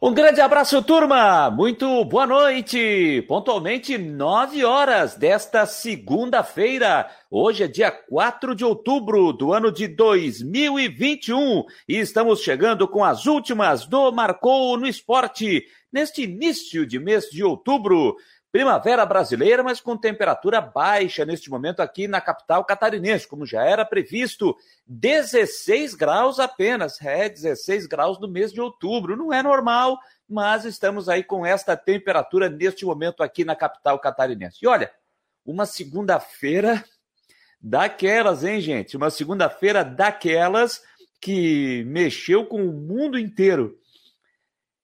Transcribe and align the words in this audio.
Um 0.00 0.14
grande 0.14 0.40
abraço, 0.40 0.80
turma! 0.80 1.50
Muito 1.50 2.04
boa 2.04 2.24
noite! 2.24 3.24
Pontualmente 3.26 3.98
9 3.98 4.64
horas 4.64 5.16
desta 5.16 5.66
segunda-feira. 5.66 7.10
Hoje 7.28 7.64
é 7.64 7.66
dia 7.66 7.90
4 7.90 8.54
de 8.54 8.64
outubro 8.64 9.32
do 9.32 9.52
ano 9.52 9.72
de 9.72 9.88
2021 9.88 11.64
e 11.88 11.96
estamos 11.96 12.42
chegando 12.42 12.86
com 12.86 13.02
as 13.02 13.26
últimas 13.26 13.86
do 13.86 14.12
Marcou 14.12 14.76
no 14.76 14.86
Esporte 14.86 15.66
neste 15.92 16.22
início 16.22 16.86
de 16.86 17.00
mês 17.00 17.24
de 17.24 17.42
outubro. 17.42 18.14
Primavera 18.50 19.04
brasileira, 19.04 19.62
mas 19.62 19.78
com 19.78 19.94
temperatura 19.94 20.60
baixa 20.60 21.24
neste 21.26 21.50
momento 21.50 21.80
aqui 21.80 22.08
na 22.08 22.18
capital 22.18 22.64
catarinense, 22.64 23.28
como 23.28 23.44
já 23.44 23.62
era 23.62 23.84
previsto. 23.84 24.56
16 24.86 25.94
graus 25.94 26.38
apenas, 26.38 27.00
é 27.02 27.28
16 27.28 27.86
graus 27.86 28.18
no 28.18 28.26
mês 28.26 28.50
de 28.50 28.60
outubro. 28.60 29.16
Não 29.16 29.32
é 29.32 29.42
normal, 29.42 29.98
mas 30.26 30.64
estamos 30.64 31.10
aí 31.10 31.22
com 31.22 31.44
esta 31.44 31.76
temperatura 31.76 32.48
neste 32.48 32.86
momento 32.86 33.22
aqui 33.22 33.44
na 33.44 33.54
capital 33.54 33.98
catarinense. 33.98 34.58
E 34.62 34.66
olha, 34.66 34.90
uma 35.44 35.66
segunda-feira 35.66 36.82
daquelas, 37.60 38.44
hein, 38.44 38.60
gente? 38.62 38.96
Uma 38.96 39.10
segunda-feira 39.10 39.84
daquelas 39.84 40.82
que 41.20 41.84
mexeu 41.86 42.46
com 42.46 42.62
o 42.62 42.72
mundo 42.72 43.18
inteiro 43.18 43.78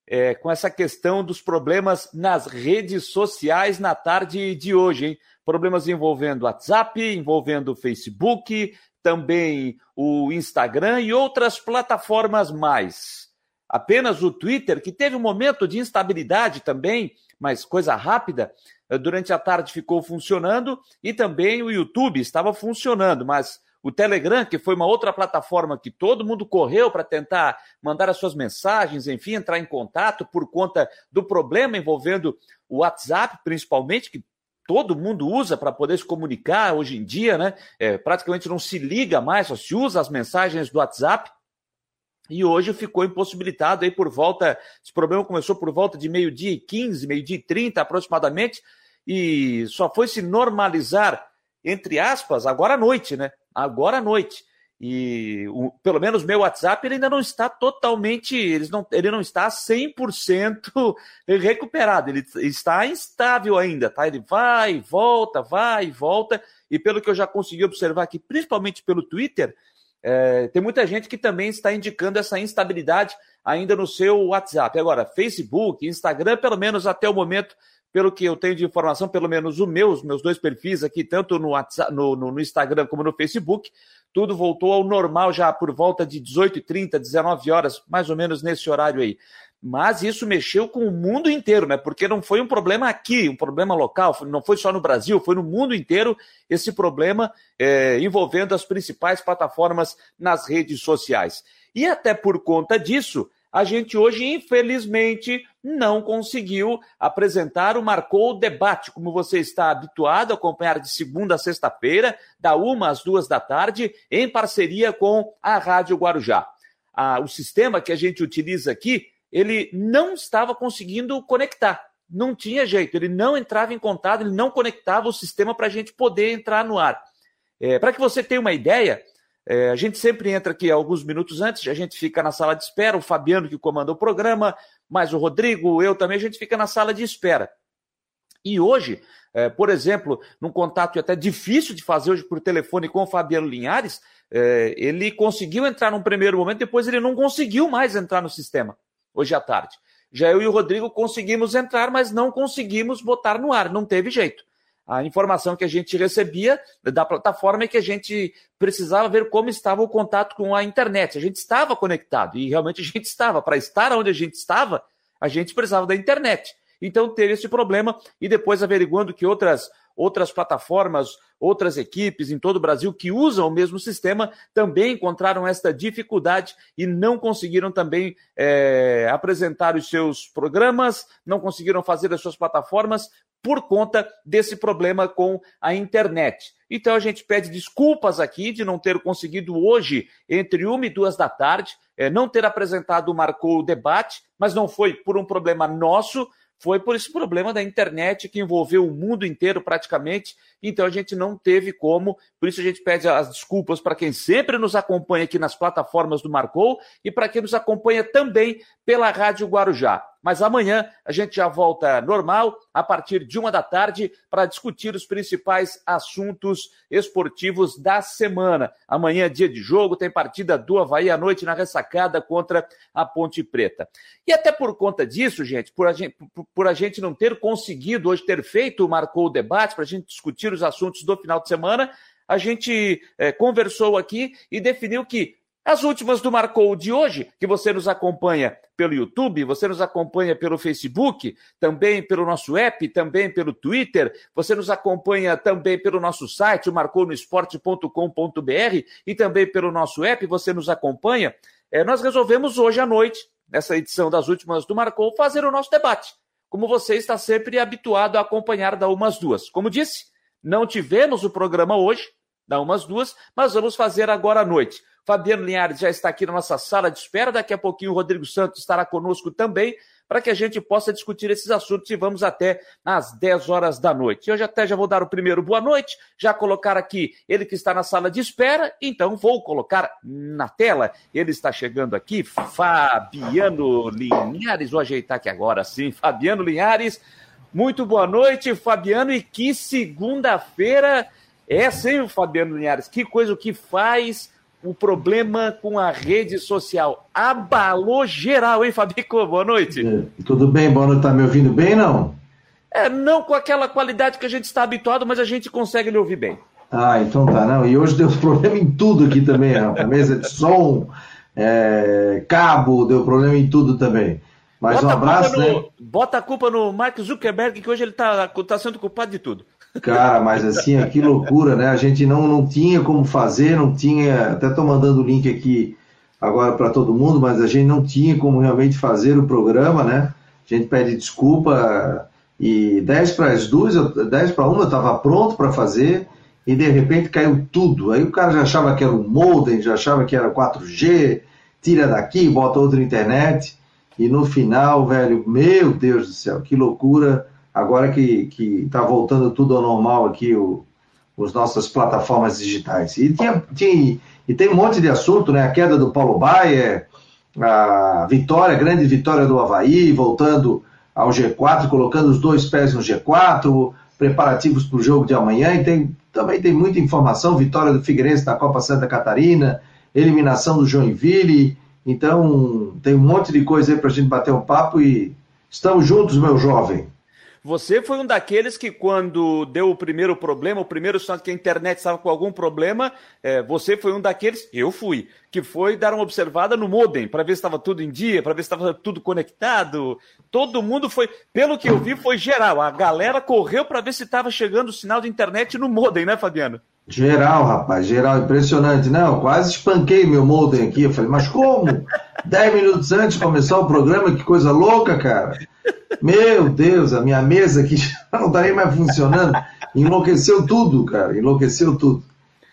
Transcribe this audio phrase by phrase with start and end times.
[0.07, 5.19] é, com essa questão dos problemas nas redes sociais na tarde de hoje, hein?
[5.45, 13.29] Problemas envolvendo WhatsApp, envolvendo Facebook, também o Instagram e outras plataformas mais.
[13.69, 18.53] Apenas o Twitter, que teve um momento de instabilidade também, mas coisa rápida,
[19.01, 24.59] durante a tarde ficou funcionando, e também o YouTube estava funcionando, mas o Telegram, que
[24.59, 29.35] foi uma outra plataforma que todo mundo correu para tentar mandar as suas mensagens, enfim,
[29.35, 32.35] entrar em contato por conta do problema envolvendo
[32.67, 34.25] o WhatsApp, principalmente, que
[34.67, 37.53] todo mundo usa para poder se comunicar hoje em dia, né?
[37.79, 41.31] É, praticamente não se liga mais, só se usa as mensagens do WhatsApp.
[42.31, 44.59] E hoje ficou impossibilitado aí por volta.
[44.83, 48.63] Esse problema começou por volta de meio-dia e 15, meio-dia e 30 aproximadamente,
[49.07, 51.23] e só foi se normalizar,
[51.63, 53.31] entre aspas, agora à noite, né?
[53.55, 54.45] Agora à noite.
[54.81, 59.21] E o, pelo menos meu WhatsApp ele ainda não está totalmente, ele não, ele não
[59.21, 60.95] está 100%
[61.41, 64.07] recuperado, ele está instável ainda, tá?
[64.07, 66.43] Ele vai, volta, vai, volta.
[66.71, 69.55] E pelo que eu já consegui observar aqui, principalmente pelo Twitter,
[70.03, 74.79] é, tem muita gente que também está indicando essa instabilidade ainda no seu WhatsApp.
[74.79, 77.57] Agora, Facebook, Instagram, pelo menos até o momento,
[77.95, 81.05] pelo que eu tenho de informação, pelo menos o meu, os meus dois perfis aqui,
[81.05, 83.71] tanto no, WhatsApp, no, no, no Instagram como no Facebook,
[84.13, 88.69] tudo voltou ao normal já por volta de 18h30, 19 horas, mais ou menos nesse
[88.69, 89.17] horário aí.
[89.63, 91.77] Mas isso mexeu com o mundo inteiro, né?
[91.77, 95.37] Porque não foi um problema aqui, um problema local, não foi só no Brasil, foi
[95.37, 96.17] no mundo inteiro
[96.51, 101.45] esse problema é, envolvendo as principais plataformas nas redes sociais.
[101.73, 108.91] E até por conta disso, a gente hoje, infelizmente, não conseguiu apresentar o Marcou Debate,
[108.91, 113.39] como você está habituado a acompanhar de segunda a sexta-feira, da uma às duas da
[113.39, 116.45] tarde, em parceria com a Rádio Guarujá.
[116.93, 121.81] Ah, o sistema que a gente utiliza aqui, ele não estava conseguindo conectar.
[122.11, 125.71] Não tinha jeito, ele não entrava em contato, ele não conectava o sistema para a
[125.71, 127.01] gente poder entrar no ar.
[127.61, 129.01] É, para que você tenha uma ideia,
[129.47, 132.65] é, a gente sempre entra aqui alguns minutos antes, a gente fica na sala de
[132.65, 134.57] espera, o Fabiano que comanda o programa,
[134.89, 137.51] mais o Rodrigo, eu também, a gente fica na sala de espera.
[138.45, 143.03] E hoje, é, por exemplo, num contato até difícil de fazer hoje por telefone com
[143.03, 144.01] o Fabiano Linhares,
[144.31, 148.77] é, ele conseguiu entrar num primeiro momento, depois ele não conseguiu mais entrar no sistema,
[149.13, 149.77] hoje à tarde.
[150.11, 154.11] Já eu e o Rodrigo conseguimos entrar, mas não conseguimos botar no ar, não teve
[154.11, 154.45] jeito.
[154.87, 159.49] A informação que a gente recebia da plataforma é que a gente precisava ver como
[159.49, 161.17] estava o contato com a internet.
[161.17, 163.41] A gente estava conectado e realmente a gente estava.
[163.41, 164.83] Para estar onde a gente estava,
[165.19, 166.55] a gente precisava da internet.
[166.87, 172.57] Então teve esse problema e depois averiguando que outras outras plataformas, outras equipes em todo
[172.57, 178.17] o Brasil que usam o mesmo sistema também encontraram esta dificuldade e não conseguiram também
[178.37, 183.09] é, apresentar os seus programas, não conseguiram fazer as suas plataformas
[183.41, 186.55] por conta desse problema com a internet.
[186.71, 191.15] Então a gente pede desculpas aqui de não ter conseguido hoje, entre uma e duas
[191.15, 195.69] da tarde, é, não ter apresentado Marcou o debate, mas não foi por um problema
[195.69, 196.27] nosso,
[196.59, 201.15] foi por esse problema da internet que envolveu o mundo inteiro praticamente, então a gente
[201.15, 205.25] não teve como, por isso a gente pede as desculpas para quem sempre nos acompanha
[205.25, 210.03] aqui nas plataformas do Marcou e para quem nos acompanha também pela Rádio Guarujá.
[210.25, 214.95] Mas amanhã a gente já volta normal, a partir de uma da tarde, para discutir
[214.95, 218.73] os principais assuntos esportivos da semana.
[218.89, 223.05] Amanhã é dia de jogo, tem partida do Havaí à noite na ressacada contra a
[223.05, 223.87] Ponte Preta.
[224.27, 226.17] E até por conta disso, gente, por a gente,
[226.55, 230.07] por, a gente não ter conseguido hoje ter feito, marcou o debate, para a gente
[230.07, 231.91] discutir os assuntos do final de semana,
[232.27, 237.47] a gente é, conversou aqui e definiu que as últimas do Marcou de hoje, que
[237.47, 243.33] você nos acompanha pelo YouTube, você nos acompanha pelo Facebook, também pelo nosso app, também
[243.33, 250.05] pelo Twitter, você nos acompanha também pelo nosso site, o marconosport.com.br e também pelo nosso
[250.05, 251.35] app, você nos acompanha.
[251.73, 255.71] É, nós resolvemos hoje à noite nessa edição das últimas do Marcou, fazer o nosso
[255.71, 256.13] debate,
[256.51, 259.49] como você está sempre habituado a acompanhar da Umas Duas.
[259.49, 260.07] Como disse,
[260.43, 262.07] não tivemos o programa hoje,
[262.47, 264.83] da Umas Duas, mas vamos fazer agora à noite.
[265.05, 268.25] Fabiano Linhares já está aqui na nossa sala de espera, daqui a pouquinho o Rodrigo
[268.25, 269.77] Santos estará conosco também
[270.09, 273.93] para que a gente possa discutir esses assuntos e vamos até às 10 horas da
[273.93, 274.31] noite.
[274.31, 277.55] Eu já até já vou dar o primeiro boa noite, já colocar aqui ele que
[277.55, 280.91] está na sala de espera, então vou colocar na tela.
[281.13, 287.01] Ele está chegando aqui, Fabiano Linhares, vou ajeitar aqui agora sim, Fabiano Linhares.
[287.53, 291.07] Muito boa noite, Fabiano, e que segunda-feira
[291.47, 294.34] é, sim, Fabiano Linhares, que coisa o que faz
[294.65, 297.09] o problema com a rede social.
[297.13, 299.25] Abalou geral, hein, Fabico?
[299.27, 299.87] Boa noite.
[299.87, 301.03] É, tudo bem, boa noite.
[301.03, 302.15] Tá me ouvindo bem, não?
[302.73, 305.99] É, não com aquela qualidade que a gente está habituado, mas a gente consegue lhe
[305.99, 306.39] ouvir bem.
[306.73, 307.67] Ah, então tá, não.
[307.67, 309.87] E hoje deu problema em tudo aqui também, rapaz.
[309.87, 310.89] Mesa de som,
[311.37, 314.21] é, cabo, deu problema em tudo também.
[314.61, 315.65] Mas bota um abraço, no, né?
[315.79, 319.45] Bota a culpa no Mark Zuckerberg, que hoje ele está tá sendo culpado de tudo.
[319.83, 321.67] Cara, mas assim, que loucura, né?
[321.67, 324.33] A gente não, não tinha como fazer, não tinha.
[324.33, 325.77] Até estou mandando o link aqui
[326.21, 330.15] agora para todo mundo, mas a gente não tinha como realmente fazer o programa, né?
[330.49, 332.09] A gente pede desculpa.
[332.39, 336.09] E 10 para as duas, 10 para uma eu estava pronto para fazer
[336.47, 337.93] e de repente caiu tudo.
[337.93, 341.21] Aí o cara já achava que era um modem, já achava que era 4G,
[341.63, 343.57] tira daqui, bota outra internet.
[343.99, 348.29] E no final, velho, meu Deus do céu, que loucura agora que
[348.67, 350.65] está voltando tudo ao normal aqui, o,
[351.23, 352.97] as nossas plataformas digitais.
[352.99, 355.43] E, tinha, tinha, e tem um monte de assunto, né?
[355.43, 356.89] A queda do Paulo Baier,
[357.41, 360.63] a vitória, a grande vitória do Havaí, voltando
[360.95, 365.65] ao G4, colocando os dois pés no G4, preparativos para o jogo de amanhã, e
[365.65, 369.61] tem, também tem muita informação, vitória do Figueirense na Copa Santa Catarina,
[369.95, 371.57] eliminação do Joinville,
[371.87, 375.15] então tem um monte de coisa aí para a gente bater um papo e
[375.51, 376.87] estamos juntos, meu jovem.
[377.47, 381.35] Você foi um daqueles que, quando deu o primeiro problema, o primeiro sinal que a
[381.35, 382.91] internet estava com algum problema,
[383.23, 387.25] é, você foi um daqueles, eu fui, que foi dar uma observada no modem, para
[387.25, 389.99] ver se estava tudo em dia, para ver se estava tudo conectado.
[390.31, 392.63] Todo mundo foi, pelo que eu vi, foi geral.
[392.63, 396.17] A galera correu para ver se estava chegando o sinal de internet no modem, né,
[396.17, 396.61] Fabiano?
[396.87, 398.89] Geral, rapaz, geral, impressionante.
[398.89, 400.85] Não, quase espanquei meu modem aqui.
[400.85, 401.85] Eu falei, mas como?
[402.25, 405.37] Dez minutos antes de começar o programa, que coisa louca, cara.
[406.01, 407.75] Meu Deus, a minha mesa aqui
[408.13, 409.37] não está nem mais funcionando.
[409.75, 412.05] Enlouqueceu tudo, cara, enlouqueceu tudo.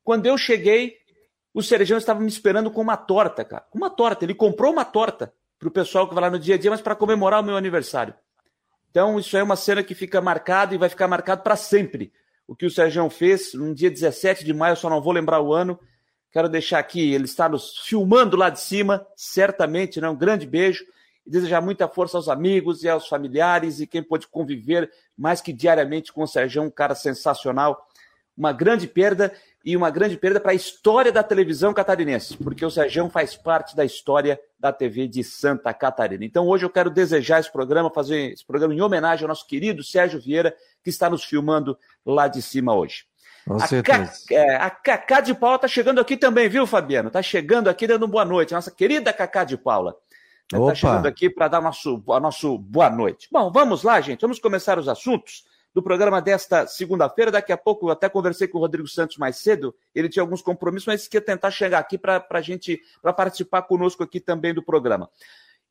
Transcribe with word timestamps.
Quando 0.02 0.26
eu 0.26 0.38
cheguei, 0.38 0.96
o 1.54 1.62
Serejão 1.62 1.98
estava 1.98 2.22
me 2.22 2.28
esperando 2.30 2.72
com 2.72 2.80
uma 2.80 2.96
torta, 2.96 3.44
cara. 3.44 3.66
Uma 3.74 3.90
torta. 3.90 4.24
Ele 4.24 4.34
comprou 4.34 4.72
uma 4.72 4.86
torta 4.86 5.34
para 5.60 5.68
o 5.68 5.72
pessoal 5.72 6.08
que 6.08 6.16
vai 6.16 6.24
lá 6.24 6.30
no 6.30 6.40
dia 6.40 6.56
a 6.56 6.58
dia, 6.58 6.72
mas 6.72 6.82
para 6.82 6.96
comemorar 6.96 7.42
o 7.42 7.44
meu 7.44 7.58
aniversário. 7.58 8.14
Então, 8.90 9.20
isso 9.20 9.36
é 9.36 9.44
uma 9.44 9.58
cena 9.58 9.84
que 9.84 9.94
fica 9.94 10.22
marcada 10.22 10.74
e 10.74 10.78
vai 10.78 10.88
ficar 10.88 11.06
marcado 11.06 11.44
para 11.44 11.58
sempre. 11.58 12.14
O 12.50 12.56
que 12.56 12.66
o 12.66 12.72
Serjão 12.72 13.12
fez 13.12 13.54
no 13.54 13.76
dia 13.76 13.92
17 13.92 14.44
de 14.44 14.56
maio, 14.56 14.76
só 14.76 14.90
não 14.90 15.00
vou 15.00 15.14
lembrar 15.14 15.40
o 15.40 15.54
ano. 15.54 15.80
Quero 16.32 16.50
deixar 16.50 16.80
aqui, 16.80 17.14
ele 17.14 17.26
está 17.26 17.48
nos 17.48 17.78
filmando 17.86 18.36
lá 18.36 18.50
de 18.50 18.60
cima, 18.60 19.06
certamente, 19.16 20.02
né? 20.02 20.10
Um 20.10 20.16
grande 20.16 20.48
beijo 20.48 20.84
e 21.28 21.30
desejar 21.30 21.62
muita 21.62 21.88
força 21.88 22.18
aos 22.18 22.28
amigos 22.28 22.84
e 22.84 22.90
aos 22.90 23.08
familiares 23.08 23.80
e 23.80 23.86
quem 23.86 24.02
pôde 24.02 24.28
conviver 24.28 24.92
mais 25.16 25.42
que 25.42 25.54
diariamente 25.54 26.12
com 26.12 26.24
o 26.24 26.28
Serjão, 26.28 26.66
um 26.66 26.72
cara 26.72 26.96
sensacional. 26.96 27.88
Uma 28.36 28.52
grande 28.52 28.88
perda 28.88 29.32
e 29.64 29.76
uma 29.76 29.90
grande 29.90 30.18
perda 30.18 30.40
para 30.40 30.52
a 30.52 30.56
história 30.56 31.12
da 31.12 31.22
televisão 31.22 31.74
catarinense, 31.74 32.38
porque 32.38 32.66
o 32.66 32.72
Serjão 32.72 33.10
faz 33.10 33.36
parte 33.36 33.76
da 33.76 33.84
história 33.84 34.40
da 34.58 34.72
TV 34.72 35.08
de 35.08 35.24
Santa 35.24 35.74
Catarina. 35.74 36.24
Então 36.24 36.48
hoje 36.48 36.66
eu 36.66 36.70
quero 36.70 36.90
desejar 36.90 37.40
esse 37.40 37.52
programa, 37.52 37.92
fazer 37.92 38.32
esse 38.32 38.46
programa 38.46 38.74
em 38.74 38.82
homenagem 38.82 39.24
ao 39.24 39.28
nosso 39.28 39.46
querido 39.46 39.84
Sérgio 39.84 40.20
Vieira, 40.20 40.56
que 40.84 40.90
está 40.90 41.10
nos 41.10 41.24
filmando 41.24 41.78
lá 42.06 42.28
de 42.28 42.42
cima 42.42 42.74
hoje. 42.74 43.06
Com 43.46 43.56
a, 43.56 43.68
certeza. 43.68 44.12
é, 44.32 44.56
a 44.56 44.70
Cacá 44.70 45.22
de 45.22 45.34
Paula 45.34 45.56
está 45.56 45.68
chegando 45.68 46.00
aqui 46.00 46.16
também, 46.16 46.48
viu, 46.48 46.66
Fabiano? 46.66 47.08
Está 47.08 47.22
chegando 47.22 47.70
aqui 47.70 47.88
dando 47.88 48.08
boa 48.08 48.24
noite. 48.24 48.54
Nossa 48.54 48.72
querida 48.72 49.12
Cacá 49.12 49.44
de 49.44 49.58
Paula. 49.58 49.96
Está 50.52 50.76
chegando 50.76 51.06
aqui 51.06 51.30
para 51.30 51.48
dar 51.48 51.62
nosso, 51.62 52.02
a 52.10 52.20
nosso 52.20 52.58
boa 52.58 52.90
noite. 52.90 53.28
Bom, 53.32 53.52
vamos 53.52 53.84
lá, 53.84 54.02
gente. 54.02 54.22
Vamos 54.22 54.40
começar 54.40 54.80
os 54.80 54.88
assuntos 54.88 55.44
do 55.74 55.84
programa 55.84 56.22
desta 56.22 56.68
segunda-feira. 56.68 57.32
Daqui 57.32 57.52
a 57.52 57.58
pouco 57.58 57.88
eu 57.88 57.92
até 57.92 58.10
conversei 58.10 58.48
com 58.48 58.58
o 58.58 58.62
Rodrigo 58.62 58.88
Santos 58.88 59.18
mais 59.18 59.38
cedo. 59.38 59.76
Ele 59.94 60.10
tinha 60.10 60.24
alguns 60.24 60.42
compromissos, 60.42 60.88
mas 60.88 61.08
quer 61.08 61.22
tentar 61.22 61.52
chegar 61.52 61.80
aqui 61.80 61.98
para 61.98 62.26
a 62.30 62.42
gente 62.42 62.82
para 63.02 63.14
participar 63.14 63.62
conosco 63.64 64.04
aqui 64.04 64.20
também 64.20 64.54
do 64.54 64.64
programa. 64.64 65.10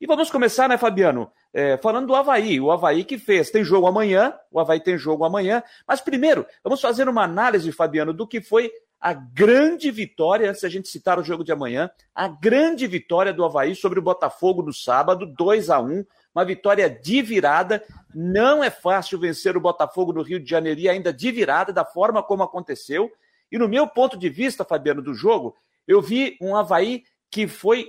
E 0.01 0.07
vamos 0.07 0.31
começar, 0.31 0.69
né, 0.69 0.77
Fabiano? 0.77 1.29
É, 1.53 1.77
falando 1.77 2.07
do 2.07 2.15
Havaí. 2.15 2.59
O 2.61 2.71
Havaí 2.71 3.03
que 3.03 3.17
fez. 3.17 3.51
Tem 3.51 3.65
jogo 3.65 3.85
amanhã. 3.85 4.33
O 4.49 4.59
Havaí 4.59 4.79
tem 4.79 4.97
jogo 4.97 5.25
amanhã. 5.25 5.61
Mas 5.85 5.99
primeiro, 5.99 6.45
vamos 6.63 6.79
fazer 6.79 7.09
uma 7.09 7.23
análise, 7.23 7.69
Fabiano, 7.73 8.13
do 8.13 8.25
que 8.25 8.39
foi 8.39 8.71
a 8.99 9.13
grande 9.13 9.91
vitória, 9.91 10.49
antes 10.49 10.61
da 10.61 10.69
gente 10.69 10.89
citar 10.89 11.19
o 11.19 11.23
jogo 11.23 11.43
de 11.43 11.51
amanhã, 11.51 11.89
a 12.13 12.27
grande 12.27 12.85
vitória 12.85 13.33
do 13.33 13.45
Havaí 13.45 13.73
sobre 13.75 13.99
o 13.99 14.01
Botafogo 14.01 14.61
no 14.61 14.73
sábado, 14.73 15.25
2 15.25 15.69
a 15.69 15.79
1 15.79 16.05
uma 16.33 16.45
vitória 16.45 16.89
de 16.89 17.21
virada. 17.21 17.83
Não 18.13 18.63
é 18.63 18.69
fácil 18.69 19.19
vencer 19.19 19.55
o 19.55 19.61
Botafogo 19.61 20.13
no 20.13 20.21
Rio 20.21 20.39
de 20.39 20.49
Janeiro 20.49 20.79
e 20.79 20.89
ainda 20.89 21.13
de 21.13 21.31
virada, 21.31 21.71
da 21.73 21.85
forma 21.85 22.23
como 22.23 22.43
aconteceu. 22.43 23.11
E 23.51 23.57
no 23.57 23.67
meu 23.67 23.87
ponto 23.87 24.17
de 24.17 24.29
vista, 24.29 24.63
Fabiano, 24.63 25.01
do 25.01 25.13
jogo, 25.13 25.55
eu 25.87 26.01
vi 26.01 26.37
um 26.41 26.55
Havaí 26.55 27.03
que 27.31 27.47
foi 27.47 27.87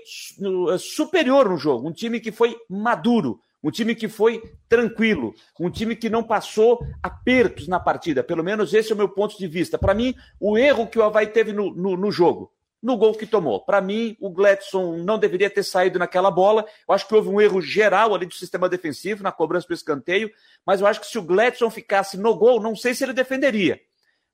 superior 0.78 1.48
no 1.48 1.56
jogo, 1.56 1.88
um 1.88 1.92
time 1.92 2.20
que 2.20 2.30
foi 2.30 2.56
maduro, 2.68 3.40
um 3.62 3.70
time 3.70 3.94
que 3.94 4.08
foi 4.08 4.42
tranquilo, 4.68 5.34
um 5.58 5.70
time 5.70 5.96
que 5.96 6.10
não 6.10 6.22
passou 6.22 6.80
apertos 7.02 7.68
na 7.68 7.80
partida. 7.80 8.22
Pelo 8.22 8.44
menos 8.44 8.72
esse 8.72 8.90
é 8.90 8.94
o 8.94 8.98
meu 8.98 9.08
ponto 9.08 9.38
de 9.38 9.46
vista. 9.46 9.78
Para 9.78 9.94
mim, 9.94 10.14
o 10.38 10.56
erro 10.58 10.86
que 10.86 10.98
o 10.98 11.02
Havaí 11.02 11.26
teve 11.26 11.52
no, 11.52 11.74
no, 11.74 11.96
no 11.96 12.10
jogo 12.10 12.52
no 12.82 12.96
gol 12.96 13.14
que 13.14 13.26
tomou. 13.26 13.60
Para 13.60 13.80
mim, 13.80 14.16
o 14.20 14.30
Gladson 14.30 14.96
não 14.98 15.18
deveria 15.18 15.50
ter 15.50 15.62
saído 15.62 15.98
naquela 15.98 16.30
bola. 16.30 16.64
Eu 16.88 16.94
acho 16.94 17.06
que 17.06 17.14
houve 17.14 17.28
um 17.28 17.40
erro 17.40 17.60
geral 17.60 18.14
ali 18.14 18.26
do 18.26 18.34
sistema 18.34 18.68
defensivo 18.68 19.22
na 19.22 19.32
cobrança 19.32 19.66
do 19.68 19.74
escanteio, 19.74 20.30
mas 20.64 20.80
eu 20.80 20.86
acho 20.86 21.00
que 21.00 21.06
se 21.06 21.18
o 21.18 21.22
Gladson 21.22 21.70
ficasse 21.70 22.16
no 22.16 22.34
gol, 22.34 22.60
não 22.60 22.74
sei 22.74 22.94
se 22.94 23.04
ele 23.04 23.12
defenderia. 23.12 23.80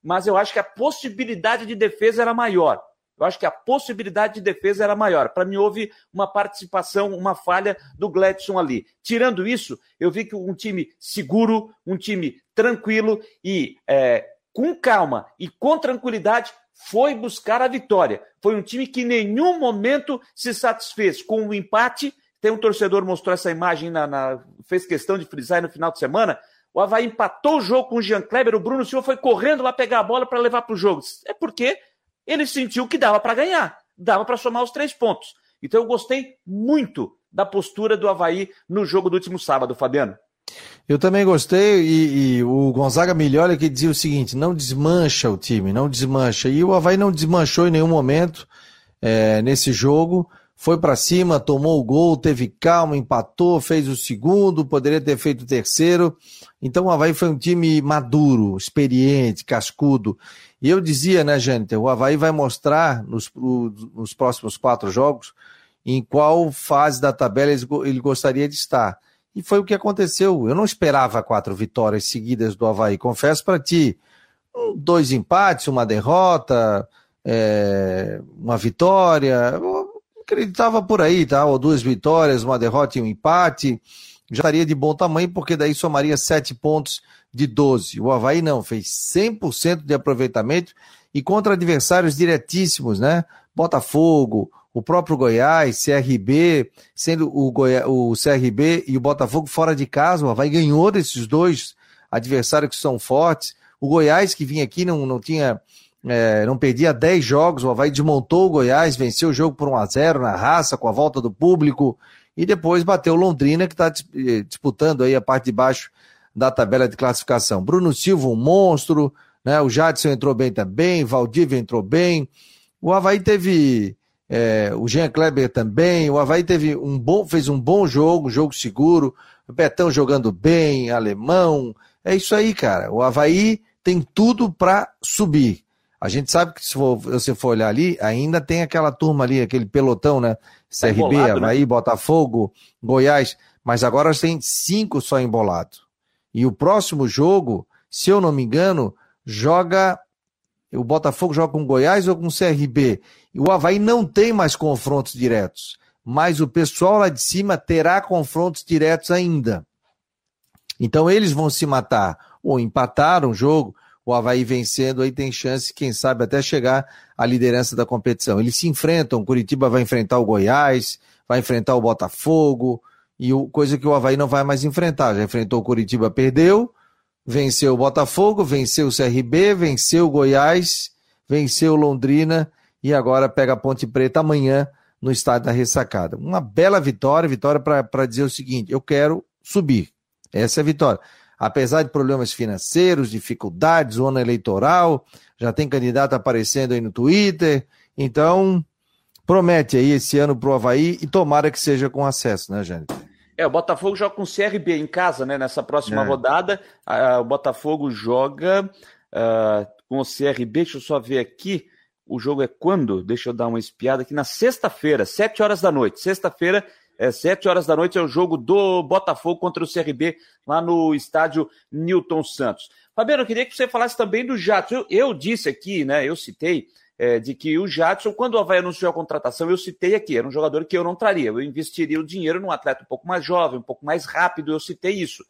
Mas 0.03 0.27
eu 0.27 0.37
acho 0.37 0.53
que 0.53 0.59
a 0.59 0.65
possibilidade 0.65 1.67
de 1.67 1.75
defesa 1.75 2.23
era 2.23 2.33
maior. 2.33 2.81
Eu 3.19 3.25
acho 3.25 3.39
que 3.39 3.47
a 3.47 3.51
possibilidade 3.51 4.35
de 4.35 4.41
defesa 4.43 4.85
era 4.85 4.95
maior. 4.95 5.31
Para 5.31 5.45
mim, 5.45 5.57
houve 5.57 5.91
uma 6.13 6.27
participação, 6.27 7.17
uma 7.17 7.35
falha 7.35 7.77
do 7.99 8.11
Gladson 8.11 8.59
ali. 8.59 8.87
Tirando 9.03 9.47
isso, 9.47 9.79
eu 9.99 10.11
vi 10.11 10.27
que 10.27 10.37
um 10.37 10.55
time 10.55 10.91
seguro, 10.99 11.71
um 11.87 11.97
time 11.97 12.37
tranquilo 12.55 13.21
e 13.43 13.79
é, 13.89 14.29
com 14.53 14.75
calma 14.75 15.27
e 15.39 15.49
com 15.49 15.79
tranquilidade 15.79 16.53
foi 16.77 17.15
buscar 17.15 17.63
a 17.63 17.69
vitória. 17.69 18.23
Foi 18.43 18.55
um 18.55 18.63
time 18.63 18.87
que 18.87 19.01
em 19.01 19.07
nenhum 19.07 19.59
momento 19.59 20.21
se 20.35 20.53
satisfez 20.53 21.23
com 21.23 21.43
o 21.43 21.49
um 21.49 21.55
empate. 21.55 22.15
Tem 22.41 22.51
um 22.51 22.59
torcedor 22.59 23.05
mostrou 23.05 23.33
essa 23.33 23.51
imagem, 23.51 23.91
na, 23.91 24.07
na, 24.07 24.45
fez 24.67 24.87
questão 24.87 25.17
de 25.17 25.25
frisar 25.25 25.63
no 25.63 25.71
final 25.71 25.91
de 25.91 25.99
semana. 25.99 26.39
O 26.73 26.81
Havaí 26.81 27.07
empatou 27.07 27.57
o 27.57 27.61
jogo 27.63 27.89
com 27.89 27.97
o 27.97 28.03
Jean 28.03 28.21
Kleber, 28.21 28.55
o 28.55 28.61
Bruno 28.61 28.85
Silva 28.85 29.03
foi 29.03 29.17
correndo 29.17 29.63
lá 29.63 29.73
pegar 29.73 30.01
a 30.01 30.03
bola 30.03 30.27
para 30.27 30.39
levar 30.39 30.63
para 30.63 30.75
o 30.75 30.77
jogo. 30.77 31.01
É 31.27 31.33
porque 31.33 31.79
ele 32.27 32.47
sentiu 32.47 32.87
que 32.87 32.99
dava 32.99 33.19
para 33.19 33.35
ganhar, 33.35 33.79
dava 33.97 34.27
para 34.27 34.37
somar 34.37 34.63
os 34.63 34.71
três 34.71 34.93
pontos. 34.93 35.35
Então 35.63 35.81
eu 35.81 35.87
gostei 35.87 36.35
muito 36.47 37.17
da 37.33 37.47
postura 37.47 37.97
do 37.97 38.09
Havaí 38.09 38.51
no 38.69 38.85
jogo 38.85 39.09
do 39.09 39.15
último 39.15 39.39
sábado, 39.39 39.75
Fabiano. 39.75 40.17
Eu 40.89 40.99
também 40.99 41.25
gostei 41.25 41.83
e, 41.83 42.37
e 42.37 42.45
o 42.45 42.73
Gonzaga 42.73 43.13
Milholi 43.13 43.57
que 43.57 43.69
dizia 43.69 43.91
o 43.91 43.95
seguinte: 43.95 44.37
não 44.37 44.55
desmancha 44.55 45.31
o 45.31 45.37
time, 45.37 45.73
não 45.73 45.89
desmancha. 45.89 46.49
E 46.49 46.63
o 46.63 46.73
Havaí 46.73 46.97
não 46.97 47.11
desmanchou 47.11 47.67
em 47.67 47.73
nenhum 47.73 47.89
momento 47.89 48.47
é, 49.03 49.43
nesse 49.43 49.73
jogo. 49.73 50.29
Foi 50.59 50.79
para 50.79 50.97
cima, 50.97 51.39
tomou 51.39 51.79
o 51.79 51.85
gol, 51.85 52.17
teve 52.17 52.49
calma, 52.49 52.97
empatou, 52.97 53.61
fez 53.61 53.89
o 53.89 53.97
segundo, 53.97 54.65
poderia 54.65 55.01
ter 55.01 55.19
feito 55.19 55.43
o 55.43 55.47
terceiro. 55.47 56.17
Então 56.63 56.87
o 56.87 56.91
Havaí 56.91 57.13
foi 57.13 57.29
um 57.29 57.37
time 57.37 57.83
maduro, 57.83 58.57
experiente, 58.57 59.45
cascudo. 59.45 60.17
E 60.63 60.71
eu 60.71 60.81
dizia, 60.81 61.23
né, 61.23 61.39
gente, 61.39 61.77
o 61.77 61.89
Havaí 61.89 62.17
vai 62.17 62.31
mostrar 62.31 63.03
nos, 63.05 63.31
nos 63.35 64.15
próximos 64.15 64.57
quatro 64.57 64.91
jogos 64.91 65.35
em 65.85 66.03
qual 66.03 66.51
fase 66.51 67.01
da 67.01 67.13
tabela 67.13 67.53
ele 67.53 68.01
gostaria 68.01 68.49
de 68.49 68.55
estar. 68.55 68.99
E 69.37 69.43
foi 69.43 69.59
o 69.59 69.65
que 69.65 69.75
aconteceu. 69.75 70.49
Eu 70.49 70.55
não 70.55 70.65
esperava 70.65 71.23
quatro 71.23 71.55
vitórias 71.55 72.07
seguidas 72.07 72.57
do 72.57 72.65
Havaí. 72.65 72.97
Confesso 72.97 73.45
para 73.45 73.61
ti, 73.61 73.99
dois 74.75 75.13
empates, 75.13 75.69
uma 75.69 75.85
derrota, 75.85 76.89
é, 77.23 78.19
uma 78.39 78.57
vitória. 78.57 79.53
Eu 79.53 80.03
acreditava 80.23 80.83
por 80.83 81.03
aí, 81.03 81.27
tá? 81.27 81.45
Ou 81.45 81.59
duas 81.59 81.83
vitórias, 81.83 82.45
uma 82.45 82.59
derrota 82.59 82.99
e 82.99 83.03
um 83.03 83.07
empate. 83.07 83.79
Já 84.31 84.41
estaria 84.41 84.65
de 84.65 84.75
bom 84.75 84.95
tamanho, 84.95 85.29
porque 85.29 85.55
daí 85.55 85.75
somaria 85.75 86.17
sete 86.17 86.55
pontos 86.55 87.03
de 87.33 87.47
12. 87.47 88.01
O 88.01 88.11
Havaí 88.11 88.41
não, 88.41 88.63
fez 88.63 88.87
100% 88.87 89.83
de 89.85 89.93
aproveitamento 89.93 90.73
e 91.13 91.23
contra 91.23 91.53
adversários 91.53 92.17
diretíssimos, 92.17 92.99
né? 92.99 93.23
Botafogo, 93.55 94.51
o 94.77 94.83
próprio 94.83 95.17
Goiás, 95.17 95.83
CRB, 95.83 96.71
sendo 96.95 97.35
o, 97.35 97.51
Goi... 97.51 97.83
o 97.87 98.13
CRB 98.13 98.85
e 98.87 98.95
o 98.95 99.01
Botafogo 99.01 99.47
fora 99.47 99.75
de 99.75 99.87
casa, 99.87 100.27
o 100.27 100.29
Havaí 100.29 100.51
ganhou 100.51 100.91
desses 100.91 101.27
dois 101.27 101.75
adversários 102.11 102.69
que 102.69 102.77
são 102.77 102.99
fortes. 102.99 103.57
O 103.81 103.89
Goiás, 103.89 104.35
que 104.35 104.45
vinha 104.45 104.63
aqui, 104.63 104.85
não, 104.85 105.07
não 105.07 105.19
tinha. 105.19 105.59
É, 106.07 106.45
não 106.45 106.59
perdia 106.59 106.93
10 106.93 107.25
jogos, 107.25 107.65
o 107.65 107.71
Havaí 107.71 107.91
desmontou 107.91 108.49
o 108.49 108.51
Goiás, 108.51 108.97
venceu 108.97 109.31
o 109.31 109.33
jogo 109.33 109.57
por 109.57 109.67
1 109.67 109.77
a 109.77 109.87
0 109.87 110.21
na 110.21 110.37
raça, 110.37 110.77
com 110.77 110.89
a 110.89 110.93
volta 110.93 111.23
do 111.23 111.31
público, 111.31 111.99
e 112.37 112.45
depois 112.45 112.85
bateu 112.85 113.15
Londrina, 113.15 113.67
que 113.67 113.73
está 113.73 113.91
eh, 114.15 114.43
disputando 114.43 115.05
aí 115.05 115.17
a 115.17 115.23
parte 115.23 115.47
de 115.47 115.53
baixo 115.53 115.91
da 116.35 116.51
tabela 116.51 116.87
de 116.87 116.99
classificação. 116.99 117.65
Bruno 117.65 117.95
Silva, 117.95 118.29
um 118.29 118.37
monstro, 118.37 119.13
né? 119.43 119.59
O 119.63 119.71
Jadson 119.71 120.11
entrou 120.11 120.35
bem 120.35 120.53
também, 120.53 121.03
Valdívia 121.03 121.59
entrou 121.59 121.83
bem. 121.83 122.29
O 122.79 122.93
Havaí 122.93 123.19
teve 123.19 123.97
é, 124.29 124.73
o 124.75 124.89
Jean 124.89 125.09
Kleber 125.09 125.49
também. 125.53 126.11
O 126.11 126.19
Havaí 126.19 126.43
teve 126.43 126.77
um 126.77 126.99
bom, 126.99 127.27
fez 127.27 127.49
um 127.49 127.61
bom 127.61 127.87
jogo, 127.87 128.29
um 128.29 128.31
jogo 128.31 128.53
seguro. 128.53 129.15
O 129.47 129.53
Betão 129.53 129.91
jogando 129.91 130.33
bem, 130.33 130.91
alemão. 130.91 131.75
É 132.05 132.15
isso 132.15 132.35
aí, 132.35 132.53
cara. 132.53 132.93
O 132.93 133.03
Havaí 133.03 133.61
tem 133.83 134.01
tudo 134.01 134.53
para 134.53 134.89
subir. 135.03 135.65
A 136.01 136.09
gente 136.09 136.31
sabe 136.31 136.55
que 136.55 136.65
se 136.65 136.75
for, 136.75 136.97
você 136.97 137.35
for 137.35 137.49
olhar 137.49 137.69
ali, 137.69 137.97
ainda 138.01 138.41
tem 138.41 138.63
aquela 138.63 138.93
turma 138.93 139.25
ali, 139.25 139.41
aquele 139.41 139.65
pelotão, 139.65 140.21
né? 140.21 140.35
Tá 140.35 140.89
CRB, 140.89 141.01
embolado, 141.01 141.41
né? 141.41 141.47
Havaí, 141.47 141.61
né? 141.61 141.67
Botafogo, 141.67 142.53
Goiás. 142.83 143.37
Mas 143.65 143.83
agora 143.83 144.13
tem 144.15 144.39
cinco 144.41 145.01
só 145.01 145.21
embolado. 145.21 145.79
E 146.35 146.45
o 146.45 146.53
próximo 146.53 147.09
jogo, 147.09 147.67
se 147.91 148.11
eu 148.11 148.21
não 148.21 148.31
me 148.31 148.43
engano, 148.43 148.95
joga. 149.25 149.99
O 150.73 150.85
Botafogo 150.85 151.33
joga 151.33 151.53
com 151.53 151.65
Goiás 151.65 152.07
ou 152.07 152.17
com 152.17 152.29
CRB. 152.29 153.01
O 153.39 153.51
Havaí 153.51 153.79
não 153.79 154.05
tem 154.05 154.33
mais 154.33 154.57
confrontos 154.57 155.13
diretos, 155.13 155.77
mas 156.05 156.41
o 156.41 156.49
pessoal 156.49 156.99
lá 156.99 157.09
de 157.09 157.21
cima 157.21 157.57
terá 157.57 158.01
confrontos 158.01 158.65
diretos 158.65 159.11
ainda. 159.11 159.67
Então 160.79 161.11
eles 161.11 161.33
vão 161.33 161.51
se 161.51 161.67
matar 161.67 162.37
ou 162.43 162.61
empatar 162.61 163.25
um 163.25 163.35
jogo, 163.35 163.75
o 164.05 164.15
Havaí 164.15 164.45
vencendo, 164.45 165.03
aí 165.03 165.11
tem 165.11 165.33
chance, 165.33 165.75
quem 165.75 165.93
sabe, 165.93 166.23
até 166.23 166.41
chegar 166.41 166.87
à 167.19 167.27
liderança 167.27 167.75
da 167.75 167.85
competição. 167.85 168.39
Eles 168.39 168.55
se 168.55 168.69
enfrentam, 168.69 169.25
Curitiba 169.25 169.69
vai 169.69 169.83
enfrentar 169.83 170.19
o 170.19 170.25
Goiás, 170.25 171.01
vai 171.29 171.41
enfrentar 171.41 171.75
o 171.75 171.81
Botafogo, 171.81 172.81
e 173.19 173.33
o, 173.33 173.49
coisa 173.49 173.77
que 173.77 173.87
o 173.87 173.95
Havaí 173.95 174.17
não 174.17 174.29
vai 174.29 174.45
mais 174.45 174.63
enfrentar. 174.63 175.15
Já 175.15 175.25
enfrentou 175.25 175.59
o 175.59 175.63
Curitiba, 175.63 176.09
perdeu, 176.09 176.73
venceu 177.27 177.75
o 177.75 177.77
Botafogo, 177.77 178.45
venceu 178.45 178.87
o 178.87 178.95
CRB, 178.95 179.55
venceu 179.55 180.07
o 180.07 180.11
Goiás, 180.11 180.93
venceu 181.29 181.73
o 181.73 181.77
Londrina 181.77 182.53
e 182.87 182.95
agora 182.95 183.29
pega 183.29 183.55
a 183.55 183.57
Ponte 183.57 183.85
Preta 183.85 184.21
amanhã 184.21 184.69
no 185.03 185.11
estádio 185.11 185.47
da 185.47 185.51
Ressacada. 185.51 186.17
Uma 186.17 186.41
bela 186.41 186.79
vitória, 186.79 187.29
vitória 187.29 187.61
para 187.61 188.07
dizer 188.07 188.23
o 188.23 188.31
seguinte: 188.31 188.71
eu 188.71 188.81
quero 188.81 189.25
subir. 189.43 189.89
Essa 190.33 190.61
é 190.61 190.63
a 190.63 190.65
vitória. 190.65 191.01
Apesar 191.37 191.83
de 191.83 191.91
problemas 191.91 192.33
financeiros, 192.33 193.11
dificuldades, 193.11 193.99
ano 193.99 194.21
eleitoral, 194.21 195.05
já 195.37 195.53
tem 195.53 195.69
candidato 195.69 196.13
aparecendo 196.13 196.75
aí 196.75 196.81
no 196.81 196.93
Twitter. 196.93 197.67
Então, 197.99 198.65
promete 199.27 199.77
aí 199.77 199.91
esse 199.91 200.17
ano 200.21 200.37
para 200.37 200.51
o 200.51 200.53
Havaí 200.53 200.97
e 201.03 201.09
tomara 201.09 201.51
que 201.51 201.59
seja 201.59 201.91
com 201.91 202.07
acesso, 202.07 202.53
né, 202.53 202.63
Jânio? 202.63 202.87
É, 203.37 203.45
o 203.45 203.51
Botafogo 203.51 203.97
joga 203.97 204.15
com 204.15 204.23
o 204.23 204.27
CRB 204.27 204.77
em 204.77 204.87
casa, 204.87 205.27
né? 205.27 205.37
Nessa 205.37 205.61
próxima 205.61 206.03
é. 206.03 206.07
rodada. 206.07 206.61
Uh, 206.89 207.19
o 207.19 207.25
Botafogo 207.25 207.91
joga 207.91 208.71
uh, 209.13 209.67
com 209.89 209.99
o 209.99 210.05
CRB, 210.05 210.47
deixa 210.47 210.77
eu 210.77 210.81
só 210.81 211.01
ver 211.01 211.19
aqui. 211.19 211.67
O 212.07 212.21
jogo 212.21 212.43
é 212.43 212.47
quando? 212.47 213.03
Deixa 213.03 213.31
eu 213.31 213.35
dar 213.35 213.49
uma 213.49 213.59
espiada 213.59 214.03
aqui. 214.03 214.15
Na 214.15 214.23
sexta-feira, 214.23 215.05
sete 215.05 215.43
horas 215.43 215.61
da 215.61 215.73
noite. 215.73 216.01
Sexta-feira, 216.01 216.65
é, 216.97 217.11
sete 217.11 217.49
horas 217.49 217.67
da 217.67 217.75
noite, 217.75 217.99
é 217.99 218.01
o 218.01 218.07
jogo 218.07 218.37
do 218.37 218.83
Botafogo 218.85 219.41
contra 219.41 219.65
o 219.65 219.67
CRB, 219.69 220.17
lá 220.47 220.61
no 220.61 220.95
estádio 220.95 221.51
Newton 221.71 222.23
Santos. 222.23 222.69
Fabiano, 222.95 223.23
eu 223.23 223.27
queria 223.27 223.45
que 223.45 223.57
você 223.57 223.67
falasse 223.67 223.97
também 223.97 224.25
do 224.25 224.37
Jadson. 224.37 224.77
Eu, 224.77 224.87
eu 224.89 225.15
disse 225.15 225.49
aqui, 225.49 225.85
né? 225.85 226.09
Eu 226.09 226.15
citei 226.15 226.69
é, 226.97 227.19
de 227.19 227.35
que 227.35 227.59
o 227.59 227.67
Jadson, 227.67 228.13
quando 228.13 228.35
o 228.35 228.39
Havaí 228.39 228.61
anunciou 228.61 228.91
a 228.91 228.95
contratação, 228.95 229.51
eu 229.51 229.59
citei 229.59 229.95
aqui, 229.95 230.17
era 230.17 230.27
um 230.27 230.31
jogador 230.31 230.65
que 230.65 230.79
eu 230.79 230.85
não 230.85 230.95
traria. 230.95 231.29
Eu 231.29 231.43
investiria 231.43 232.01
o 232.01 232.07
dinheiro 232.07 232.41
num 232.41 232.53
atleta 232.53 232.85
um 232.85 232.87
pouco 232.87 233.07
mais 233.07 233.25
jovem, 233.25 233.59
um 233.59 233.63
pouco 233.63 233.85
mais 233.85 234.07
rápido, 234.07 234.53
eu 234.53 234.61
citei 234.61 234.93
isso. 234.93 235.25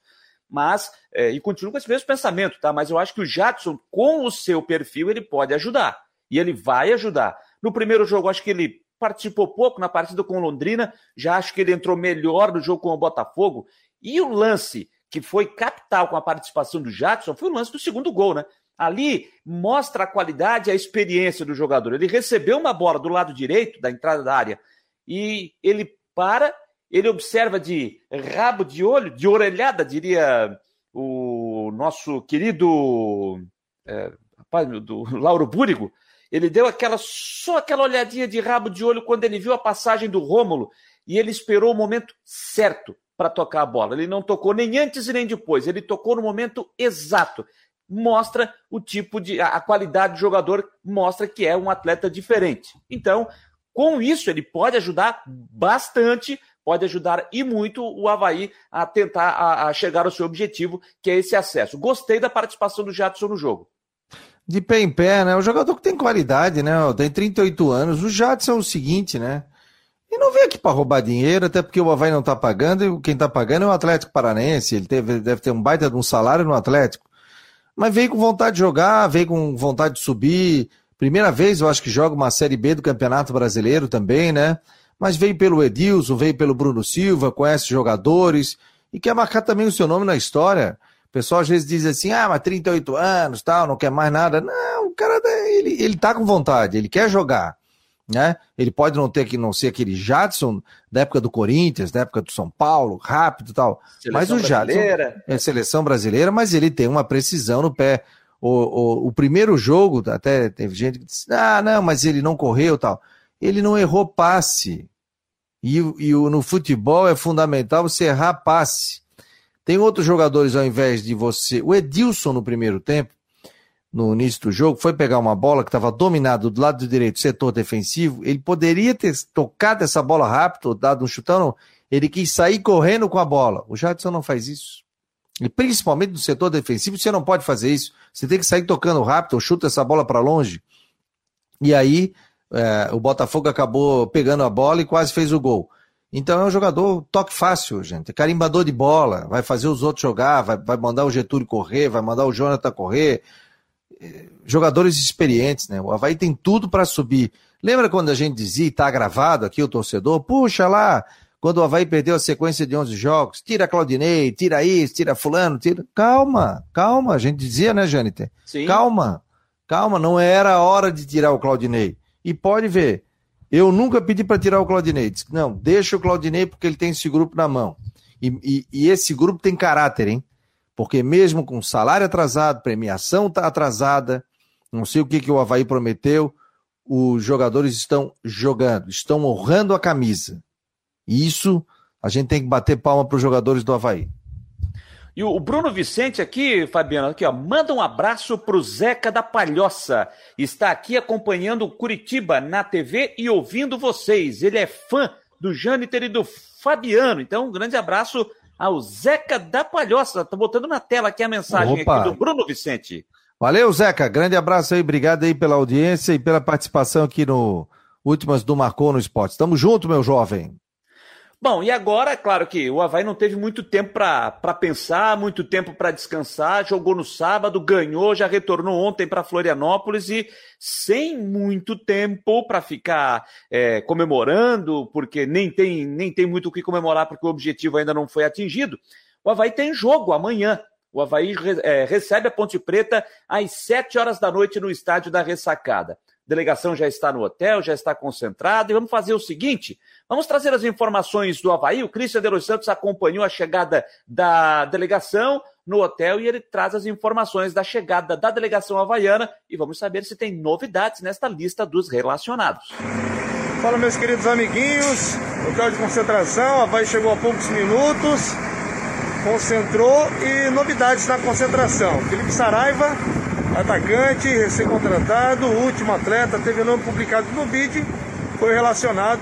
Mas, 0.48 0.92
é, 1.12 1.30
e 1.30 1.40
continuo 1.40 1.72
com 1.72 1.78
esse 1.78 1.88
mesmo 1.88 2.06
pensamento, 2.06 2.60
tá? 2.60 2.72
Mas 2.72 2.90
eu 2.90 2.98
acho 2.98 3.14
que 3.14 3.20
o 3.20 3.26
Jadson, 3.26 3.78
com 3.90 4.24
o 4.24 4.30
seu 4.30 4.62
perfil, 4.62 5.10
ele 5.10 5.20
pode 5.20 5.52
ajudar. 5.54 6.05
E 6.30 6.38
ele 6.38 6.52
vai 6.52 6.92
ajudar. 6.92 7.36
No 7.62 7.72
primeiro 7.72 8.04
jogo, 8.04 8.28
acho 8.28 8.42
que 8.42 8.50
ele 8.50 8.80
participou 8.98 9.48
pouco 9.48 9.80
na 9.80 9.88
partida 9.88 10.24
com 10.24 10.40
Londrina, 10.40 10.92
já 11.16 11.36
acho 11.36 11.52
que 11.52 11.60
ele 11.60 11.72
entrou 11.72 11.96
melhor 11.96 12.52
no 12.52 12.60
jogo 12.60 12.80
com 12.80 12.90
o 12.90 12.96
Botafogo. 12.96 13.66
E 14.02 14.20
o 14.20 14.28
lance 14.28 14.88
que 15.10 15.20
foi 15.20 15.46
capital 15.46 16.08
com 16.08 16.16
a 16.16 16.22
participação 16.22 16.82
do 16.82 16.90
Jadson 16.90 17.34
foi 17.34 17.48
o 17.48 17.52
lance 17.52 17.72
do 17.72 17.78
segundo 17.78 18.12
gol, 18.12 18.34
né? 18.34 18.44
Ali 18.76 19.28
mostra 19.44 20.04
a 20.04 20.06
qualidade 20.06 20.68
e 20.68 20.72
a 20.72 20.74
experiência 20.74 21.44
do 21.44 21.54
jogador. 21.54 21.94
Ele 21.94 22.06
recebeu 22.06 22.58
uma 22.58 22.72
bola 22.72 22.98
do 22.98 23.08
lado 23.08 23.32
direito 23.32 23.80
da 23.80 23.90
entrada 23.90 24.22
da 24.22 24.34
área 24.34 24.60
e 25.06 25.52
ele 25.62 25.90
para, 26.14 26.54
ele 26.90 27.08
observa 27.08 27.58
de 27.58 28.00
rabo 28.34 28.64
de 28.64 28.84
olho, 28.84 29.14
de 29.14 29.26
orelhada, 29.26 29.84
diria 29.84 30.58
o 30.92 31.70
nosso 31.72 32.22
querido 32.22 33.40
é, 33.86 34.12
rapaz, 34.38 34.68
do 34.82 35.04
Lauro 35.16 35.46
Búrigo. 35.46 35.92
Ele 36.36 36.50
deu 36.50 36.66
aquela 36.66 36.98
só 36.98 37.58
aquela 37.58 37.84
olhadinha 37.84 38.28
de 38.28 38.40
rabo 38.40 38.68
de 38.68 38.84
olho 38.84 39.02
quando 39.02 39.24
ele 39.24 39.38
viu 39.38 39.52
a 39.52 39.58
passagem 39.58 40.08
do 40.08 40.18
Rômulo 40.18 40.70
e 41.06 41.18
ele 41.18 41.30
esperou 41.30 41.72
o 41.72 41.76
momento 41.76 42.14
certo 42.24 42.94
para 43.16 43.30
tocar 43.30 43.62
a 43.62 43.66
bola. 43.66 43.94
Ele 43.94 44.06
não 44.06 44.20
tocou 44.20 44.52
nem 44.52 44.78
antes 44.78 45.08
e 45.08 45.12
nem 45.12 45.26
depois, 45.26 45.66
ele 45.66 45.80
tocou 45.80 46.14
no 46.14 46.22
momento 46.22 46.68
exato 46.78 47.44
mostra 47.88 48.52
o 48.68 48.80
tipo 48.80 49.20
de. 49.20 49.40
a 49.40 49.60
qualidade 49.60 50.14
do 50.14 50.18
jogador 50.18 50.68
mostra 50.84 51.28
que 51.28 51.46
é 51.46 51.56
um 51.56 51.70
atleta 51.70 52.10
diferente. 52.10 52.68
Então, 52.90 53.28
com 53.72 54.02
isso, 54.02 54.28
ele 54.28 54.42
pode 54.42 54.76
ajudar 54.76 55.22
bastante, 55.26 56.40
pode 56.64 56.84
ajudar 56.84 57.28
e 57.32 57.44
muito 57.44 57.84
o 57.84 58.08
Havaí 58.08 58.50
a 58.70 58.84
tentar 58.84 59.30
a, 59.30 59.68
a 59.68 59.72
chegar 59.72 60.04
ao 60.04 60.10
seu 60.10 60.26
objetivo, 60.26 60.80
que 61.00 61.10
é 61.10 61.16
esse 61.16 61.36
acesso. 61.36 61.78
Gostei 61.78 62.18
da 62.18 62.28
participação 62.28 62.84
do 62.84 62.92
Jadson 62.92 63.28
no 63.28 63.36
jogo. 63.36 63.68
De 64.46 64.60
pé 64.60 64.80
em 64.80 64.90
pé, 64.90 65.24
né? 65.24 65.36
O 65.36 65.42
jogador 65.42 65.74
que 65.74 65.82
tem 65.82 65.96
qualidade, 65.96 66.62
né? 66.62 66.72
Tem 66.96 67.10
38 67.10 67.70
anos. 67.70 68.02
O 68.02 68.08
Jadson 68.08 68.52
é 68.52 68.54
o 68.54 68.62
seguinte, 68.62 69.18
né? 69.18 69.44
E 70.10 70.18
não 70.18 70.32
vem 70.32 70.44
aqui 70.44 70.56
para 70.56 70.70
roubar 70.70 71.00
dinheiro, 71.00 71.46
até 71.46 71.62
porque 71.62 71.80
o 71.80 71.90
Havaí 71.90 72.12
não 72.12 72.20
está 72.20 72.36
pagando, 72.36 72.84
e 72.84 73.00
quem 73.00 73.14
está 73.14 73.28
pagando 73.28 73.64
é 73.64 73.66
o 73.66 73.72
Atlético 73.72 74.12
Paranense. 74.12 74.76
Ele 74.76 74.86
teve, 74.86 75.20
deve 75.20 75.40
ter 75.40 75.50
um 75.50 75.60
baita 75.60 75.90
de 75.90 75.96
um 75.96 76.02
salário 76.02 76.44
no 76.44 76.54
Atlético 76.54 77.06
mas 77.76 77.94
veio 77.94 78.08
com 78.08 78.16
vontade 78.16 78.54
de 78.54 78.60
jogar, 78.60 79.06
veio 79.06 79.26
com 79.26 79.54
vontade 79.54 79.96
de 79.96 80.00
subir. 80.00 80.70
Primeira 80.96 81.30
vez, 81.30 81.60
eu 81.60 81.68
acho 81.68 81.82
que 81.82 81.90
joga 81.90 82.14
uma 82.14 82.30
Série 82.30 82.56
B 82.56 82.74
do 82.74 82.80
Campeonato 82.80 83.34
Brasileiro 83.34 83.86
também, 83.86 84.32
né? 84.32 84.58
Mas 84.98 85.14
veio 85.14 85.36
pelo 85.36 85.62
Edilson, 85.62 86.16
veio 86.16 86.34
pelo 86.34 86.54
Bruno 86.54 86.82
Silva, 86.82 87.30
conhece 87.30 87.68
jogadores 87.68 88.56
e 88.90 88.98
quer 88.98 89.14
marcar 89.14 89.42
também 89.42 89.66
o 89.66 89.72
seu 89.72 89.86
nome 89.86 90.06
na 90.06 90.16
história. 90.16 90.78
O 91.16 91.18
pessoal 91.18 91.40
às 91.40 91.48
vezes 91.48 91.66
diz 91.66 91.86
assim, 91.86 92.12
ah, 92.12 92.28
mas 92.28 92.40
38 92.40 92.94
anos, 92.94 93.42
tal, 93.42 93.66
não 93.66 93.76
quer 93.76 93.90
mais 93.90 94.12
nada. 94.12 94.40
Não, 94.40 94.88
o 94.88 94.94
cara, 94.94 95.20
ele, 95.48 95.82
ele 95.82 95.96
tá 95.96 96.14
com 96.14 96.24
vontade, 96.24 96.76
ele 96.76 96.88
quer 96.88 97.08
jogar 97.08 97.56
né? 98.08 98.36
Ele 98.56 98.70
pode 98.70 98.96
não 98.96 99.08
ter 99.08 99.24
que 99.24 99.36
não 99.36 99.52
ser 99.52 99.68
aquele 99.68 99.94
Jadson 99.94 100.62
da 100.90 101.00
época 101.00 101.20
do 101.20 101.30
Corinthians, 101.30 101.90
da 101.90 102.00
época 102.00 102.22
do 102.22 102.30
São 102.30 102.48
Paulo, 102.48 102.96
rápido 102.96 103.50
e 103.50 103.54
tal. 103.54 103.80
Seleção 104.00 104.12
mas 104.12 104.30
o 104.30 104.38
Jadson 104.38 104.78
é 105.26 105.38
seleção 105.38 105.82
brasileira, 105.82 106.30
mas 106.30 106.54
ele 106.54 106.70
tem 106.70 106.86
uma 106.86 107.02
precisão 107.02 107.62
no 107.62 107.74
pé. 107.74 108.04
O, 108.40 108.48
o, 108.48 109.08
o, 109.08 109.12
primeiro 109.12 109.56
jogo, 109.56 110.08
até 110.08 110.48
teve 110.48 110.74
gente 110.74 110.98
que 110.98 111.04
disse: 111.04 111.32
ah, 111.32 111.60
não, 111.62 111.82
mas 111.82 112.04
ele 112.04 112.22
não 112.22 112.36
correu 112.36 112.78
tal. 112.78 113.02
Ele 113.40 113.60
não 113.60 113.76
errou 113.76 114.06
passe. 114.06 114.88
E, 115.62 115.78
e 115.78 116.12
no 116.12 116.42
futebol 116.42 117.08
é 117.08 117.16
fundamental 117.16 117.82
você 117.82 118.04
errar 118.04 118.34
passe. 118.34 119.00
Tem 119.66 119.78
outros 119.78 120.06
jogadores 120.06 120.54
ao 120.54 120.64
invés 120.64 121.02
de 121.02 121.12
você. 121.12 121.60
O 121.60 121.74
Edilson 121.74 122.32
no 122.32 122.40
primeiro 122.40 122.78
tempo, 122.78 123.12
no 123.92 124.12
início 124.12 124.42
do 124.42 124.52
jogo, 124.52 124.78
foi 124.80 124.92
pegar 124.92 125.18
uma 125.18 125.34
bola 125.34 125.64
que 125.64 125.68
estava 125.68 125.90
dominada 125.90 126.48
do 126.48 126.60
lado 126.60 126.86
direito, 126.86 127.18
setor 127.18 127.50
defensivo, 127.50 128.24
ele 128.24 128.38
poderia 128.38 128.94
ter 128.94 129.12
tocado 129.34 129.82
essa 129.82 130.00
bola 130.00 130.28
rápido, 130.28 130.72
dado 130.72 131.04
um 131.04 131.08
chutão, 131.08 131.52
ele 131.90 132.08
quis 132.08 132.30
sair 132.30 132.60
correndo 132.60 133.08
com 133.08 133.18
a 133.18 133.24
bola. 133.24 133.64
O 133.68 133.76
Jadson 133.76 134.12
não 134.12 134.22
faz 134.22 134.46
isso. 134.46 134.84
E 135.40 135.48
principalmente 135.48 136.12
no 136.12 136.18
setor 136.18 136.48
defensivo, 136.48 136.96
você 136.96 137.10
não 137.10 137.24
pode 137.24 137.44
fazer 137.44 137.74
isso. 137.74 137.92
Você 138.12 138.28
tem 138.28 138.38
que 138.38 138.46
sair 138.46 138.62
tocando 138.62 139.02
rápido, 139.02 139.34
ou 139.34 139.40
chuta 139.40 139.66
essa 139.66 139.82
bola 139.82 140.06
para 140.06 140.20
longe. 140.20 140.62
E 141.60 141.74
aí, 141.74 142.14
é, 142.52 142.90
o 142.92 143.00
Botafogo 143.00 143.48
acabou 143.48 144.06
pegando 144.06 144.44
a 144.44 144.50
bola 144.50 144.80
e 144.80 144.84
quase 144.84 145.12
fez 145.12 145.32
o 145.32 145.40
gol. 145.40 145.68
Então 146.12 146.40
é 146.40 146.44
um 146.44 146.50
jogador 146.50 147.04
toque 147.10 147.32
fácil, 147.32 147.82
gente. 147.82 148.12
Carimbador 148.12 148.64
de 148.64 148.72
bola, 148.72 149.26
vai 149.28 149.42
fazer 149.42 149.68
os 149.68 149.82
outros 149.82 150.02
jogar, 150.02 150.42
vai, 150.42 150.56
vai 150.56 150.76
mandar 150.76 151.04
o 151.04 151.10
Getúlio 151.10 151.46
correr, 151.46 151.88
vai 151.88 152.00
mandar 152.00 152.24
o 152.24 152.32
Jonathan 152.32 152.70
correr, 152.70 153.22
jogadores 154.44 154.96
experientes, 154.96 155.68
né? 155.68 155.80
O 155.80 155.90
Havaí 155.90 156.14
tem 156.14 156.34
tudo 156.34 156.68
para 156.68 156.84
subir. 156.84 157.32
Lembra 157.62 157.88
quando 157.88 158.10
a 158.10 158.14
gente 158.14 158.36
dizia, 158.36 158.68
está 158.68 158.90
gravado 158.90 159.44
aqui 159.44 159.62
o 159.62 159.68
torcedor, 159.68 160.20
puxa 160.20 160.68
lá, 160.68 161.04
quando 161.40 161.58
o 161.58 161.62
Havaí 161.62 161.84
perdeu 161.84 162.14
a 162.14 162.18
sequência 162.18 162.66
de 162.66 162.76
11 162.76 162.94
jogos, 162.96 163.42
tira 163.42 163.66
Claudinei, 163.66 164.32
tira 164.32 164.62
isso, 164.62 164.94
tira 164.94 165.14
fulano, 165.14 165.58
tira... 165.58 165.84
Calma, 165.94 166.64
calma, 166.72 167.14
a 167.14 167.18
gente 167.18 167.36
dizia, 167.36 167.74
né, 167.74 167.86
Jâniter? 167.86 168.30
Calma, 168.66 169.22
calma, 169.66 169.98
não 169.98 170.20
era 170.20 170.54
a 170.54 170.62
hora 170.62 170.92
de 170.92 171.04
tirar 171.04 171.32
o 171.32 171.38
Claudinei. 171.38 171.96
E 172.24 172.34
pode 172.34 172.68
ver, 172.68 173.04
eu 173.50 173.70
nunca 173.70 174.00
pedi 174.00 174.24
para 174.24 174.38
tirar 174.38 174.60
o 174.60 174.66
Claudinei. 174.66 175.10
Disse, 175.10 175.32
não, 175.32 175.52
deixa 175.52 175.96
o 175.96 176.00
Claudinei 176.00 176.46
porque 176.46 176.66
ele 176.66 176.76
tem 176.76 176.90
esse 176.90 177.08
grupo 177.08 177.36
na 177.36 177.46
mão. 177.46 177.76
E, 178.20 178.28
e, 178.42 178.66
e 178.72 178.88
esse 178.88 179.14
grupo 179.14 179.40
tem 179.40 179.54
caráter, 179.54 180.08
hein? 180.08 180.24
Porque 180.74 181.02
mesmo 181.02 181.44
com 181.44 181.62
salário 181.62 182.06
atrasado, 182.06 182.62
premiação 182.62 183.28
está 183.28 183.46
atrasada, 183.46 184.24
não 184.72 184.84
sei 184.84 185.00
o 185.00 185.06
que, 185.06 185.20
que 185.20 185.30
o 185.30 185.38
Havaí 185.38 185.64
prometeu, 185.64 186.34
os 186.84 187.24
jogadores 187.24 187.74
estão 187.74 188.12
jogando, 188.24 188.88
estão 188.88 189.24
honrando 189.24 189.74
a 189.74 189.80
camisa. 189.80 190.42
E 191.06 191.26
isso 191.26 191.64
a 192.02 192.08
gente 192.08 192.28
tem 192.28 192.42
que 192.42 192.48
bater 192.48 192.76
palma 192.76 193.06
para 193.06 193.16
os 193.16 193.22
jogadores 193.22 193.64
do 193.64 193.72
Havaí. 193.72 194.08
E 195.16 195.24
o 195.24 195.40
Bruno 195.40 195.72
Vicente 195.72 196.20
aqui, 196.20 196.66
Fabiano, 196.66 197.08
aqui, 197.08 197.24
ó, 197.24 197.32
manda 197.32 197.72
um 197.72 197.80
abraço 197.80 198.36
pro 198.36 198.62
Zeca 198.62 199.10
da 199.10 199.22
Palhoça. 199.22 200.06
Está 200.36 200.70
aqui 200.70 200.94
acompanhando 200.94 201.62
o 201.62 201.70
Curitiba 201.70 202.38
na 202.38 202.62
TV 202.62 203.14
e 203.16 203.30
ouvindo 203.30 203.78
vocês. 203.78 204.42
Ele 204.42 204.58
é 204.58 204.66
fã 204.66 205.10
do 205.40 205.54
Jâniter 205.54 206.02
e 206.02 206.10
do 206.10 206.22
Fabiano. 206.22 207.22
Então, 207.22 207.48
um 207.48 207.50
grande 207.50 207.76
abraço 207.78 208.30
ao 208.58 208.78
Zeca 208.78 209.38
da 209.38 209.64
Palhoça. 209.64 210.22
Tá 210.22 210.36
botando 210.36 210.68
na 210.68 210.80
tela 210.80 211.08
aqui 211.08 211.22
a 211.22 211.28
mensagem 211.28 211.80
aqui 211.80 212.04
do 212.04 212.14
Bruno 212.14 212.44
Vicente. 212.44 213.06
Valeu, 213.40 213.72
Zeca. 213.72 214.08
Grande 214.08 214.36
abraço 214.36 214.74
aí, 214.74 214.82
obrigado 214.82 215.24
aí 215.24 215.34
pela 215.34 215.54
audiência 215.54 216.12
e 216.12 216.18
pela 216.18 216.42
participação 216.42 217.04
aqui 217.04 217.24
no 217.24 217.66
Últimas 218.04 218.44
do 218.44 218.54
Marcou 218.54 218.92
no 218.92 218.98
Esporte. 218.98 219.38
Tamo 219.38 219.56
junto, 219.56 219.88
meu 219.88 220.02
jovem. 220.02 220.54
Bom, 221.38 221.62
e 221.62 221.70
agora, 221.70 222.12
é 222.12 222.16
claro 222.16 222.46
que 222.46 222.70
o 222.70 222.80
Havaí 222.80 223.04
não 223.04 223.14
teve 223.14 223.36
muito 223.36 223.62
tempo 223.62 223.92
para 223.92 224.54
pensar, 224.54 225.18
muito 225.18 225.44
tempo 225.44 225.74
para 225.74 225.90
descansar, 225.90 226.66
jogou 226.66 226.94
no 226.94 227.04
sábado, 227.04 227.60
ganhou, 227.60 228.14
já 228.14 228.26
retornou 228.26 228.82
ontem 228.82 229.06
para 229.06 229.22
Florianópolis 229.22 230.08
e 230.08 230.26
sem 230.58 231.18
muito 231.18 231.76
tempo 231.76 232.46
para 232.46 232.62
ficar 232.62 233.26
é, 233.50 233.82
comemorando, 233.82 234.86
porque 234.86 235.26
nem 235.26 235.50
tem, 235.50 235.84
nem 235.84 236.10
tem 236.10 236.24
muito 236.24 236.48
o 236.48 236.52
que 236.52 236.62
comemorar, 236.62 237.06
porque 237.06 237.26
o 237.26 237.30
objetivo 237.30 237.76
ainda 237.76 237.92
não 237.92 238.08
foi 238.08 238.24
atingido. 238.24 238.78
O 239.22 239.30
Havaí 239.30 239.50
tem 239.50 239.74
jogo 239.74 240.14
amanhã. 240.14 240.58
O 240.90 241.02
Havaí 241.02 241.34
é, 241.62 241.84
recebe 241.84 242.28
a 242.28 242.30
Ponte 242.30 242.58
Preta 242.58 243.04
às 243.28 243.52
sete 243.52 243.98
horas 243.98 244.18
da 244.18 244.32
noite 244.32 244.58
no 244.58 244.70
estádio 244.70 245.10
da 245.10 245.20
Ressacada 245.20 245.98
delegação 246.26 246.74
já 246.74 246.88
está 246.88 247.12
no 247.12 247.22
hotel, 247.22 247.62
já 247.62 247.72
está 247.72 247.94
concentrada. 247.94 248.70
E 248.70 248.74
vamos 248.74 248.90
fazer 248.90 249.14
o 249.14 249.20
seguinte: 249.20 249.78
vamos 250.08 250.26
trazer 250.26 250.52
as 250.52 250.64
informações 250.64 251.40
do 251.40 251.50
Havaí. 251.50 251.82
O 251.82 251.88
Cristian 251.88 252.20
de 252.20 252.28
Los 252.28 252.46
Santos 252.46 252.68
acompanhou 252.68 253.24
a 253.24 253.28
chegada 253.28 253.84
da 254.06 254.64
delegação 254.64 255.42
no 255.66 255.82
hotel 255.82 256.20
e 256.20 256.28
ele 256.28 256.40
traz 256.40 256.74
as 256.74 256.86
informações 256.86 257.52
da 257.52 257.64
chegada 257.64 258.16
da 258.16 258.30
delegação 258.30 258.78
havaiana 258.78 259.28
e 259.50 259.56
vamos 259.56 259.78
saber 259.78 260.04
se 260.04 260.14
tem 260.14 260.36
novidades 260.36 261.00
nesta 261.00 261.28
lista 261.28 261.66
dos 261.66 261.90
relacionados. 261.90 262.68
Fala, 263.60 263.78
meus 263.78 263.96
queridos 263.96 264.26
amiguinhos. 264.26 265.14
Local 265.48 265.70
de 265.70 265.76
concentração, 265.76 266.62
Havaí 266.62 266.86
chegou 266.86 267.12
há 267.12 267.16
poucos 267.16 267.48
minutos, 267.48 268.32
concentrou 269.24 270.06
e 270.22 270.50
novidades 270.50 271.06
na 271.06 271.18
concentração. 271.18 272.00
Felipe 272.08 272.32
Saraiva 272.32 272.96
atacante, 273.56 274.28
recém-contratado, 274.28 275.46
último 275.46 275.92
atleta, 275.94 276.38
teve 276.38 276.60
o 276.60 276.64
nome 276.64 276.82
publicado 276.82 277.26
no 277.32 277.46
BID, 277.46 277.82
foi 278.38 278.52
relacionado, 278.52 279.20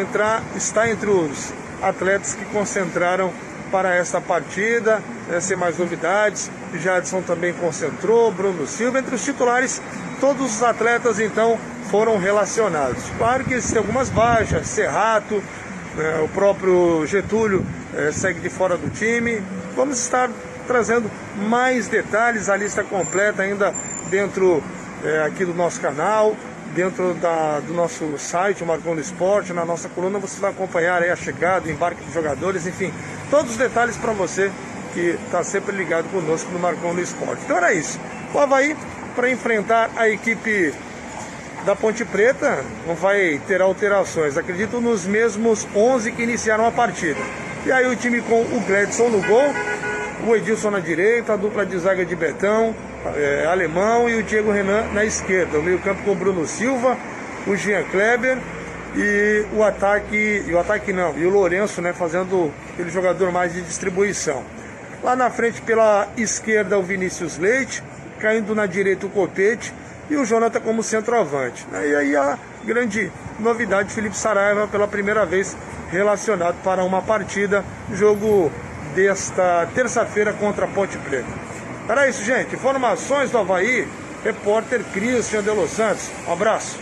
entrar, 0.00 0.42
está 0.54 0.88
entre 0.90 1.10
os 1.10 1.52
atletas 1.82 2.34
que 2.34 2.44
concentraram 2.46 3.32
para 3.70 3.94
essa 3.94 4.20
partida, 4.20 5.02
né, 5.28 5.40
sem 5.40 5.56
mais 5.56 5.78
novidades. 5.78 6.50
Jadson 6.74 7.22
também 7.22 7.52
concentrou, 7.54 8.30
Bruno 8.30 8.66
Silva, 8.66 8.98
entre 8.98 9.14
os 9.14 9.24
titulares, 9.24 9.80
todos 10.20 10.56
os 10.56 10.62
atletas 10.62 11.20
então 11.20 11.58
foram 11.90 12.18
relacionados. 12.18 13.02
Claro 13.18 13.44
que 13.44 13.54
existem 13.54 13.78
algumas 13.78 14.08
baixas, 14.08 14.66
Serrato, 14.66 15.42
né, 15.94 16.20
o 16.22 16.28
próprio 16.28 17.06
Getúlio 17.06 17.64
é, 17.94 18.12
segue 18.12 18.40
de 18.40 18.48
fora 18.48 18.76
do 18.76 18.90
time. 18.90 19.42
Vamos 19.74 19.98
estar 19.98 20.30
trazendo 20.66 21.10
mais 21.36 21.86
detalhes, 21.88 22.48
a 22.48 22.56
lista 22.56 22.82
completa 22.82 23.42
ainda 23.42 23.72
dentro 24.10 24.62
é, 25.04 25.22
aqui 25.22 25.44
do 25.44 25.54
nosso 25.54 25.80
canal, 25.80 26.36
dentro 26.76 27.14
da, 27.14 27.58
do 27.60 27.72
nosso 27.72 28.18
site, 28.18 28.62
o 28.62 28.66
Marcão 28.66 28.94
do 28.94 29.00
Esporte, 29.00 29.50
na 29.54 29.64
nossa 29.64 29.88
coluna 29.88 30.18
você 30.18 30.38
vai 30.38 30.50
acompanhar 30.50 31.02
a 31.02 31.16
chegada, 31.16 31.66
o 31.66 31.70
embarque 31.70 32.04
dos 32.04 32.12
jogadores, 32.12 32.66
enfim, 32.66 32.92
todos 33.30 33.52
os 33.52 33.56
detalhes 33.56 33.96
para 33.96 34.12
você 34.12 34.52
que 34.92 35.18
está 35.24 35.42
sempre 35.42 35.74
ligado 35.74 36.04
conosco 36.10 36.52
no 36.52 36.58
Marcão 36.58 36.94
do 36.94 37.00
Esporte. 37.00 37.42
Então 37.44 37.56
era 37.56 37.72
isso. 37.72 37.98
O 38.34 38.38
Havaí, 38.38 38.76
para 39.14 39.30
enfrentar 39.30 39.90
a 39.96 40.06
equipe 40.06 40.74
da 41.64 41.74
Ponte 41.74 42.04
Preta, 42.04 42.62
não 42.86 42.94
vai 42.94 43.40
ter 43.48 43.62
alterações. 43.62 44.36
Acredito 44.36 44.78
nos 44.78 45.06
mesmos 45.06 45.66
11 45.74 46.12
que 46.12 46.22
iniciaram 46.22 46.66
a 46.66 46.70
partida. 46.70 47.20
E 47.64 47.72
aí 47.72 47.86
o 47.86 47.96
time 47.96 48.20
com 48.20 48.42
o 48.42 48.60
Gledson 48.66 49.08
no 49.08 49.26
gol, 49.26 49.54
o 50.26 50.36
Edilson 50.36 50.70
na 50.70 50.80
direita, 50.80 51.32
a 51.32 51.36
dupla 51.36 51.64
de 51.64 51.78
zaga 51.78 52.04
de 52.04 52.14
Betão, 52.14 52.74
é, 53.14 53.46
Alemão 53.46 54.08
e 54.08 54.14
o 54.16 54.22
Diego 54.22 54.50
Renan 54.50 54.86
na 54.92 55.04
esquerda. 55.04 55.58
O 55.58 55.62
meio-campo 55.62 56.02
com 56.02 56.12
o 56.12 56.14
Bruno 56.14 56.46
Silva, 56.46 56.96
o 57.46 57.56
Jean 57.56 57.84
Kleber 57.84 58.38
e 58.94 59.44
o 59.52 59.62
ataque, 59.62 60.44
e 60.46 60.52
o 60.52 60.58
ataque 60.58 60.92
não, 60.92 61.16
e 61.18 61.26
o 61.26 61.30
Lourenço, 61.30 61.82
né, 61.82 61.92
fazendo 61.92 62.52
aquele 62.72 62.90
jogador 62.90 63.30
mais 63.30 63.52
de 63.52 63.60
distribuição. 63.60 64.42
Lá 65.02 65.14
na 65.14 65.30
frente 65.30 65.60
pela 65.60 66.08
esquerda 66.16 66.78
o 66.78 66.82
Vinícius 66.82 67.38
Leite, 67.38 67.82
caindo 68.18 68.54
na 68.54 68.66
direita 68.66 69.06
o 69.06 69.10
Copete 69.10 69.72
e 70.08 70.16
o 70.16 70.24
Jonathan 70.24 70.60
como 70.60 70.82
centroavante. 70.82 71.66
E 71.72 71.94
aí 71.94 72.16
a 72.16 72.38
grande 72.64 73.12
novidade, 73.38 73.92
Felipe 73.92 74.16
Saraiva 74.16 74.66
pela 74.66 74.88
primeira 74.88 75.26
vez 75.26 75.56
relacionado 75.90 76.56
para 76.62 76.82
uma 76.82 77.02
partida, 77.02 77.64
jogo 77.92 78.50
desta 78.94 79.68
terça-feira 79.74 80.32
contra 80.32 80.64
a 80.64 80.68
Ponte 80.68 80.96
Preta. 80.98 81.45
Era 81.88 82.08
isso, 82.08 82.24
gente. 82.24 82.54
Informações 82.54 83.30
do 83.30 83.38
Havaí, 83.38 83.86
repórter 84.24 84.84
Christian 84.92 85.42
de 85.42 85.50
Los 85.50 85.70
Santos. 85.70 86.10
Um 86.26 86.32
abraço. 86.32 86.78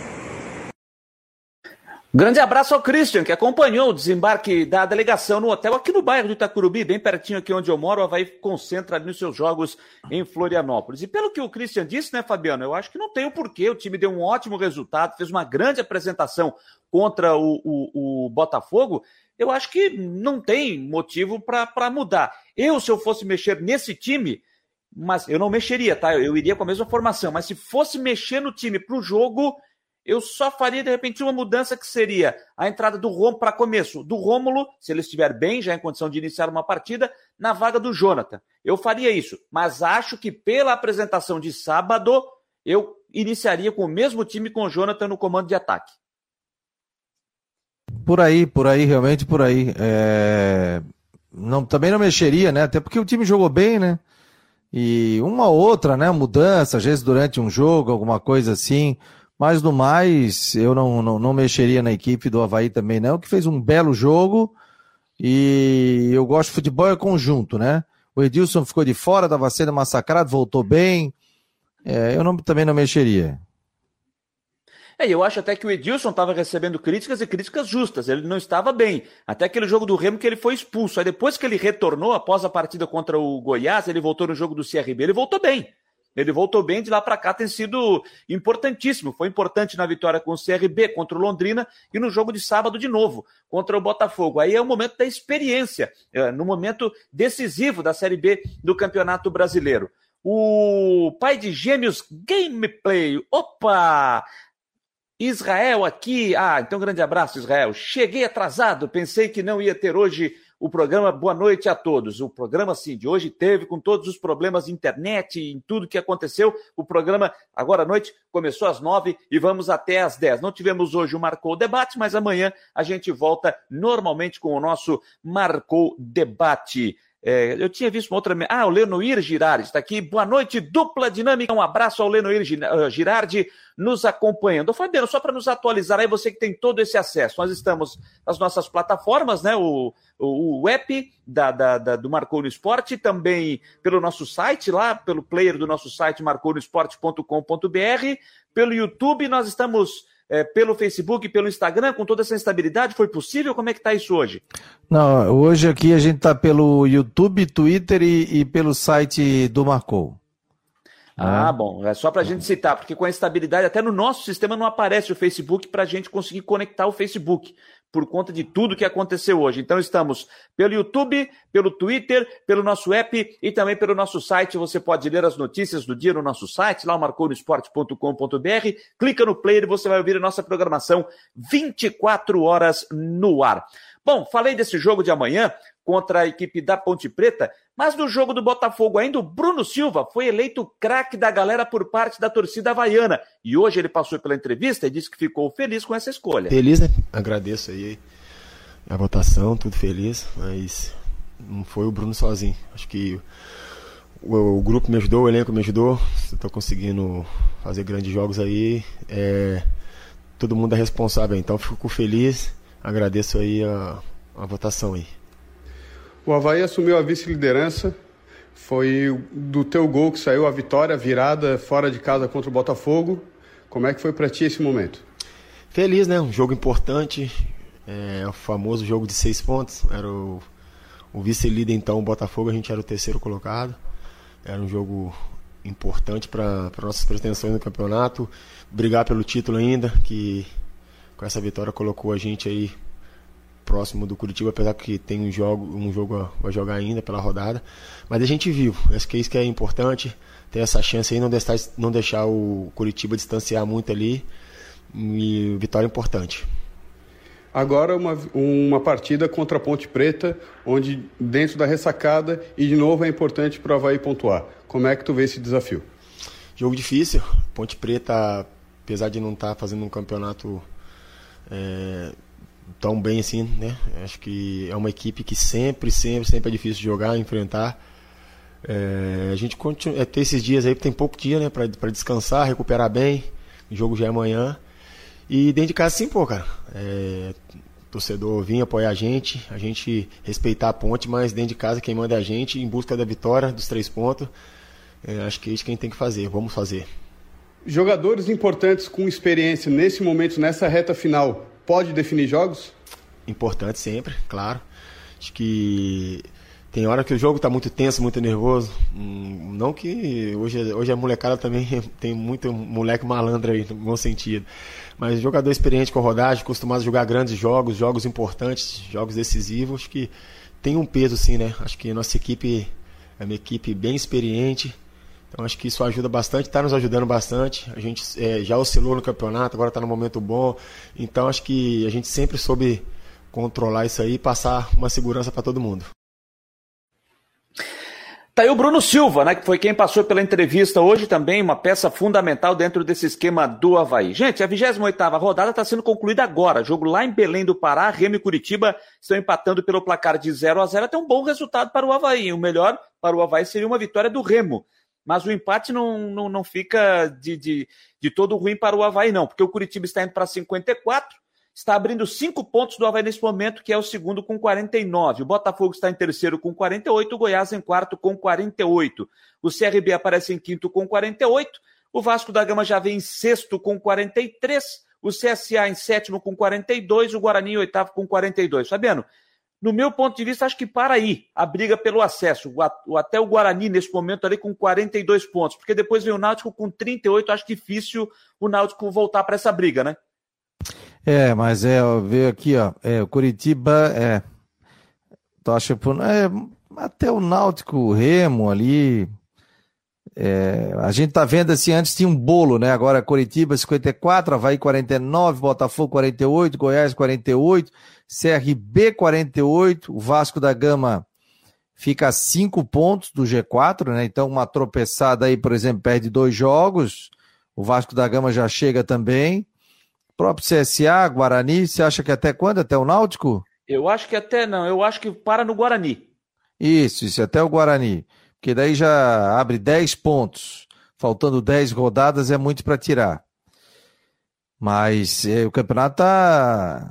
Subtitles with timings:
[2.11, 6.29] Grande abraço ao Christian, que acompanhou o desembarque da delegação no hotel aqui no bairro
[6.29, 8.01] do Itacurubi, bem pertinho aqui onde eu moro.
[8.01, 9.77] O Havaí concentra ali nos seus jogos
[10.09, 11.01] em Florianópolis.
[11.01, 13.69] E pelo que o Christian disse, né, Fabiano, eu acho que não tem o porquê.
[13.69, 16.55] O time deu um ótimo resultado, fez uma grande apresentação
[16.89, 19.03] contra o, o, o Botafogo
[19.37, 22.31] eu acho que não tem motivo para mudar.
[22.55, 24.41] Eu, se eu fosse mexer nesse time,
[24.95, 26.15] mas eu não mexeria, tá?
[26.15, 29.55] Eu iria com a mesma formação, mas se fosse mexer no time para o jogo,
[30.05, 34.03] eu só faria de repente uma mudança que seria a entrada do Romulo para começo
[34.03, 37.79] do Rômulo, se ele estiver bem, já em condição de iniciar uma partida, na vaga
[37.79, 38.39] do Jonathan.
[38.63, 42.23] Eu faria isso, mas acho que pela apresentação de sábado,
[42.63, 45.91] eu iniciaria com o mesmo time com o Jonathan no comando de ataque.
[48.05, 49.73] Por aí, por aí, realmente por aí.
[49.79, 50.81] É...
[51.31, 52.61] Não, também não mexeria, né?
[52.63, 53.99] Até porque o time jogou bem, né?
[54.77, 56.11] E uma outra, né?
[56.11, 58.97] Mudança, às vezes durante um jogo, alguma coisa assim.
[59.39, 63.29] Mas no mais, eu não, não, não mexeria na equipe do Havaí também, não, que
[63.29, 64.53] fez um belo jogo.
[65.17, 67.85] E eu gosto de futebol é conjunto, né?
[68.13, 71.13] O Edilson ficou de fora, estava sendo massacrado, voltou bem.
[71.85, 73.39] É, eu não, também não mexeria.
[74.97, 78.07] É, eu acho até que o Edilson estava recebendo críticas e críticas justas.
[78.07, 79.03] Ele não estava bem.
[79.27, 80.99] Até aquele jogo do Remo que ele foi expulso.
[80.99, 84.55] Aí depois que ele retornou, após a partida contra o Goiás, ele voltou no jogo
[84.55, 85.73] do CRB, ele voltou bem.
[86.15, 89.11] Ele voltou bem de lá para cá, tem sido importantíssimo.
[89.11, 92.79] Foi importante na vitória com o CRB contra o Londrina e no jogo de sábado
[92.79, 94.39] de novo contra o Botafogo.
[94.39, 99.29] Aí é o momento da experiência, é, no momento decisivo da Série B do Campeonato
[99.29, 99.89] Brasileiro.
[100.23, 103.19] O pai de gêmeos Gameplay.
[103.29, 104.25] Opa!
[105.19, 106.35] Israel aqui.
[106.35, 107.73] Ah, então grande abraço, Israel.
[107.73, 111.11] Cheguei atrasado, pensei que não ia ter hoje o programa.
[111.11, 112.19] Boa noite a todos.
[112.19, 115.87] O programa, sim, de hoje teve, com todos os problemas de internet e em tudo
[115.87, 116.53] que aconteceu.
[116.75, 120.41] O programa, agora à noite, começou às nove e vamos até às dez.
[120.41, 125.01] Não tivemos hoje o Marcou Debate, mas amanhã a gente volta normalmente com o nosso
[125.23, 126.97] Marcou Debate.
[127.27, 128.37] É, eu tinha visto uma outra.
[128.47, 129.99] Ah, o Lenoir Girardi está aqui.
[129.99, 131.51] Boa noite, dupla dinâmica.
[131.51, 134.71] Um abraço ao Lenoir eh, Girardi nos acompanhando.
[134.75, 137.41] Fabiano, só para nos atualizar aí, você que tem todo esse acesso.
[137.41, 139.55] Nós estamos nas nossas plataformas, né?
[139.55, 144.69] O, o, o app da, da, da, do Marcou no Esporte, também pelo nosso site,
[144.69, 148.19] lá, pelo player do nosso site, marconosport.com.br.
[148.53, 152.95] Pelo YouTube, nós estamos é, pelo Facebook, pelo Instagram, com toda essa instabilidade?
[152.95, 153.53] Foi possível?
[153.53, 154.41] Como é que está isso hoje?
[154.89, 160.17] Não, hoje aqui a gente está pelo YouTube, Twitter e, e pelo site do Marcou.
[161.17, 164.25] Ah, bom, é só para a gente citar, porque com a estabilidade, até no nosso
[164.25, 167.55] sistema não aparece o Facebook para a gente conseguir conectar o Facebook,
[167.95, 169.61] por conta de tudo que aconteceu hoje.
[169.61, 170.27] Então estamos
[170.57, 174.57] pelo YouTube, pelo Twitter, pelo nosso app e também pelo nosso site.
[174.57, 178.77] Você pode ler as notícias do dia no nosso site, lá marconosport.com.br.
[178.99, 183.65] Clica no player e você vai ouvir a nossa programação 24 horas no ar.
[184.05, 185.51] Bom, falei desse jogo de amanhã
[185.83, 190.07] contra a equipe da Ponte Preta, mas no jogo do Botafogo ainda, o Bruno Silva
[190.13, 193.19] foi eleito craque da galera por parte da torcida havaiana.
[193.43, 196.49] E hoje ele passou pela entrevista e disse que ficou feliz com essa escolha.
[196.49, 196.89] Feliz, né?
[197.11, 197.97] Agradeço aí
[198.87, 200.93] a votação, tudo feliz, mas
[201.39, 202.55] não foi o Bruno sozinho.
[202.75, 203.19] Acho que
[204.21, 205.99] o, o grupo me ajudou, o elenco me ajudou.
[206.31, 207.25] Estou conseguindo
[207.63, 208.83] fazer grandes jogos aí.
[209.09, 209.63] É,
[210.37, 212.53] todo mundo é responsável, então fico feliz.
[212.85, 213.97] Agradeço aí a,
[214.37, 215.07] a votação aí.
[216.23, 217.95] O Havaí assumiu a vice-liderança.
[218.53, 223.23] Foi do teu gol que saiu a vitória, virada fora de casa contra o Botafogo.
[223.71, 225.03] Como é que foi para ti esse momento?
[225.71, 226.21] Feliz, né?
[226.21, 227.31] Um jogo importante.
[227.87, 229.83] É, o famoso jogo de seis pontos.
[229.89, 230.39] Era o,
[231.11, 232.51] o vice-líder, então, o Botafogo.
[232.51, 233.73] A gente era o terceiro colocado.
[234.45, 235.11] Era um jogo
[235.63, 238.29] importante para nossas pretensões no campeonato.
[238.69, 240.45] Brigar pelo título ainda, que
[241.17, 242.71] com essa vitória colocou a gente aí
[243.65, 247.63] próximo do Curitiba, apesar que tem um jogo, um jogo a jogar ainda pela rodada.
[248.07, 250.15] Mas a gente viu, acho que é isso que é importante,
[250.51, 254.23] ter essa chance aí, não deixar, não deixar o Curitiba distanciar muito ali.
[254.93, 256.47] E vitória importante.
[257.53, 263.03] Agora uma, uma partida contra a Ponte Preta, onde dentro da ressacada, e de novo
[263.03, 264.45] é importante para o Havaí pontuar.
[264.67, 265.81] Como é que tu vê esse desafio?
[266.55, 267.21] Jogo difícil.
[267.53, 268.45] Ponte Preta,
[268.83, 270.61] apesar de não estar tá fazendo um campeonato
[271.51, 272.11] é,
[272.79, 273.77] tão bem assim, né?
[274.03, 277.79] Acho que é uma equipe que sempre, sempre, sempre é difícil de jogar, enfrentar.
[278.67, 281.49] É, a gente continua, é, ter esses dias aí, tem pouco dia, né?
[281.49, 283.23] Para descansar, recuperar bem.
[283.69, 284.57] O jogo já é amanhã.
[285.29, 286.45] E dentro de casa, sim, pô, cara.
[286.73, 287.33] É,
[287.91, 291.95] torcedor vir apoiar a gente, a gente respeitar a ponte, mas dentro de casa quem
[291.95, 294.27] manda é a gente, em busca da vitória, dos três pontos.
[295.07, 296.85] É, acho que é isso que a gente tem que fazer, vamos fazer.
[297.65, 302.71] Jogadores importantes com experiência nesse momento, nessa reta final, pode definir jogos?
[303.27, 304.61] Importante sempre, claro.
[305.19, 306.21] Acho que
[306.71, 308.71] tem hora que o jogo está muito tenso, muito nervoso.
[308.95, 311.65] Hum, não que hoje, hoje a molecada também
[311.99, 314.45] tem muito moleque malandro aí, no bom sentido.
[314.95, 319.89] Mas jogador experiente com rodagem, acostumado a jogar grandes jogos, jogos importantes, jogos decisivos, acho
[319.89, 320.07] que
[320.61, 321.55] tem um peso sim, né?
[321.61, 322.67] Acho que nossa equipe
[323.19, 324.71] é uma equipe bem experiente
[325.35, 327.69] então acho que isso ajuda bastante, está nos ajudando bastante.
[327.75, 330.55] A gente é, já oscilou no campeonato, agora está no momento bom.
[330.97, 332.81] Então acho que a gente sempre soube
[333.33, 335.83] controlar isso aí e passar uma segurança para todo mundo.
[338.33, 341.55] Tá aí o Bruno Silva, né, que foi quem passou pela entrevista hoje também, uma
[341.55, 344.13] peça fundamental dentro desse esquema do Havaí.
[344.13, 346.63] Gente, a 28ª rodada está sendo concluída agora.
[346.63, 350.61] Jogo lá em Belém do Pará, Remo e Curitiba estão empatando pelo placar de 0
[350.61, 352.31] a 0 até um bom resultado para o Havaí.
[352.31, 354.65] O melhor para o Havaí seria uma vitória do Remo
[355.05, 357.67] mas o empate não, não, não fica de, de,
[358.01, 361.15] de todo ruim para o Havaí, não, porque o Curitiba está indo para 54,
[361.53, 365.21] está abrindo cinco pontos do Havaí nesse momento, que é o segundo com 49.
[365.21, 369.07] O Botafogo está em terceiro com 48, o Goiás em quarto com 48.
[369.41, 371.61] O CRB aparece em quinto com 48,
[371.93, 376.35] o Vasco da Gama já vem em sexto com 43, o CSA em sétimo com
[376.35, 378.67] 42, o Guarani em oitavo com 42.
[378.67, 379.05] Fabiano,
[379.61, 382.53] no meu ponto de vista, acho que para aí a briga pelo acesso.
[382.97, 385.57] Até o Guarani, nesse momento, ali com 42 pontos.
[385.57, 387.31] Porque depois vem o Náutico com 38.
[387.31, 389.95] Acho difícil o Náutico voltar para essa briga, né?
[391.05, 392.73] É, mas é, ver aqui, ó.
[392.83, 394.21] É, o Curitiba é.
[395.43, 396.29] Tô achando, é,
[396.77, 399.07] até o Náutico, o Remo ali.
[400.15, 402.71] É, a gente tá vendo assim, antes tinha um bolo, né?
[402.71, 407.71] Agora Curitiba 54, Havaí 49, Botafogo 48, Goiás 48.
[408.07, 411.05] CRB 48, o Vasco da Gama
[411.75, 414.05] fica a cinco pontos do G4, né?
[414.05, 417.09] Então, uma tropeçada aí, por exemplo, perde dois jogos.
[417.55, 419.45] O Vasco da Gama já chega também.
[420.09, 422.59] O próprio CSA, Guarani, você acha que até quando?
[422.59, 423.43] Até o Náutico?
[423.67, 426.07] Eu acho que até não, eu acho que para no Guarani.
[426.59, 428.05] Isso, isso, até o Guarani.
[428.39, 430.67] Porque daí já abre 10 pontos.
[430.97, 433.23] Faltando 10 rodadas é muito para tirar.
[434.59, 436.89] Mas é, o campeonato tá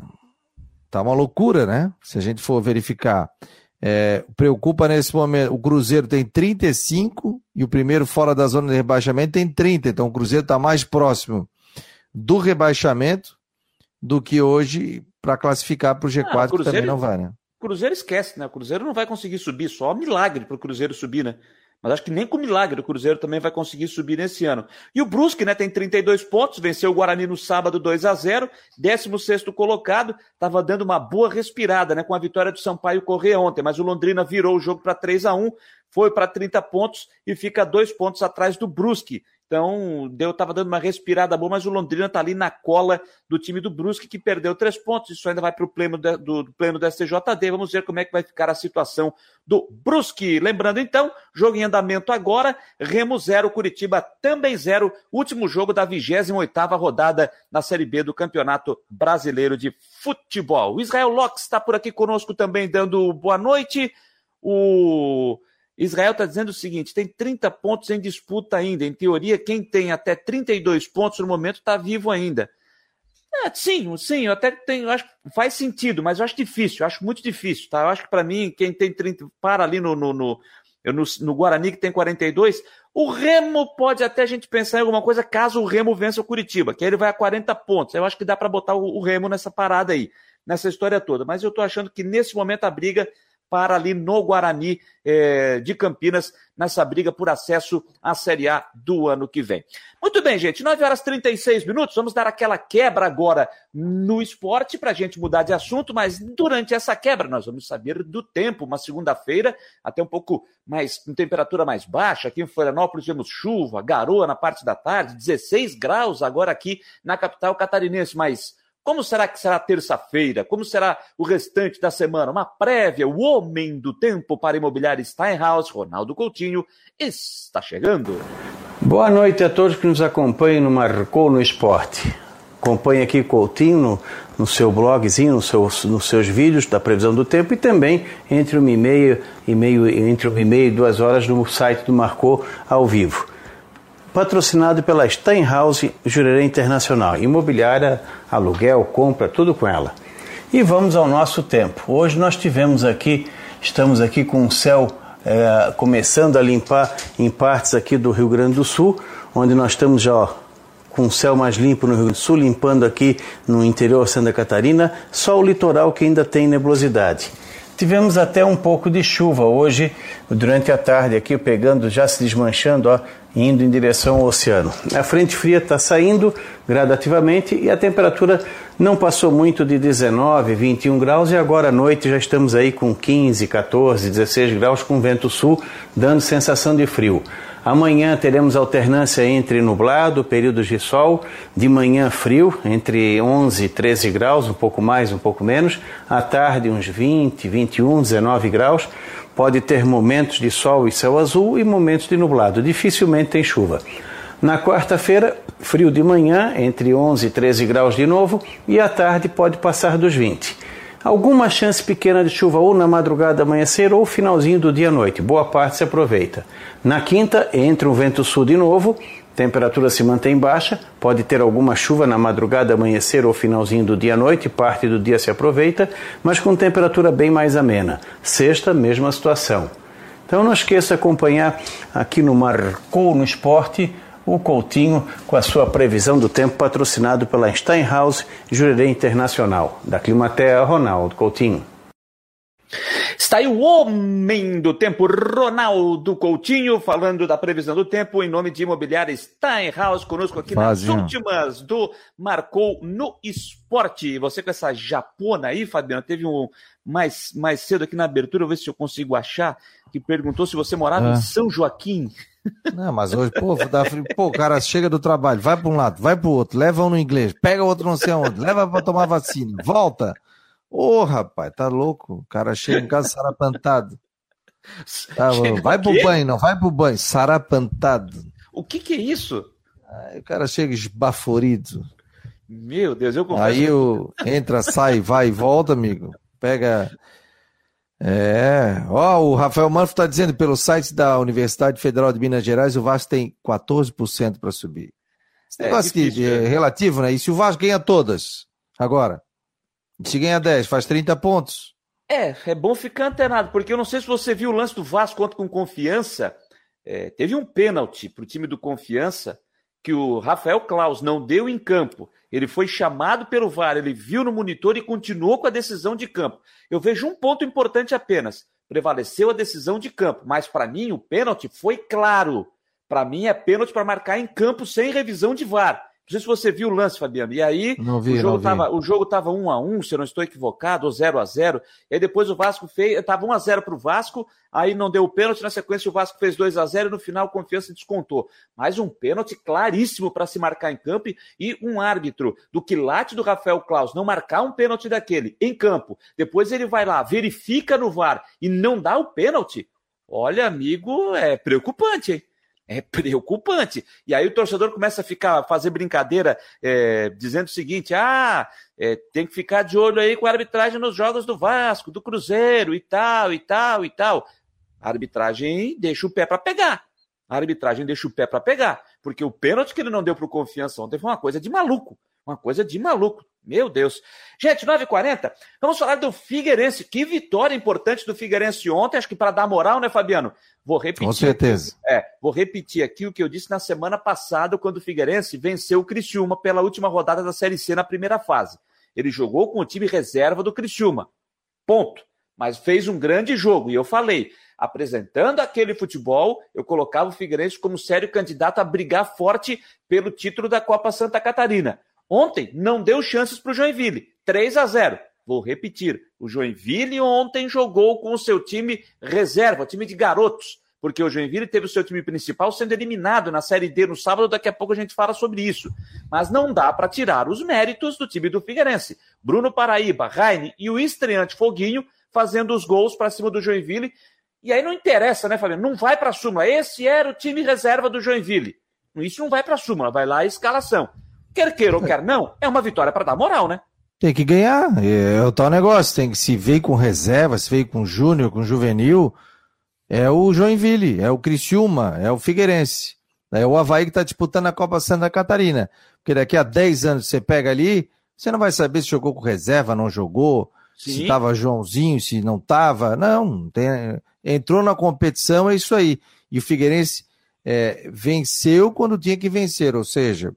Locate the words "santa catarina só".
164.12-165.37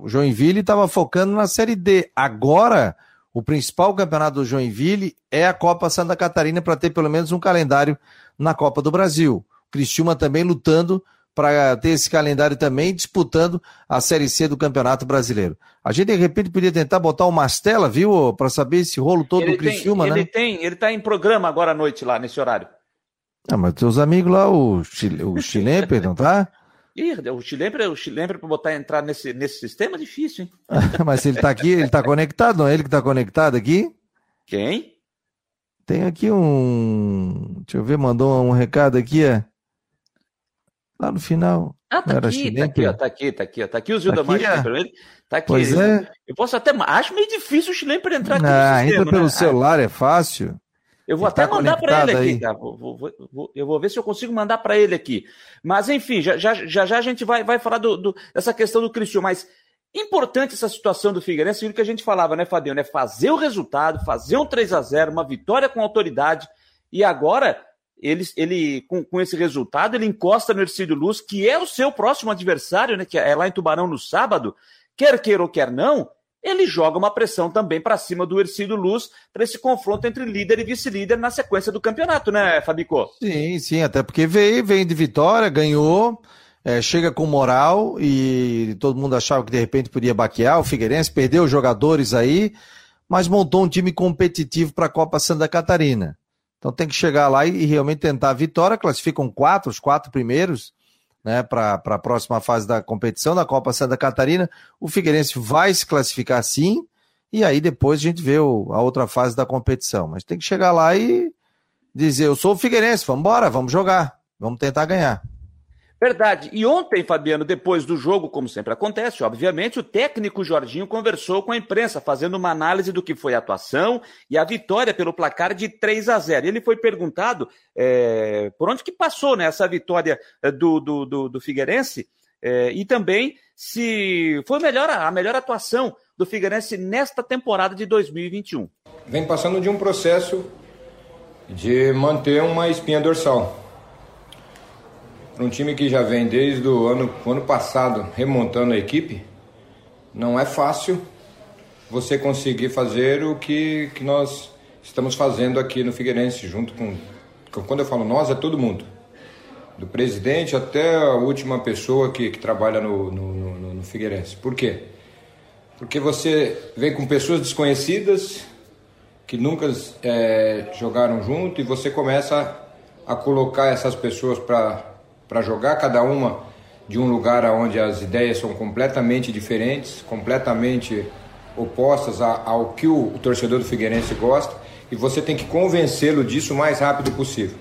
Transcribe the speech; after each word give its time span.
o 0.00 0.08
Joinville 0.08 0.60
estava 0.60 0.88
focando 0.88 1.34
na 1.34 1.46
Série 1.46 1.76
D. 1.76 2.10
Agora, 2.14 2.96
o 3.32 3.42
principal 3.42 3.94
campeonato 3.94 4.36
do 4.36 4.44
Joinville 4.44 5.14
é 5.30 5.46
a 5.46 5.54
Copa 5.54 5.90
Santa 5.90 6.16
Catarina 6.16 6.62
para 6.62 6.76
ter 6.76 6.90
pelo 6.90 7.10
menos 7.10 7.32
um 7.32 7.38
calendário 7.38 7.96
na 8.38 8.54
Copa 8.54 8.82
do 8.82 8.90
Brasil. 8.90 9.44
O 9.68 9.70
Cristiúma 9.70 10.16
também 10.16 10.42
lutando 10.42 11.02
para 11.34 11.76
ter 11.76 11.90
esse 11.90 12.08
calendário 12.08 12.56
também, 12.56 12.94
disputando 12.94 13.62
a 13.86 14.00
Série 14.00 14.26
C 14.26 14.48
do 14.48 14.56
Campeonato 14.56 15.04
Brasileiro. 15.04 15.54
A 15.84 15.92
gente, 15.92 16.06
de 16.06 16.16
repente, 16.16 16.48
podia 16.48 16.72
tentar 16.72 16.98
botar 16.98 17.26
uma 17.26 17.42
Mastela, 17.42 17.90
viu, 17.90 18.32
para 18.32 18.48
saber 18.48 18.78
esse 18.78 18.98
rolo 18.98 19.22
todo 19.22 19.42
ele 19.42 19.52
do 19.52 19.58
Criciúma, 19.58 20.04
tem, 20.04 20.12
né? 20.12 20.18
Ele 20.20 20.26
tem, 20.26 20.64
ele 20.64 20.74
está 20.74 20.90
em 20.90 20.98
programa 20.98 21.46
agora 21.46 21.72
à 21.72 21.74
noite 21.74 22.06
lá, 22.06 22.18
nesse 22.18 22.40
horário. 22.40 22.66
Ah, 23.50 23.56
mas 23.58 23.74
teus 23.74 23.98
amigos 23.98 24.32
lá, 24.32 24.48
o, 24.48 24.82
Chile, 24.82 25.22
o 25.22 25.38
Chilemper, 25.38 26.02
não 26.02 26.14
tá? 26.14 26.48
Ih, 26.96 27.12
o 27.30 27.40
Chilembre, 27.42 27.86
o 27.86 27.94
Chilembre 27.94 28.38
para 28.38 28.48
botar 28.48 28.74
entrar 28.74 29.02
nesse, 29.02 29.34
nesse 29.34 29.58
sistema 29.58 29.96
é 29.96 29.98
difícil, 30.00 30.44
hein? 30.44 30.50
Mas 31.04 31.26
ele 31.26 31.38
tá 31.40 31.50
aqui, 31.50 31.68
ele 31.68 31.90
tá 31.90 32.02
conectado, 32.02 32.58
não 32.58 32.68
é 32.68 32.72
ele 32.74 32.84
que 32.84 32.88
tá 32.90 33.02
conectado 33.02 33.54
aqui? 33.56 33.94
Quem? 34.46 34.94
Tem 35.84 36.04
aqui 36.04 36.30
um. 36.30 37.62
Deixa 37.66 37.76
eu 37.76 37.84
ver, 37.84 37.98
mandou 37.98 38.42
um 38.42 38.50
recado 38.50 38.96
aqui, 38.96 39.24
é. 39.24 39.44
Lá 40.98 41.12
no 41.12 41.20
final. 41.20 41.76
Ah, 41.90 42.02
tá 42.02 42.18
aqui, 42.18 42.52
tá 42.52 42.64
aqui, 42.64 42.86
ó, 42.86 42.92
tá 42.92 43.06
aqui, 43.06 43.32
tá 43.32 43.42
aqui, 43.44 43.62
ó, 43.62 43.68
tá 43.68 43.78
aqui 43.78 43.92
o 43.92 43.98
Zilda 44.00 44.24
Tá 44.24 44.34
aqui, 44.34 44.44
é? 44.44 44.62
tá 45.28 45.36
aqui. 45.36 45.46
Pois 45.46 45.72
é. 45.72 46.10
Eu 46.26 46.34
posso 46.34 46.56
até, 46.56 46.72
acho 46.72 47.14
meio 47.14 47.28
difícil 47.28 47.70
o 47.70 47.74
Chilembre 47.74 48.16
entrar 48.16 48.36
aqui 48.36 48.46
Ah, 48.46 48.48
no 48.48 48.78
sistema, 48.80 49.02
entra 49.02 49.10
pelo 49.12 49.24
né? 49.24 49.30
celular, 49.30 49.78
é 49.78 49.88
fácil. 49.88 50.58
Eu 51.06 51.16
vou 51.16 51.26
Ele 51.26 51.32
até 51.32 51.46
tá 51.46 51.54
mandar 51.54 51.76
para 51.76 52.02
ele 52.02 52.10
aqui, 52.30 52.40
tá? 52.40 52.52
Vou- 52.52 52.76
vou- 52.76 52.98
vou- 53.32 53.52
eu 53.54 53.64
vou 53.66 53.78
ver 53.78 53.90
se 53.90 53.98
eu 53.98 54.02
consigo 54.02 54.32
mandar 54.32 54.58
para 54.58 54.76
ele 54.76 54.94
aqui. 54.94 55.24
Mas, 55.62 55.88
enfim, 55.88 56.20
já 56.20 56.36
já, 56.36 56.52
já, 56.54 56.84
já 56.84 56.98
a 56.98 57.02
gente 57.02 57.24
vai, 57.24 57.44
vai 57.44 57.58
falar 57.58 57.78
do, 57.78 57.96
do- 57.96 58.16
dessa 58.34 58.52
questão 58.52 58.82
do 58.82 58.90
Cristiano. 58.90 59.22
Mas 59.22 59.46
importante 59.94 60.54
essa 60.54 60.68
situação 60.68 61.12
do 61.12 61.20
Figueirense, 61.22 61.58
aquilo 61.60 61.74
que 61.74 61.80
a 61.80 61.84
gente 61.84 62.02
falava, 62.02 62.34
né, 62.36 62.44
Fabiano? 62.44 62.80
É 62.80 62.84
fazer 62.84 63.30
o 63.30 63.36
resultado, 63.36 64.04
fazer 64.04 64.36
um 64.36 64.44
3 64.44 64.72
a 64.72 64.82
0 64.82 65.10
uma 65.12 65.26
vitória 65.26 65.68
com 65.68 65.80
autoridade. 65.80 66.46
E 66.92 67.02
agora, 67.04 67.64
ele, 68.00 68.24
ele 68.36 68.82
com, 68.82 69.04
com 69.04 69.20
esse 69.20 69.36
resultado, 69.36 69.94
ele 69.94 70.06
encosta 70.06 70.52
no 70.52 70.60
Ercílio 70.60 70.94
Luz, 70.96 71.20
que 71.20 71.48
é 71.48 71.58
o 71.58 71.66
seu 71.66 71.90
próximo 71.92 72.30
adversário, 72.30 72.96
né? 72.96 73.04
Que 73.04 73.18
é 73.18 73.34
lá 73.34 73.46
em 73.48 73.52
Tubarão 73.52 73.86
no 73.86 73.98
sábado. 73.98 74.54
Quer 74.96 75.18
queira 75.20 75.42
ou 75.42 75.48
quer 75.48 75.70
não, 75.70 76.08
ele 76.46 76.66
joga 76.66 76.96
uma 76.96 77.12
pressão 77.12 77.50
também 77.50 77.80
para 77.80 77.98
cima 77.98 78.24
do 78.24 78.38
Ercílio 78.38 78.76
Luz 78.76 79.10
para 79.32 79.42
esse 79.42 79.58
confronto 79.58 80.06
entre 80.06 80.24
líder 80.24 80.60
e 80.60 80.64
vice-líder 80.64 81.18
na 81.18 81.30
sequência 81.30 81.72
do 81.72 81.80
campeonato, 81.80 82.30
né, 82.30 82.60
Fabico? 82.62 83.08
Sim, 83.22 83.58
sim, 83.58 83.82
até 83.82 84.02
porque 84.02 84.26
veio, 84.26 84.64
vem 84.64 84.86
de 84.86 84.94
vitória, 84.94 85.48
ganhou, 85.48 86.20
é, 86.64 86.80
chega 86.80 87.10
com 87.10 87.26
moral 87.26 87.96
e 88.00 88.76
todo 88.78 88.98
mundo 88.98 89.16
achava 89.16 89.44
que 89.44 89.50
de 89.50 89.58
repente 89.58 89.90
podia 89.90 90.14
baquear. 90.14 90.60
O 90.60 90.64
Figueirense 90.64 91.10
perdeu 91.10 91.44
os 91.44 91.50
jogadores 91.50 92.14
aí, 92.14 92.52
mas 93.08 93.28
montou 93.28 93.64
um 93.64 93.68
time 93.68 93.92
competitivo 93.92 94.72
para 94.72 94.86
a 94.86 94.90
Copa 94.90 95.18
Santa 95.18 95.48
Catarina. 95.48 96.16
Então 96.58 96.72
tem 96.72 96.88
que 96.88 96.94
chegar 96.94 97.28
lá 97.28 97.44
e, 97.44 97.50
e 97.50 97.66
realmente 97.66 97.98
tentar 97.98 98.30
a 98.30 98.34
vitória. 98.34 98.78
Classificam 98.78 99.30
quatro, 99.30 99.70
os 99.70 99.78
quatro 99.78 100.10
primeiros, 100.10 100.72
né, 101.26 101.42
para 101.42 101.74
a 101.74 101.98
próxima 101.98 102.40
fase 102.40 102.68
da 102.68 102.80
competição 102.80 103.34
da 103.34 103.44
Copa 103.44 103.72
Santa 103.72 103.96
Catarina. 103.96 104.48
O 104.78 104.86
Figueirense 104.86 105.36
vai 105.40 105.74
se 105.74 105.84
classificar 105.84 106.40
sim, 106.44 106.86
e 107.32 107.42
aí 107.42 107.60
depois 107.60 107.98
a 107.98 108.02
gente 108.04 108.22
vê 108.22 108.38
o- 108.38 108.68
a 108.72 108.80
outra 108.80 109.08
fase 109.08 109.34
da 109.34 109.44
competição. 109.44 110.06
Mas 110.06 110.22
tem 110.22 110.38
que 110.38 110.44
chegar 110.44 110.70
lá 110.70 110.94
e 110.94 111.32
dizer: 111.92 112.26
eu 112.26 112.36
sou 112.36 112.54
o 112.54 112.56
Figueirense, 112.56 113.04
vamos 113.04 113.20
embora, 113.22 113.50
vamos 113.50 113.72
jogar, 113.72 114.16
vamos 114.38 114.60
tentar 114.60 114.84
ganhar. 114.86 115.20
Verdade. 116.00 116.50
E 116.52 116.66
ontem, 116.66 117.02
Fabiano, 117.02 117.44
depois 117.44 117.86
do 117.86 117.96
jogo, 117.96 118.28
como 118.28 118.48
sempre 118.48 118.72
acontece, 118.72 119.24
obviamente, 119.24 119.78
o 119.78 119.82
técnico 119.82 120.44
Jorginho 120.44 120.86
conversou 120.86 121.42
com 121.42 121.52
a 121.52 121.56
imprensa, 121.56 122.00
fazendo 122.00 122.36
uma 122.36 122.50
análise 122.50 122.92
do 122.92 123.02
que 123.02 123.14
foi 123.14 123.34
a 123.34 123.38
atuação 123.38 124.02
e 124.30 124.36
a 124.36 124.44
vitória 124.44 124.92
pelo 124.92 125.12
placar 125.12 125.54
de 125.54 125.68
3 125.68 126.08
a 126.10 126.18
0. 126.18 126.46
Ele 126.46 126.60
foi 126.60 126.76
perguntado 126.76 127.48
é, 127.74 128.52
por 128.58 128.68
onde 128.68 128.84
que 128.84 128.92
passou 128.92 129.36
né, 129.36 129.46
essa 129.46 129.66
vitória 129.66 130.18
eh, 130.42 130.50
do, 130.50 130.80
do, 130.80 131.06
do, 131.06 131.28
do 131.30 131.40
Figueirense 131.40 132.06
é, 132.42 132.70
e 132.70 132.84
também 132.84 133.34
se 133.54 134.42
foi 134.46 134.58
melhor, 134.60 134.90
a 134.90 135.10
melhor 135.10 135.34
atuação 135.34 135.96
do 136.16 136.26
Figueirense 136.26 136.76
nesta 136.76 137.22
temporada 137.22 137.74
de 137.74 137.86
2021. 137.86 138.68
vem 139.06 139.26
passando 139.26 139.60
de 139.60 139.68
um 139.68 139.78
processo 139.78 140.44
de 141.48 141.92
manter 141.92 142.42
uma 142.42 142.68
espinha 142.68 143.00
dorsal. 143.00 143.65
Para 145.36 145.44
um 145.44 145.50
time 145.50 145.74
que 145.74 145.86
já 145.90 146.00
vem 146.00 146.26
desde 146.26 146.66
o 146.66 146.88
ano, 146.88 147.14
o 147.22 147.30
ano 147.30 147.42
passado 147.42 148.08
remontando 148.16 148.72
a 148.72 148.76
equipe, 148.78 149.22
não 150.14 150.40
é 150.40 150.46
fácil 150.46 150.98
você 151.90 152.16
conseguir 152.16 152.70
fazer 152.70 153.22
o 153.22 153.34
que, 153.36 153.90
que 153.94 154.02
nós 154.02 154.50
estamos 154.82 155.14
fazendo 155.14 155.60
aqui 155.60 155.84
no 155.84 155.92
Figueirense, 155.92 156.48
junto 156.48 156.72
com. 156.72 156.96
Quando 157.66 157.80
eu 157.80 157.86
falo 157.86 158.02
nós, 158.02 158.30
é 158.30 158.34
todo 158.34 158.56
mundo. 158.56 158.86
Do 159.76 159.86
presidente 159.86 160.56
até 160.56 160.96
a 160.96 161.12
última 161.12 161.58
pessoa 161.58 162.10
que, 162.10 162.30
que 162.30 162.38
trabalha 162.38 162.80
no, 162.80 163.12
no, 163.12 163.34
no, 163.34 163.74
no 163.74 163.82
Figueirense. 163.82 164.36
Por 164.36 164.54
quê? 164.54 164.84
Porque 165.76 166.00
você 166.00 166.72
vem 166.74 166.94
com 166.94 167.06
pessoas 167.06 167.40
desconhecidas 167.40 168.42
que 169.26 169.36
nunca 169.36 169.70
é, 170.02 170.70
jogaram 170.78 171.22
junto 171.22 171.60
e 171.60 171.64
você 171.64 171.90
começa 171.90 172.66
a, 173.06 173.12
a 173.12 173.16
colocar 173.16 173.66
essas 173.66 173.94
pessoas 173.94 174.38
para 174.38 174.95
jogar, 175.42 175.76
cada 175.76 176.02
uma 176.02 176.40
de 176.88 176.98
um 176.98 177.08
lugar 177.08 177.44
onde 177.46 177.80
as 177.80 178.00
ideias 178.02 178.38
são 178.38 178.54
completamente 178.54 179.32
diferentes, 179.32 180.02
completamente 180.02 181.06
opostas 181.56 182.20
ao 182.20 182.74
que 182.74 182.86
o, 182.86 183.12
torcedor 183.22 183.58
do 183.58 183.64
Figueirense 183.64 184.14
gosta 184.14 184.54
e 184.90 184.94
você 184.94 185.20
tem 185.20 185.36
que 185.36 185.44
convencê-lo 185.46 186.22
disso 186.22 186.54
o 186.54 186.56
mais 186.56 186.78
rápido 186.78 187.10
possível. 187.12 187.56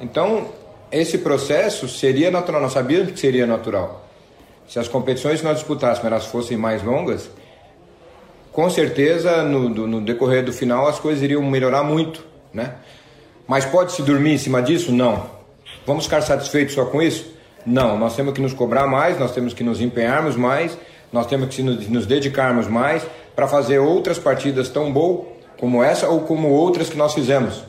Então, 0.00 0.48
esse 0.90 1.18
processo 1.18 1.88
seria 1.88 2.30
natural, 2.30 2.62
nós 2.62 2.72
sabíamos 2.72 3.12
que 3.12 3.20
seria 3.20 3.46
natural. 3.46 4.06
Se 4.66 4.78
as 4.78 4.88
competições 4.88 5.40
que 5.40 5.44
nós 5.44 5.58
disputássemos 5.58 6.06
elas 6.10 6.26
fossem 6.26 6.56
mais 6.56 6.82
longas, 6.82 7.28
com 8.52 8.70
certeza 8.70 9.42
no, 9.42 9.68
no 9.68 10.00
decorrer 10.00 10.44
do 10.44 10.52
final 10.52 10.86
as 10.86 10.98
coisas 10.98 11.22
iriam 11.22 11.42
melhorar 11.42 11.82
muito, 11.82 12.24
né? 12.52 12.74
Mas 13.46 13.64
pode-se 13.64 14.02
dormir 14.02 14.34
em 14.34 14.38
cima 14.38 14.62
disso? 14.62 14.92
Não. 14.92 15.39
Vamos 15.86 16.04
ficar 16.04 16.20
satisfeitos 16.22 16.74
só 16.74 16.84
com 16.84 17.02
isso? 17.02 17.32
Não. 17.66 17.98
Nós 17.98 18.14
temos 18.16 18.32
que 18.34 18.40
nos 18.40 18.52
cobrar 18.52 18.86
mais, 18.86 19.18
nós 19.18 19.32
temos 19.32 19.54
que 19.54 19.62
nos 19.62 19.80
empenharmos 19.80 20.36
mais 20.36 20.76
nós 21.12 21.26
temos 21.26 21.54
que 21.54 21.62
nos 21.62 22.06
dedicarmos 22.06 22.68
mais 22.68 23.02
para 23.34 23.48
fazer 23.48 23.78
outras 23.78 24.18
partidas 24.18 24.68
tão 24.68 24.92
boas 24.92 25.26
como 25.58 25.82
essa 25.82 26.08
ou 26.08 26.20
como 26.20 26.48
outras 26.48 26.88
que 26.88 26.96
nós 26.96 27.12
fizemos. 27.12 27.62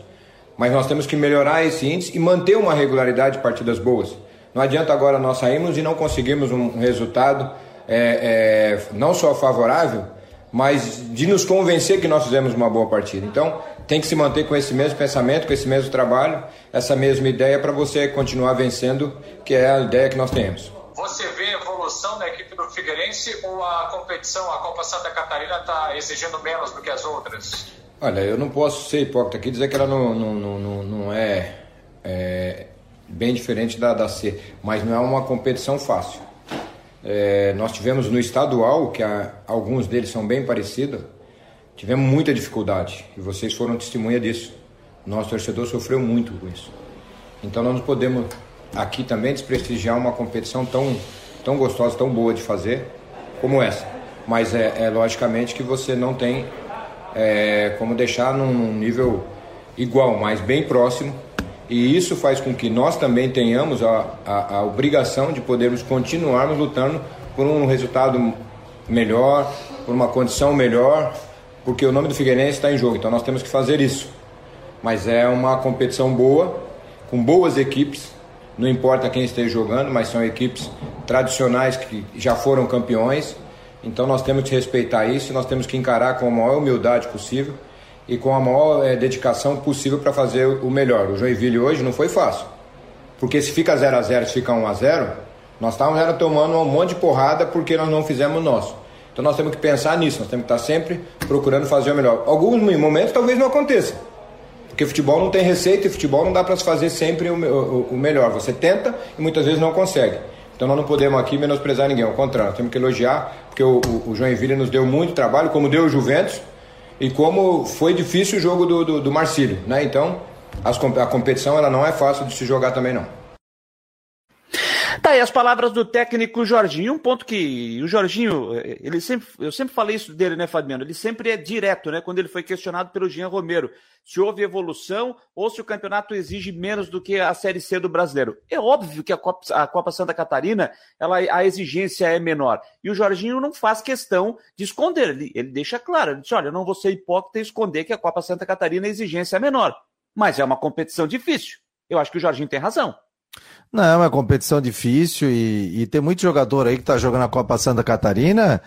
Mas 0.57 0.71
nós 0.71 0.85
temos 0.85 1.05
que 1.05 1.15
melhorar 1.15 1.65
esse 1.65 1.85
índice 1.85 2.15
e 2.15 2.19
manter 2.19 2.55
uma 2.55 2.73
regularidade 2.73 3.37
de 3.37 3.43
partidas 3.43 3.79
boas. 3.79 4.15
Não 4.53 4.61
adianta 4.61 4.93
agora 4.93 5.17
nós 5.17 5.39
sairmos 5.39 5.77
e 5.77 5.81
não 5.81 5.93
conseguirmos 5.93 6.51
um 6.51 6.77
resultado 6.79 7.51
é, 7.87 8.77
é, 8.77 8.81
não 8.93 9.13
só 9.13 9.33
favorável, 9.33 10.03
mas 10.51 11.01
de 11.09 11.27
nos 11.27 11.43
convencer 11.43 11.99
que 11.99 12.07
nós 12.07 12.23
fizemos 12.23 12.53
uma 12.53 12.69
boa 12.69 12.87
partida. 12.87 13.25
Então, 13.25 13.61
tem 13.91 13.99
que 13.99 14.07
se 14.07 14.15
manter 14.15 14.47
com 14.47 14.55
esse 14.55 14.73
mesmo 14.73 14.97
pensamento, 14.97 15.45
com 15.45 15.51
esse 15.51 15.67
mesmo 15.67 15.91
trabalho, 15.91 16.41
essa 16.71 16.95
mesma 16.95 17.27
ideia 17.27 17.59
para 17.59 17.73
você 17.73 18.07
continuar 18.07 18.53
vencendo, 18.53 19.17
que 19.43 19.53
é 19.53 19.69
a 19.69 19.81
ideia 19.81 20.07
que 20.07 20.15
nós 20.15 20.31
temos. 20.31 20.71
Você 20.95 21.27
vê 21.33 21.51
evolução 21.51 22.17
da 22.17 22.25
equipe 22.29 22.55
do 22.55 22.63
Figueirense 22.69 23.37
ou 23.43 23.61
a 23.61 23.89
competição, 23.91 24.49
a 24.49 24.59
Copa 24.59 24.81
Santa 24.85 25.09
Catarina, 25.09 25.57
está 25.57 25.97
exigindo 25.97 26.39
menos 26.39 26.71
do 26.71 26.81
que 26.81 26.89
as 26.89 27.03
outras? 27.03 27.65
Olha, 27.99 28.21
eu 28.21 28.37
não 28.37 28.47
posso 28.47 28.89
ser 28.89 29.01
hipócrita 29.01 29.35
aqui 29.35 29.49
e 29.49 29.51
dizer 29.51 29.67
que 29.67 29.75
ela 29.75 29.87
não, 29.87 30.15
não, 30.15 30.35
não, 30.35 30.83
não 30.83 31.13
é, 31.13 31.53
é, 32.01 32.67
bem 33.09 33.33
diferente 33.33 33.77
da, 33.77 33.93
da 33.93 34.07
C, 34.07 34.39
mas 34.63 34.85
não 34.85 34.95
é 34.95 34.99
uma 34.99 35.23
competição 35.23 35.77
fácil. 35.77 36.21
É, 37.03 37.51
nós 37.57 37.73
tivemos 37.73 38.09
no 38.09 38.17
estadual, 38.17 38.89
que 38.91 39.03
há, 39.03 39.33
alguns 39.45 39.85
deles 39.85 40.09
são 40.09 40.25
bem 40.25 40.45
parecidos, 40.45 41.01
tivemos 41.75 42.05
muita 42.05 42.33
dificuldade 42.33 43.05
e 43.17 43.21
vocês 43.21 43.53
foram 43.53 43.77
testemunha 43.77 44.19
disso. 44.19 44.53
Nosso 45.05 45.29
torcedor 45.29 45.65
sofreu 45.65 45.99
muito 45.99 46.31
com 46.33 46.47
isso. 46.47 46.71
Então 47.43 47.63
nós 47.63 47.73
não 47.73 47.81
podemos 47.81 48.25
aqui 48.75 49.03
também 49.03 49.33
desprestigiar 49.33 49.97
uma 49.97 50.11
competição 50.11 50.65
tão, 50.65 50.95
tão 51.43 51.57
gostosa, 51.57 51.97
tão 51.97 52.09
boa 52.09 52.33
de 52.33 52.41
fazer 52.41 52.85
como 53.39 53.61
essa. 53.61 53.85
Mas 54.27 54.53
é, 54.53 54.85
é 54.85 54.89
logicamente 54.89 55.55
que 55.55 55.63
você 55.63 55.95
não 55.95 56.13
tem 56.13 56.45
é, 57.15 57.75
como 57.79 57.95
deixar 57.95 58.33
num 58.33 58.73
nível 58.73 59.23
igual, 59.77 60.17
mas 60.19 60.39
bem 60.39 60.63
próximo. 60.63 61.13
E 61.69 61.95
isso 61.95 62.15
faz 62.15 62.39
com 62.39 62.53
que 62.53 62.69
nós 62.69 62.97
também 62.97 63.29
tenhamos 63.29 63.81
a, 63.81 64.05
a, 64.25 64.55
a 64.57 64.63
obrigação 64.63 65.31
de 65.31 65.41
podermos 65.41 65.81
continuarmos 65.81 66.57
lutando 66.57 67.01
por 67.35 67.45
um 67.45 67.65
resultado 67.65 68.33
melhor, 68.87 69.51
por 69.85 69.95
uma 69.95 70.09
condição 70.09 70.53
melhor, 70.53 71.13
porque 71.63 71.85
o 71.85 71.91
nome 71.91 72.07
do 72.07 72.15
Figueirense 72.15 72.57
está 72.57 72.71
em 72.71 72.77
jogo, 72.77 72.95
então 72.95 73.11
nós 73.11 73.23
temos 73.23 73.43
que 73.43 73.49
fazer 73.49 73.79
isso. 73.79 74.09
Mas 74.81 75.07
é 75.07 75.27
uma 75.27 75.57
competição 75.57 76.13
boa, 76.13 76.63
com 77.09 77.23
boas 77.23 77.57
equipes, 77.57 78.11
não 78.57 78.67
importa 78.67 79.09
quem 79.09 79.23
esteja 79.23 79.49
jogando, 79.49 79.91
mas 79.91 80.07
são 80.07 80.23
equipes 80.23 80.69
tradicionais 81.05 81.77
que 81.77 82.05
já 82.15 82.35
foram 82.35 82.65
campeões. 82.65 83.35
Então 83.83 84.05
nós 84.05 84.21
temos 84.21 84.43
que 84.43 84.55
respeitar 84.55 85.05
isso, 85.05 85.33
nós 85.33 85.45
temos 85.45 85.65
que 85.65 85.77
encarar 85.77 86.19
com 86.19 86.27
a 86.27 86.31
maior 86.31 86.57
humildade 86.57 87.07
possível 87.07 87.53
e 88.07 88.17
com 88.17 88.33
a 88.33 88.39
maior 88.39 88.83
é, 88.83 88.95
dedicação 88.95 89.57
possível 89.57 89.99
para 89.99 90.11
fazer 90.11 90.45
o 90.45 90.69
melhor. 90.69 91.09
O 91.09 91.17
Joinville 91.17 91.59
hoje 91.59 91.83
não 91.83 91.93
foi 91.93 92.09
fácil, 92.09 92.45
porque 93.19 93.41
se 93.41 93.51
fica 93.51 93.75
0 93.75 93.97
a 93.97 94.01
0 94.01 94.25
se 94.27 94.33
fica 94.33 94.51
1 94.51 94.67
a 94.67 94.73
0 94.73 95.07
nós 95.59 95.75
estávamos 95.75 96.17
tomando 96.17 96.57
um 96.57 96.65
monte 96.65 96.89
de 96.89 96.95
porrada 96.95 97.45
porque 97.45 97.77
nós 97.77 97.87
não 97.87 98.03
fizemos 98.03 98.37
o 98.39 98.41
nosso. 98.41 98.75
Então 99.11 99.23
nós 99.23 99.35
temos 99.35 99.53
que 99.55 99.61
pensar 99.61 99.97
nisso, 99.97 100.19
nós 100.19 100.29
temos 100.29 100.45
que 100.45 100.53
estar 100.53 100.65
sempre 100.65 100.99
procurando 101.27 101.65
fazer 101.65 101.91
o 101.91 101.95
melhor. 101.95 102.23
Alguns 102.25 102.61
momentos 102.77 103.11
talvez 103.11 103.37
não 103.37 103.47
aconteça, 103.47 103.93
porque 104.69 104.85
futebol 104.85 105.19
não 105.19 105.29
tem 105.29 105.43
receita 105.43 105.87
e 105.87 105.89
futebol 105.89 106.23
não 106.23 106.31
dá 106.31 106.43
para 106.43 106.55
se 106.55 106.63
fazer 106.63 106.89
sempre 106.89 107.29
o, 107.29 107.35
o, 107.35 107.87
o, 107.91 107.97
melhor. 107.97 108.31
Você 108.31 108.53
tenta 108.53 108.95
e 109.17 109.21
muitas 109.21 109.45
vezes 109.45 109.59
não 109.59 109.73
consegue. 109.73 110.17
Então 110.55 110.67
nós 110.67 110.77
não 110.77 110.85
podemos 110.85 111.19
aqui 111.19 111.37
menosprezar 111.37 111.89
ninguém, 111.89 112.05
ao 112.05 112.13
contrário, 112.13 112.53
temos 112.53 112.71
que 112.71 112.77
elogiar, 112.77 113.35
porque 113.49 113.63
o, 113.63 113.81
o, 114.07 114.15
Joinville 114.15 114.55
nos 114.55 114.69
deu 114.69 114.85
muito 114.85 115.13
trabalho, 115.13 115.49
como 115.49 115.67
deu 115.67 115.85
o 115.85 115.89
Juventus, 115.89 116.39
e 116.99 117.09
como 117.09 117.65
foi 117.65 117.93
difícil 117.93 118.37
o 118.37 118.41
jogo 118.41 118.65
do, 118.65 118.85
do, 118.85 119.01
do 119.01 119.11
Marcílio. 119.11 119.57
Né? 119.67 119.83
Então 119.83 120.21
as, 120.63 120.77
a 120.77 121.05
competição 121.05 121.57
ela 121.57 121.69
não 121.69 121.85
é 121.85 121.91
fácil 121.91 122.25
de 122.25 122.33
se 122.35 122.45
jogar 122.45 122.71
também 122.71 122.93
não. 122.93 123.20
Tá 125.01 125.11
aí 125.11 125.19
as 125.19 125.31
palavras 125.31 125.71
do 125.71 125.83
técnico 125.83 126.45
Jorginho, 126.45 126.93
um 126.93 126.99
ponto 126.99 127.25
que 127.25 127.81
o 127.81 127.87
Jorginho, 127.87 128.53
ele 128.63 129.01
sempre, 129.01 129.27
eu 129.39 129.51
sempre 129.51 129.73
falei 129.73 129.95
isso 129.95 130.13
dele, 130.13 130.35
né, 130.35 130.45
Fabiano? 130.45 130.83
Ele 130.83 130.93
sempre 130.93 131.31
é 131.31 131.37
direto, 131.37 131.89
né? 131.89 132.01
Quando 132.01 132.19
ele 132.19 132.27
foi 132.27 132.43
questionado 132.43 132.91
pelo 132.91 133.09
Jean 133.09 133.27
Romero, 133.27 133.71
se 134.05 134.19
houve 134.19 134.43
evolução 134.43 135.15
ou 135.35 135.49
se 135.49 135.59
o 135.59 135.65
campeonato 135.65 136.13
exige 136.13 136.51
menos 136.51 136.87
do 136.87 137.01
que 137.01 137.19
a 137.19 137.33
Série 137.33 137.59
C 137.59 137.79
do 137.79 137.89
brasileiro. 137.89 138.37
É 138.47 138.59
óbvio 138.59 139.03
que 139.03 139.11
a 139.11 139.17
Copa, 139.17 139.41
a 139.55 139.65
Copa 139.65 139.91
Santa 139.91 140.13
Catarina, 140.13 140.71
ela, 140.99 141.17
a 141.17 141.43
exigência 141.43 142.05
é 142.05 142.19
menor. 142.19 142.61
E 142.83 142.91
o 142.91 142.95
Jorginho 142.95 143.41
não 143.41 143.51
faz 143.51 143.81
questão 143.81 144.37
de 144.55 144.65
esconder, 144.65 145.09
ele, 145.09 145.31
ele 145.33 145.49
deixa 145.49 145.79
claro, 145.79 146.11
ele 146.11 146.21
diz, 146.21 146.31
olha, 146.31 146.49
eu 146.49 146.51
não 146.51 146.63
vou 146.63 146.75
ser 146.75 146.91
hipócrita 146.91 147.39
e 147.39 147.41
esconder 147.41 147.85
que 147.85 147.93
a 147.93 147.97
Copa 147.97 148.21
Santa 148.21 148.45
Catarina 148.45 148.85
a 148.85 148.89
exigência 148.89 149.37
é 149.37 149.39
menor. 149.39 149.75
Mas 150.13 150.37
é 150.37 150.43
uma 150.43 150.57
competição 150.57 151.07
difícil. 151.07 151.57
Eu 151.89 151.97
acho 151.97 152.11
que 152.11 152.17
o 152.19 152.21
Jorginho 152.21 152.47
tem 152.47 152.59
razão. 152.59 152.95
Não, 153.71 154.03
é 154.03 154.09
competição 154.09 154.59
difícil 154.59 155.29
e, 155.29 155.81
e 155.81 155.87
tem 155.87 156.01
muito 156.01 156.21
jogador 156.21 156.67
aí 156.67 156.75
que 156.75 156.81
está 156.81 156.97
jogando 156.97 157.23
a 157.23 157.29
Copa 157.29 157.57
Santa 157.57 157.83
Catarina 157.83 158.61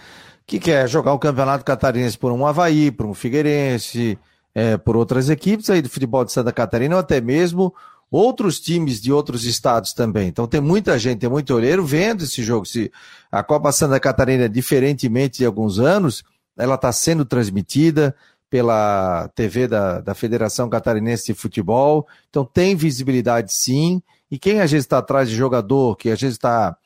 que 0.47 0.59
quer 0.59 0.89
jogar 0.89 1.13
o 1.13 1.19
Campeonato 1.19 1.65
Catarinense 1.65 2.19
por 2.19 2.33
um 2.33 2.47
Havaí, 2.47 2.91
por 2.91 3.07
um 3.07 3.15
Figueirense, 3.15 4.19
é, 4.55 4.77
por 4.77 4.97
outras 4.97 5.31
equipes 5.31 5.71
aí 5.71 5.81
do 5.81 5.89
futebol 5.89 6.25
de 6.25 6.33
Santa 6.33 6.53
Catarina 6.53 6.95
ou 6.95 7.01
até 7.01 7.21
mesmo 7.21 7.75
outros 8.11 8.61
times 8.61 9.01
de 9.01 9.13
outros 9.13 9.45
estados 9.45 9.93
também. 9.93 10.29
Então 10.29 10.47
tem 10.47 10.61
muita 10.61 10.99
gente, 10.99 11.21
tem 11.21 11.31
muito 11.31 11.55
olheiro 11.55 11.85
vendo 11.85 12.25
esse 12.25 12.43
jogo. 12.43 12.65
Se 12.67 12.93
a 13.33 13.43
Copa 13.43 13.73
Santa 13.73 13.99
Catarina, 13.99 14.49
diferentemente 14.49 15.39
de 15.39 15.47
alguns 15.47 15.79
anos, 15.79 16.23
ela 16.57 16.77
está 16.77 16.93
sendo 16.93 17.25
transmitida 17.25 18.15
pela 18.49 19.29
TV 19.35 19.67
da, 19.67 20.01
da 20.01 20.15
Federação 20.15 20.69
Catarinense 20.69 21.27
de 21.27 21.35
Futebol. 21.35 22.07
Então 22.31 22.45
tem 22.45 22.77
visibilidade 22.77 23.53
sim. 23.53 24.01
E 24.35 24.39
quem 24.39 24.61
às 24.61 24.69
vezes 24.69 24.85
está 24.85 24.99
atrás 24.99 25.31
de 25.31 25.37
jogador, 25.37 25.97
que 25.97 26.11
às 26.11 26.21
vezes 26.21 26.35
está 26.35 26.77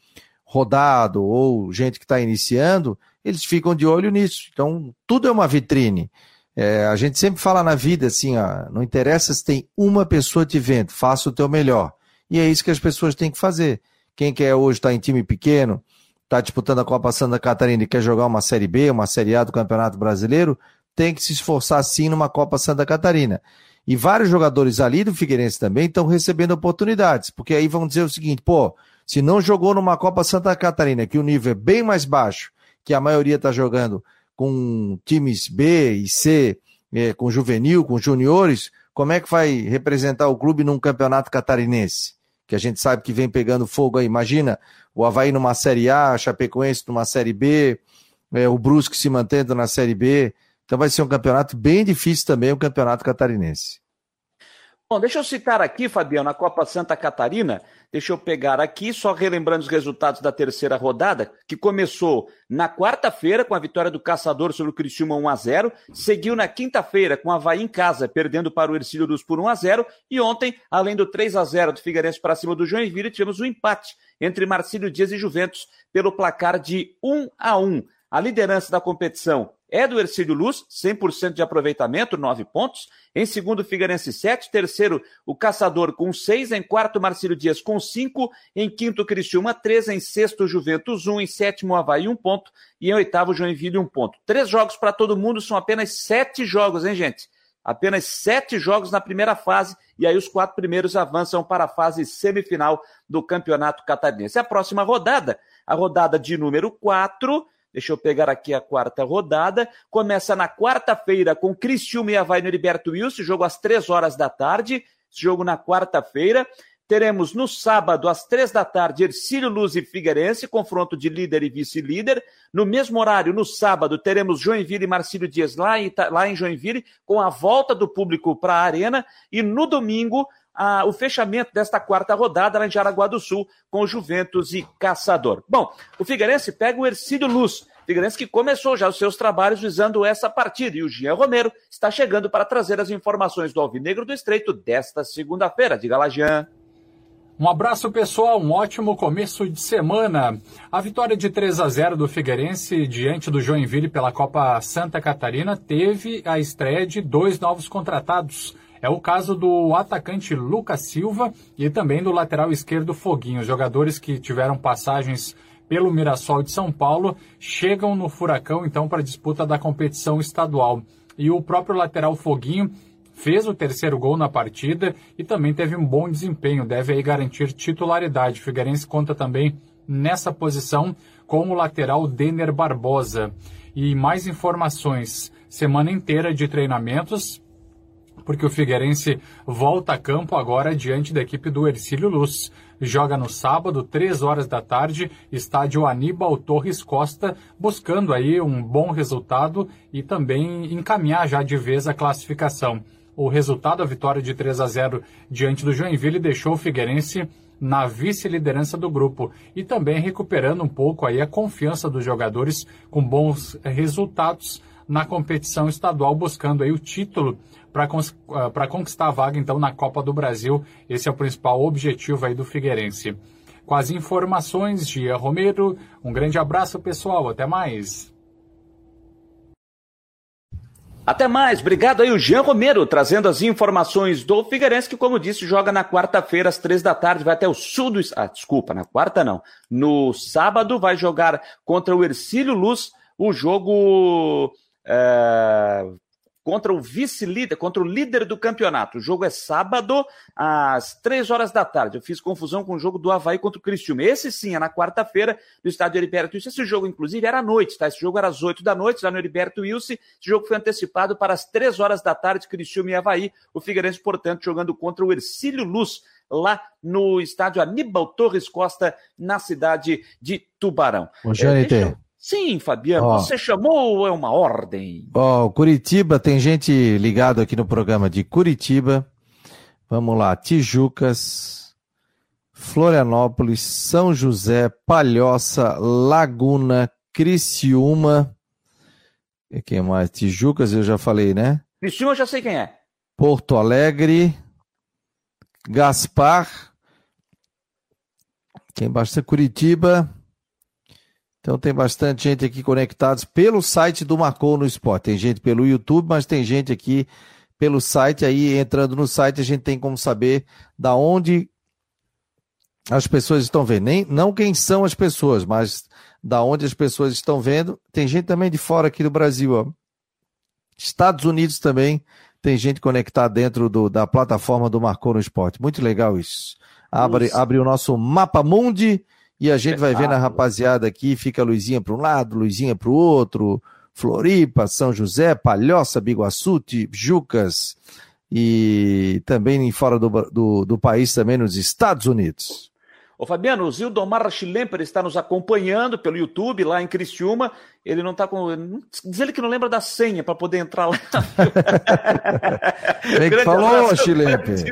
rodado 0.44 1.24
ou 1.24 1.72
gente 1.72 1.99
que 1.99 2.05
está 2.05 2.20
iniciando, 2.20 2.99
eles 3.24 3.42
ficam 3.42 3.74
de 3.74 3.86
olho 3.86 4.11
nisso. 4.11 4.51
Então, 4.53 4.94
tudo 5.07 5.26
é 5.26 5.30
uma 5.30 5.49
vitrine. 5.49 6.11
É, 6.55 6.84
a 6.84 6.94
gente 6.94 7.18
sempre 7.18 7.40
fala 7.40 7.62
na 7.62 7.74
vida 7.74 8.09
assim, 8.09 8.36
ó, 8.36 8.68
não 8.70 8.82
interessa 8.82 9.32
se 9.32 9.42
tem 9.42 9.66
uma 9.74 10.05
pessoa 10.05 10.44
te 10.44 10.59
vendo, 10.59 10.92
faça 10.92 11.30
o 11.30 11.32
teu 11.32 11.49
melhor. 11.49 11.94
E 12.30 12.38
é 12.38 12.46
isso 12.46 12.62
que 12.62 12.70
as 12.70 12.78
pessoas 12.78 13.14
têm 13.14 13.30
que 13.30 13.38
fazer. 13.38 13.80
Quem 14.14 14.34
quer 14.34 14.55
hoje 14.55 14.78
estar 14.78 14.90
tá 14.90 14.94
em 14.94 14.99
time 14.99 15.22
pequeno, 15.22 15.82
está 16.24 16.42
disputando 16.42 16.80
a 16.80 16.84
Copa 16.84 17.11
Santa 17.12 17.38
Catarina 17.38 17.84
e 17.84 17.86
quer 17.86 18.03
jogar 18.03 18.26
uma 18.26 18.42
Série 18.42 18.68
B, 18.68 18.90
uma 18.90 19.07
Série 19.07 19.34
A 19.34 19.42
do 19.42 19.53
Campeonato 19.53 19.96
Brasileiro, 19.96 20.59
tem 20.94 21.14
que 21.14 21.22
se 21.22 21.32
esforçar 21.32 21.82
sim 21.82 22.11
numa 22.11 22.28
Copa 22.28 22.59
Santa 22.59 22.84
Catarina. 22.84 23.40
E 23.89 23.97
vários 23.97 24.28
jogadores 24.28 24.80
ali 24.80 25.03
do 25.03 25.14
Figueirense 25.14 25.59
também 25.59 25.86
estão 25.86 26.07
recebendo 26.07 26.51
oportunidades, 26.51 27.30
porque 27.30 27.55
aí 27.55 27.66
vão 27.66 27.86
dizer 27.86 28.03
o 28.03 28.09
seguinte, 28.11 28.43
pô, 28.43 28.76
se 29.07 29.22
não 29.22 29.41
jogou 29.41 29.74
numa 29.74 29.97
Copa 29.97 30.22
Santa 30.22 30.55
Catarina, 30.55 31.07
que 31.07 31.16
o 31.16 31.22
nível 31.22 31.53
é 31.53 31.55
bem 31.55 31.82
mais 31.82 32.05
baixo, 32.05 32.53
que 32.84 32.93
a 32.93 33.01
maioria 33.01 33.36
está 33.36 33.51
jogando 33.51 34.05
com 34.36 34.99
times 35.07 35.49
B 35.49 35.93
e 35.95 36.07
C, 36.07 36.59
é, 36.93 37.14
com 37.14 37.30
juvenil, 37.30 37.82
com 37.82 37.97
juniores, 37.99 38.70
como 38.93 39.12
é 39.12 39.20
que 39.20 39.30
vai 39.30 39.62
representar 39.62 40.28
o 40.28 40.36
clube 40.36 40.62
num 40.62 40.78
campeonato 40.78 41.30
catarinense? 41.30 42.18
que 42.49 42.55
a 42.55 42.59
gente 42.59 42.80
sabe 42.80 43.03
que 43.03 43.12
vem 43.12 43.28
pegando 43.28 43.66
fogo 43.66 43.99
aí. 43.99 44.07
Imagina 44.07 44.59
o 44.95 45.05
Havaí 45.05 45.30
numa 45.30 45.53
Série 45.53 45.91
A, 45.91 46.12
a 46.12 46.18
Chapecoense 46.18 46.82
numa 46.89 47.05
Série 47.05 47.34
B, 47.34 47.78
é, 48.32 48.49
o 48.49 48.59
Brusque 48.59 48.97
se 48.97 49.09
mantendo 49.11 49.55
na 49.55 49.66
Série 49.66 49.95
B. 49.95 50.34
Então 50.69 50.77
vai 50.77 50.91
ser 50.91 51.01
um 51.01 51.09
campeonato 51.09 51.57
bem 51.57 51.83
difícil 51.83 52.27
também, 52.27 52.53
o 52.53 52.57
campeonato 52.59 53.03
catarinense. 53.03 53.81
Bom, 54.91 55.01
deixa 55.01 55.19
eu 55.19 55.25
citar 55.25 55.62
aqui, 55.62 55.89
Fabiano, 55.89 56.29
na 56.29 56.35
Copa 56.35 56.66
Santa 56.66 56.95
Catarina. 56.95 57.62
Deixa 57.91 58.12
eu 58.12 58.19
pegar 58.19 58.61
aqui, 58.61 58.93
só 58.93 59.14
relembrando 59.14 59.62
os 59.62 59.69
resultados 59.69 60.21
da 60.21 60.31
terceira 60.31 60.77
rodada, 60.77 61.33
que 61.47 61.57
começou 61.57 62.29
na 62.51 62.69
quarta-feira 62.69 63.47
com 63.47 63.55
a 63.55 63.59
vitória 63.59 63.91
do 63.91 63.99
Caçador 63.99 64.53
sobre 64.53 64.71
o 64.71 64.75
Criciúma 64.75 65.16
1 65.16 65.29
a 65.31 65.37
0, 65.37 65.73
seguiu 65.95 66.37
na 66.37 66.47
quinta-feira 66.47 67.16
com 67.16 67.33
a 67.33 67.37
Havaí 67.37 67.62
em 67.62 67.69
casa, 67.69 68.07
perdendo 68.07 68.51
para 68.51 68.71
o 68.71 68.77
Ercílio 68.77 69.07
Luz 69.07 69.23
por 69.23 69.41
1 69.41 69.49
a 69.49 69.55
0, 69.55 69.87
e 70.11 70.21
ontem, 70.21 70.55
além 70.71 70.95
do 70.95 71.07
3 71.07 71.35
a 71.35 71.45
0 71.45 71.73
do 71.73 71.81
Figueirense 71.81 72.21
para 72.21 72.35
cima 72.35 72.55
do 72.55 72.66
Joinville, 72.66 73.11
tivemos 73.11 73.41
um 73.41 73.47
empate 73.47 73.97
entre 74.21 74.45
Marcílio 74.45 74.91
Dias 74.91 75.12
e 75.12 75.16
Juventus 75.16 75.66
pelo 75.95 76.12
placar 76.12 76.59
de 76.59 76.95
1 77.03 77.29
a 77.39 77.59
1. 77.59 77.83
A 78.11 78.21
liderança 78.21 78.71
da 78.73 78.81
competição 78.81 79.53
é 79.71 79.87
do 79.87 80.01
Ercílio 80.01 80.35
Luz, 80.35 80.65
100% 80.71 81.35
de 81.35 81.43
aproveitamento, 81.43 82.17
9 82.17 82.45
pontos. 82.47 82.89
Em 83.15 83.27
segundo, 83.27 83.63
Figueirense 83.63 84.13
7. 84.15 84.51
Terceiro, 84.51 85.03
o 85.27 85.37
Caçador 85.37 85.93
com 85.93 86.11
6. 86.11 86.53
Em 86.53 86.63
quarto, 86.63 86.99
Marcílio 86.99 87.37
Dias 87.37 87.61
com 87.61 87.79
5. 87.79 88.31
Em 88.57 88.71
quinto, 88.71 89.05
Criciúma 89.05 89.53
3. 89.53 89.89
Em 89.89 90.01
sexto, 90.01 90.47
Juventus 90.47 91.07
1. 91.07 91.21
Em 91.21 91.27
sétimo, 91.27 91.77
Havaí 91.77 92.09
1 92.09 92.17
ponto. 92.17 92.51
E 92.81 92.89
em 92.89 92.95
oitavo, 92.95 93.35
Joinville 93.35 93.77
1 93.77 93.87
ponto. 93.87 94.19
Três 94.25 94.49
jogos 94.49 94.77
para 94.77 94.93
todo 94.93 95.17
mundo, 95.17 95.41
são 95.41 95.57
apenas 95.57 95.93
sete 95.99 96.47
jogos, 96.47 96.87
hein, 96.87 96.95
gente? 96.95 97.29
Apenas 97.63 98.07
sete 98.07 98.59
jogos 98.59 98.91
na 98.91 98.99
primeira 98.99 99.37
fase, 99.37 99.77
e 99.99 100.07
aí 100.07 100.17
os 100.17 100.27
quatro 100.27 100.57
primeiros 100.57 100.97
avançam 100.97 101.45
para 101.45 101.65
a 101.65 101.69
fase 101.69 102.07
semifinal 102.07 102.81
do 103.07 103.23
Campeonato 103.23 103.85
Catarinense. 103.85 104.39
A 104.39 104.45
próxima 104.45 104.83
rodada, 104.83 105.39
a 105.67 105.75
rodada 105.75 106.19
de 106.19 106.39
número 106.39 106.71
4, 106.71 107.47
Deixa 107.73 107.93
eu 107.93 107.99
pegar 107.99 108.29
aqui 108.29 108.55
a 108.55 108.61
quarta 108.61 109.05
rodada. 109.05 109.69
Começa 109.91 110.35
na 110.35 110.49
quarta-feira 110.49 111.35
com 111.35 111.55
Cristiúma 111.55 112.12
e 112.12 112.16
Havaí 112.16 112.43
no 112.43 112.49
Heriberto 112.49 112.93
Wilson, 112.93 113.23
jogo 113.23 113.45
às 113.45 113.59
três 113.59 113.91
horas 113.91 114.16
da 114.16 114.29
tarde. 114.29 114.85
Jogo 115.11 115.45
na 115.45 115.57
quarta-feira. 115.57 116.47
Teremos 116.89 117.35
no 117.35 117.47
sábado, 117.47 118.09
às 118.09 118.27
três 118.27 118.51
da 118.51 118.64
tarde, 118.64 119.05
Ercílio 119.05 119.51
Luz 119.51 119.77
e 119.77 119.83
Figueirense, 119.83 120.49
confronto 120.49 120.97
de 120.97 121.11
líder 121.11 121.43
e 121.43 121.51
vice-líder. 121.51 122.25
No 122.51 122.64
mesmo 122.64 122.99
horário, 122.99 123.31
no 123.31 123.45
sábado, 123.45 123.99
teremos 123.99 124.41
Joinville 124.41 124.85
e 124.85 124.87
Marcílio 124.87 125.29
Dias 125.29 125.55
lá 125.55 125.79
em, 125.79 125.93
lá 126.11 126.27
em 126.27 126.35
Joinville, 126.35 126.83
com 127.05 127.21
a 127.21 127.29
volta 127.29 127.75
do 127.75 127.87
público 127.87 128.35
para 128.35 128.55
a 128.55 128.62
arena. 128.62 129.05
E 129.31 129.43
no 129.43 129.66
domingo, 129.66 130.27
o 130.87 130.93
fechamento 130.93 131.51
desta 131.53 131.79
quarta 131.79 132.15
rodada 132.15 132.59
lá 132.59 132.67
em 132.67 132.71
Jaraguá 132.71 133.07
do 133.07 133.21
Sul, 133.21 133.47
com 133.71 133.87
Juventus 133.87 134.53
e 134.53 134.67
Caçador. 134.79 135.43
Bom, 135.49 135.73
o 135.99 136.05
Figueirense 136.05 136.53
pega 136.53 136.81
o 136.81 136.87
Ercílio 136.87 137.29
Luz. 137.29 137.67
Figueirense 137.87 138.19
que 138.19 138.27
começou 138.27 138.77
já 138.77 138.87
os 138.87 138.99
seus 138.99 139.17
trabalhos 139.17 139.61
visando 139.61 140.05
essa 140.05 140.29
partida. 140.29 140.77
E 140.77 140.83
o 140.83 140.89
Jean 140.91 141.15
Romero 141.15 141.51
está 141.71 141.91
chegando 141.91 142.29
para 142.29 142.45
trazer 142.45 142.79
as 142.81 142.91
informações 142.91 143.53
do 143.53 143.61
Alvinegro 143.61 144.05
do 144.05 144.13
Estreito 144.13 144.53
desta 144.53 145.03
segunda-feira. 145.03 145.79
Diga 145.79 145.97
lá, 145.97 146.09
Jean. 146.09 146.47
Um 147.41 147.49
abraço 147.49 147.91
pessoal, 147.93 148.43
um 148.43 148.51
ótimo 148.51 148.97
começo 148.97 149.49
de 149.49 149.61
semana. 149.61 150.41
A 150.73 150.81
vitória 150.81 151.17
de 151.17 151.31
3 151.31 151.61
a 151.61 151.69
0 151.69 151.97
do 151.97 152.09
Figueirense 152.09 152.85
diante 152.89 153.31
do 153.31 153.41
Joinville 153.41 153.89
pela 153.89 154.11
Copa 154.11 154.61
Santa 154.61 155.01
Catarina 155.01 155.57
teve 155.57 156.21
a 156.27 156.39
estreia 156.39 156.85
de 156.85 157.01
dois 157.01 157.39
novos 157.39 157.69
contratados. 157.69 158.57
É 158.81 158.89
o 158.89 159.01
caso 159.01 159.35
do 159.35 159.74
atacante 159.74 160.35
Lucas 160.35 160.83
Silva 160.83 161.33
e 161.57 161.68
também 161.68 162.03
do 162.03 162.12
lateral 162.12 162.53
esquerdo 162.53 162.95
Foguinho, 162.95 163.43
jogadores 163.43 163.99
que 163.99 164.18
tiveram 164.18 164.57
passagens 164.57 165.37
pelo 165.68 165.93
Mirassol 165.93 166.43
de 166.43 166.51
São 166.51 166.72
Paulo 166.72 167.16
chegam 167.39 167.95
no 167.95 168.09
Furacão 168.09 168.64
então 168.64 168.89
para 168.89 169.01
a 169.01 169.05
disputa 169.05 169.47
da 169.47 169.59
competição 169.59 170.18
estadual. 170.18 170.83
E 171.16 171.31
o 171.31 171.43
próprio 171.43 171.76
lateral 171.76 172.16
Foguinho 172.16 172.70
fez 173.12 173.47
o 173.47 173.55
terceiro 173.55 173.99
gol 173.99 174.16
na 174.16 174.29
partida 174.29 174.95
e 175.18 175.24
também 175.24 175.53
teve 175.53 175.76
um 175.76 175.85
bom 175.85 176.09
desempenho, 176.09 176.64
deve 176.64 176.93
aí 176.93 177.03
garantir 177.03 177.53
titularidade. 177.53 178.41
O 178.41 178.45
Figueirense 178.45 178.87
conta 178.87 179.14
também 179.14 179.57
nessa 179.87 180.33
posição 180.33 180.95
com 181.26 181.51
o 181.51 181.55
lateral 181.55 182.07
Denner 182.07 182.53
Barbosa. 182.53 183.33
E 183.74 183.95
mais 183.95 184.26
informações, 184.26 185.33
semana 185.49 185.91
inteira 185.91 186.33
de 186.33 186.47
treinamentos 186.47 187.43
porque 188.25 188.45
o 188.45 188.51
Figueirense 188.51 189.19
volta 189.47 189.93
a 189.93 189.99
campo 189.99 190.37
agora 190.37 190.75
diante 190.75 191.12
da 191.12 191.21
equipe 191.21 191.51
do 191.51 191.66
Ercílio 191.66 192.09
Luz. 192.09 192.53
Joga 192.81 193.16
no 193.16 193.29
sábado, 193.29 193.83
3 193.83 194.23
horas 194.23 194.47
da 194.47 194.61
tarde, 194.61 195.11
estádio 195.33 195.87
Aníbal 195.87 196.37
Torres 196.37 196.83
Costa, 196.83 197.37
buscando 197.59 198.14
aí 198.14 198.41
um 198.41 198.62
bom 198.62 198.91
resultado 198.91 199.69
e 199.93 200.03
também 200.03 200.73
encaminhar 200.73 201.27
já 201.27 201.43
de 201.43 201.57
vez 201.57 201.89
a 201.89 201.95
classificação. 201.95 202.83
O 203.16 203.29
resultado, 203.29 203.83
a 203.83 203.87
vitória 203.87 204.23
de 204.23 204.33
3 204.33 204.61
a 204.61 204.66
0 204.66 205.03
diante 205.29 205.64
do 205.64 205.73
Joinville, 205.73 206.21
deixou 206.21 206.53
o 206.53 206.57
Figueirense 206.57 207.29
na 207.61 207.87
vice-liderança 207.87 208.77
do 208.77 208.89
grupo 208.89 209.33
e 209.57 209.64
também 209.64 210.01
recuperando 210.01 210.62
um 210.62 210.69
pouco 210.69 211.05
aí 211.05 211.21
a 211.21 211.27
confiança 211.27 211.91
dos 211.91 212.05
jogadores 212.05 212.64
com 212.91 213.03
bons 213.03 213.59
resultados 213.64 214.62
na 214.89 215.05
competição 215.05 215.69
estadual, 215.69 216.14
buscando 216.14 216.62
aí 216.62 216.73
o 216.73 216.79
título 216.79 217.37
para 217.73 217.87
uh, 217.87 218.69
conquistar 218.69 219.09
a 219.09 219.11
vaga 219.11 219.39
então 219.39 219.59
na 219.59 219.73
Copa 219.73 220.03
do 220.03 220.12
Brasil. 220.12 220.64
Esse 220.89 221.09
é 221.09 221.11
o 221.11 221.16
principal 221.16 221.62
objetivo 221.62 222.27
aí 222.27 222.35
do 222.35 222.45
Figueirense. 222.45 223.16
Com 223.66 223.75
as 223.75 223.91
informações 223.91 224.89
de 224.89 225.11
Romero, 225.11 225.79
um 226.03 226.12
grande 226.12 226.39
abraço 226.39 226.79
pessoal, 226.79 227.29
até 227.29 227.47
mais. 227.47 228.12
Até 231.05 231.27
mais, 231.27 231.61
obrigado 231.61 232.03
aí 232.03 232.11
o 232.11 232.19
Jean 232.19 232.43
Romero, 232.43 232.85
trazendo 232.85 233.29
as 233.29 233.41
informações 233.41 234.25
do 234.25 234.45
Figueirense, 234.45 234.89
que 234.89 234.97
como 234.97 235.19
disse, 235.19 235.47
joga 235.47 235.73
na 235.73 235.83
quarta-feira 235.83 236.51
às 236.51 236.59
três 236.59 236.83
da 236.83 236.95
tarde, 236.95 237.25
vai 237.25 237.33
até 237.33 237.49
o 237.49 237.55
sul 237.55 237.91
do... 237.91 238.01
Ah, 238.14 238.27
desculpa, 238.27 238.75
na 238.75 238.85
quarta 238.85 239.25
não. 239.25 239.43
No 239.71 240.12
sábado 240.12 240.79
vai 240.79 240.99
jogar 240.99 241.41
contra 241.64 241.97
o 241.97 242.05
Ercílio 242.05 242.55
Luz, 242.55 242.91
o 243.16 243.33
jogo... 243.33 244.53
É 244.87 245.85
contra 246.49 246.72
o 246.72 246.80
vice-líder, 246.80 247.57
contra 247.57 247.82
o 247.82 247.86
líder 247.86 248.24
do 248.24 248.34
campeonato. 248.34 248.96
O 248.96 249.01
jogo 249.03 249.22
é 249.22 249.28
sábado, 249.28 250.03
às 250.34 250.94
três 250.94 251.30
horas 251.30 251.53
da 251.53 251.62
tarde. 251.62 251.99
Eu 251.99 252.01
fiz 252.01 252.22
confusão 252.22 252.64
com 252.64 252.72
o 252.72 252.78
jogo 252.78 252.99
do 252.99 253.12
Havaí 253.12 253.38
contra 253.38 253.59
o 253.59 253.62
Cristiúma. 253.62 254.03
Esse 254.03 254.32
sim 254.32 254.55
é 254.55 254.59
na 254.59 254.70
quarta-feira, 254.70 255.38
no 255.62 255.68
estádio 255.68 255.99
Heriberto 255.99 256.34
Wilson. 256.34 256.49
Esse 256.49 256.64
jogo, 256.64 256.86
inclusive, 256.86 257.26
era 257.26 257.40
à 257.40 257.42
noite, 257.42 257.76
tá? 257.76 257.86
Esse 257.86 258.01
jogo 258.01 258.16
era 258.16 258.28
às 258.28 258.42
oito 258.42 258.64
da 258.64 258.74
noite, 258.74 259.05
lá 259.05 259.11
no 259.11 259.18
Heriberto 259.18 259.61
Wilson. 259.61 259.92
Esse 259.92 260.01
jogo 260.22 260.46
foi 260.46 260.57
antecipado 260.57 261.14
para 261.14 261.34
as 261.34 261.44
três 261.44 261.80
horas 261.80 262.01
da 262.01 262.14
tarde, 262.14 262.49
Cristiúma 262.49 262.92
e 262.92 262.94
Havaí. 262.94 263.30
O 263.53 263.61
Figueirense, 263.61 264.01
portanto, 264.01 264.42
jogando 264.42 264.74
contra 264.74 265.05
o 265.05 265.12
Ercílio 265.12 265.64
Luz, 265.64 266.01
lá 266.30 266.62
no 266.82 267.20
estádio 267.20 267.61
Aníbal 267.61 268.07
Torres 268.07 268.49
Costa, 268.49 268.96
na 269.18 269.38
cidade 269.38 270.03
de 270.18 270.46
Tubarão. 270.59 271.11
Ô, 271.22 271.32
é, 271.32 271.94
Sim, 272.19 272.59
Fabiano, 272.59 273.07
oh. 273.07 273.19
você 273.21 273.39
chamou 273.39 273.99
ou 273.99 274.07
é 274.07 274.11
uma 274.11 274.33
ordem? 274.33 275.09
Ó, 275.14 275.45
oh, 275.45 275.51
Curitiba, 275.51 276.19
tem 276.19 276.41
gente 276.41 276.99
ligado 276.99 277.41
aqui 277.41 277.55
no 277.55 277.64
programa 277.64 278.11
de 278.11 278.25
Curitiba. 278.25 279.09
Vamos 279.89 280.19
lá, 280.19 280.35
Tijucas, 280.35 281.77
Florianópolis, 282.53 283.61
São 283.61 284.12
José, 284.12 284.69
Palhoça, 284.85 285.79
Laguna, 285.79 286.91
Criciúma. 287.12 288.37
E 289.49 289.62
quem 289.62 289.81
mais? 289.81 290.11
Tijucas, 290.11 290.73
eu 290.73 290.83
já 290.83 290.99
falei, 290.99 291.33
né? 291.33 291.62
Criciúma 291.81 292.12
eu 292.12 292.16
já 292.16 292.27
sei 292.27 292.43
quem 292.43 292.59
é. 292.59 292.75
Porto 293.16 293.57
Alegre, 293.57 294.37
Gaspar. 295.69 296.75
Quem 298.75 298.91
basta 298.91 299.23
Curitiba, 299.23 300.12
então 301.49 301.59
tem 301.59 301.72
bastante 301.72 302.24
gente 302.24 302.44
aqui 302.44 302.62
conectados 302.62 303.24
pelo 303.24 303.62
site 303.62 304.05
do 304.05 304.18
Marcou 304.18 304.59
no 304.59 304.66
Esporte. 304.66 305.05
Tem 305.05 305.16
gente 305.16 305.40
pelo 305.40 305.66
YouTube, 305.66 306.07
mas 306.07 306.26
tem 306.26 306.44
gente 306.44 306.70
aqui 306.70 307.09
pelo 307.59 307.80
site. 307.80 308.22
Aí 308.26 308.59
entrando 308.59 308.94
no 308.94 309.09
site 309.09 309.40
a 309.40 309.44
gente 309.44 309.62
tem 309.62 309.78
como 309.78 309.96
saber 309.96 310.44
da 310.78 310.94
onde 310.94 311.49
as 312.90 313.07
pessoas 313.07 313.44
estão 313.44 313.64
vendo. 313.64 313.84
Nem, 313.84 314.05
não 314.05 314.30
quem 314.30 314.53
são 314.53 314.84
as 314.84 314.92
pessoas, 314.92 315.46
mas 315.46 315.88
da 316.22 316.42
onde 316.42 316.66
as 316.66 316.74
pessoas 316.74 317.14
estão 317.14 317.40
vendo. 317.40 317.80
Tem 317.90 318.07
gente 318.07 318.26
também 318.26 318.51
de 318.51 318.59
fora 318.59 318.88
aqui 318.88 319.03
do 319.03 319.11
Brasil. 319.11 319.55
Ó. 319.55 319.72
Estados 320.76 321.24
Unidos 321.24 321.59
também 321.59 322.05
tem 322.42 322.59
gente 322.59 322.78
conectada 322.78 323.32
dentro 323.32 323.70
do, 323.70 323.88
da 323.88 324.07
plataforma 324.07 324.68
do 324.68 324.82
Marcou 324.82 325.14
no 325.14 325.20
Esporte. 325.20 325.62
Muito 325.62 325.80
legal 325.80 326.18
isso. 326.18 326.59
Abre, 326.92 327.30
abre 327.32 327.59
o 327.59 327.64
nosso 327.64 327.96
Mapa 327.96 328.42
Mundi 328.42 329.03
e 329.41 329.51
a 329.51 329.57
gente 329.57 329.78
vai 329.78 329.95
vendo 329.95 330.12
a 330.12 330.18
rapaziada 330.18 330.86
aqui, 330.86 331.14
fica 331.14 331.43
a 331.43 331.45
Luizinha 331.45 331.80
para 331.80 331.95
um 331.95 332.01
lado, 332.01 332.39
Luizinha 332.39 332.74
para 332.74 332.89
o 332.89 332.93
outro, 332.93 333.62
Floripa, 333.95 334.66
São 334.66 334.93
José, 334.93 335.34
Palhoça, 335.34 336.01
Biguaçu, 336.01 336.62
Jucas, 336.93 337.76
e 338.30 339.22
também 339.24 339.70
fora 339.70 339.99
do, 339.99 340.09
do, 340.30 340.64
do 340.64 340.78
país, 340.78 341.14
também 341.14 341.39
nos 341.39 341.57
Estados 341.57 342.07
Unidos. 342.07 342.70
Ô 343.19 343.27
Fabiano, 343.27 343.64
o 343.64 343.73
Zildomar 343.73 344.31
Schlemper 344.31 344.81
está 344.81 345.03
nos 345.03 345.16
acompanhando 345.16 345.99
pelo 345.99 346.16
YouTube 346.16 346.62
lá 346.62 346.81
em 346.81 346.87
Criciúma. 346.87 347.51
Ele 347.85 348.01
não 348.01 348.12
está 348.12 348.29
com. 348.29 348.81
Diz 349.05 349.19
ele 349.19 349.33
que 349.33 349.43
não 349.43 349.49
lembra 349.49 349.69
da 349.69 349.81
senha 349.81 350.23
para 350.23 350.37
poder 350.37 350.59
entrar 350.59 350.87
lá. 350.87 350.97
Bem 353.19 353.29
que 353.29 353.39
falou, 353.39 353.97
Schlemper. 353.97 354.64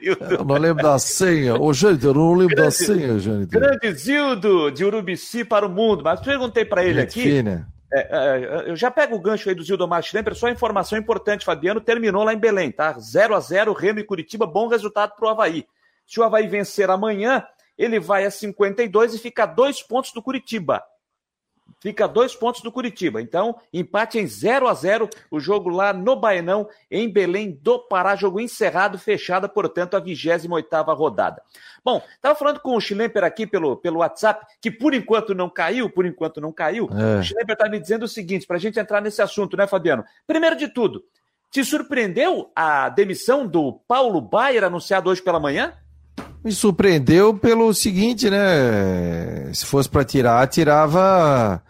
Eu 0.00 0.44
não 0.44 0.56
lembro 0.58 0.80
da 0.80 0.96
senha. 1.00 1.60
Ô, 1.60 1.72
gente, 1.72 2.06
eu 2.06 2.14
não 2.14 2.34
lembro 2.34 2.54
grande, 2.54 2.62
da 2.62 2.70
senha, 2.70 3.18
gente. 3.18 3.48
Grande 3.48 3.92
Zildo 3.92 4.70
de 4.70 4.84
Urubici 4.84 5.44
para 5.44 5.66
o 5.66 5.68
mundo. 5.68 6.04
Mas 6.04 6.20
perguntei 6.20 6.64
para 6.64 6.84
ele 6.84 7.00
aqui. 7.00 7.22
Fina. 7.22 7.66
É, 7.92 8.66
é, 8.66 8.70
eu 8.70 8.76
já 8.76 8.92
pego 8.92 9.16
o 9.16 9.20
gancho 9.20 9.48
aí 9.48 9.56
do 9.56 9.64
Zildomar 9.64 10.04
Schlemper, 10.04 10.36
só 10.36 10.48
informação 10.48 10.98
importante, 10.98 11.44
Fabiano, 11.44 11.80
terminou 11.80 12.22
lá 12.22 12.34
em 12.34 12.38
Belém, 12.38 12.70
tá? 12.70 12.92
0 12.98 13.34
a 13.34 13.40
0 13.40 13.72
Remo 13.72 13.98
e 13.98 14.04
Curitiba, 14.04 14.46
bom 14.46 14.68
resultado 14.68 15.14
para 15.16 15.26
o 15.26 15.30
Havaí. 15.30 15.66
Se 16.06 16.20
o 16.20 16.22
Havaí 16.22 16.46
vencer 16.46 16.90
amanhã, 16.90 17.42
ele 17.78 18.00
vai 18.00 18.26
a 18.26 18.30
52 18.30 19.14
e 19.14 19.18
fica 19.18 19.44
a 19.44 19.46
dois 19.46 19.82
pontos 19.82 20.12
do 20.12 20.20
Curitiba. 20.20 20.82
Fica 21.80 22.04
a 22.04 22.08
dois 22.08 22.34
pontos 22.34 22.60
do 22.60 22.72
Curitiba. 22.72 23.22
Então, 23.22 23.56
empate 23.72 24.18
em 24.18 24.26
0 24.26 24.66
a 24.66 24.74
0 24.74 25.08
o 25.30 25.38
jogo 25.38 25.68
lá 25.68 25.92
no 25.92 26.16
Baenão, 26.16 26.68
em 26.90 27.08
Belém 27.08 27.52
do 27.62 27.78
Pará. 27.78 28.16
Jogo 28.16 28.40
encerrado, 28.40 28.98
fechada, 28.98 29.48
portanto, 29.48 29.94
a 29.94 30.00
28 30.00 30.68
rodada. 30.92 31.40
Bom, 31.84 32.02
estava 32.14 32.34
falando 32.34 32.58
com 32.60 32.74
o 32.74 32.80
Schlemper 32.80 33.22
aqui 33.22 33.46
pelo, 33.46 33.76
pelo 33.76 34.00
WhatsApp, 34.00 34.44
que 34.60 34.70
por 34.70 34.92
enquanto 34.92 35.34
não 35.34 35.48
caiu, 35.48 35.88
por 35.88 36.04
enquanto 36.04 36.40
não 36.40 36.52
caiu. 36.52 36.88
É. 36.90 37.20
O 37.20 37.22
Schlemper 37.22 37.52
está 37.52 37.68
me 37.68 37.78
dizendo 37.78 38.04
o 38.04 38.08
seguinte, 38.08 38.46
para 38.46 38.56
a 38.56 38.60
gente 38.60 38.80
entrar 38.80 39.00
nesse 39.00 39.22
assunto, 39.22 39.56
né, 39.56 39.66
Fabiano? 39.66 40.04
Primeiro 40.26 40.56
de 40.56 40.68
tudo, 40.68 41.04
te 41.50 41.64
surpreendeu 41.64 42.50
a 42.56 42.88
demissão 42.88 43.46
do 43.46 43.74
Paulo 43.86 44.20
Baier 44.20 44.64
anunciado 44.64 45.10
hoje 45.10 45.22
pela 45.22 45.38
manhã? 45.38 45.74
Me 46.44 46.52
surpreendeu 46.52 47.34
pelo 47.34 47.74
seguinte, 47.74 48.30
né? 48.30 49.52
Se 49.52 49.66
fosse 49.66 49.88
para 49.88 50.04
tirar, 50.04 50.46
tirava 50.46 51.62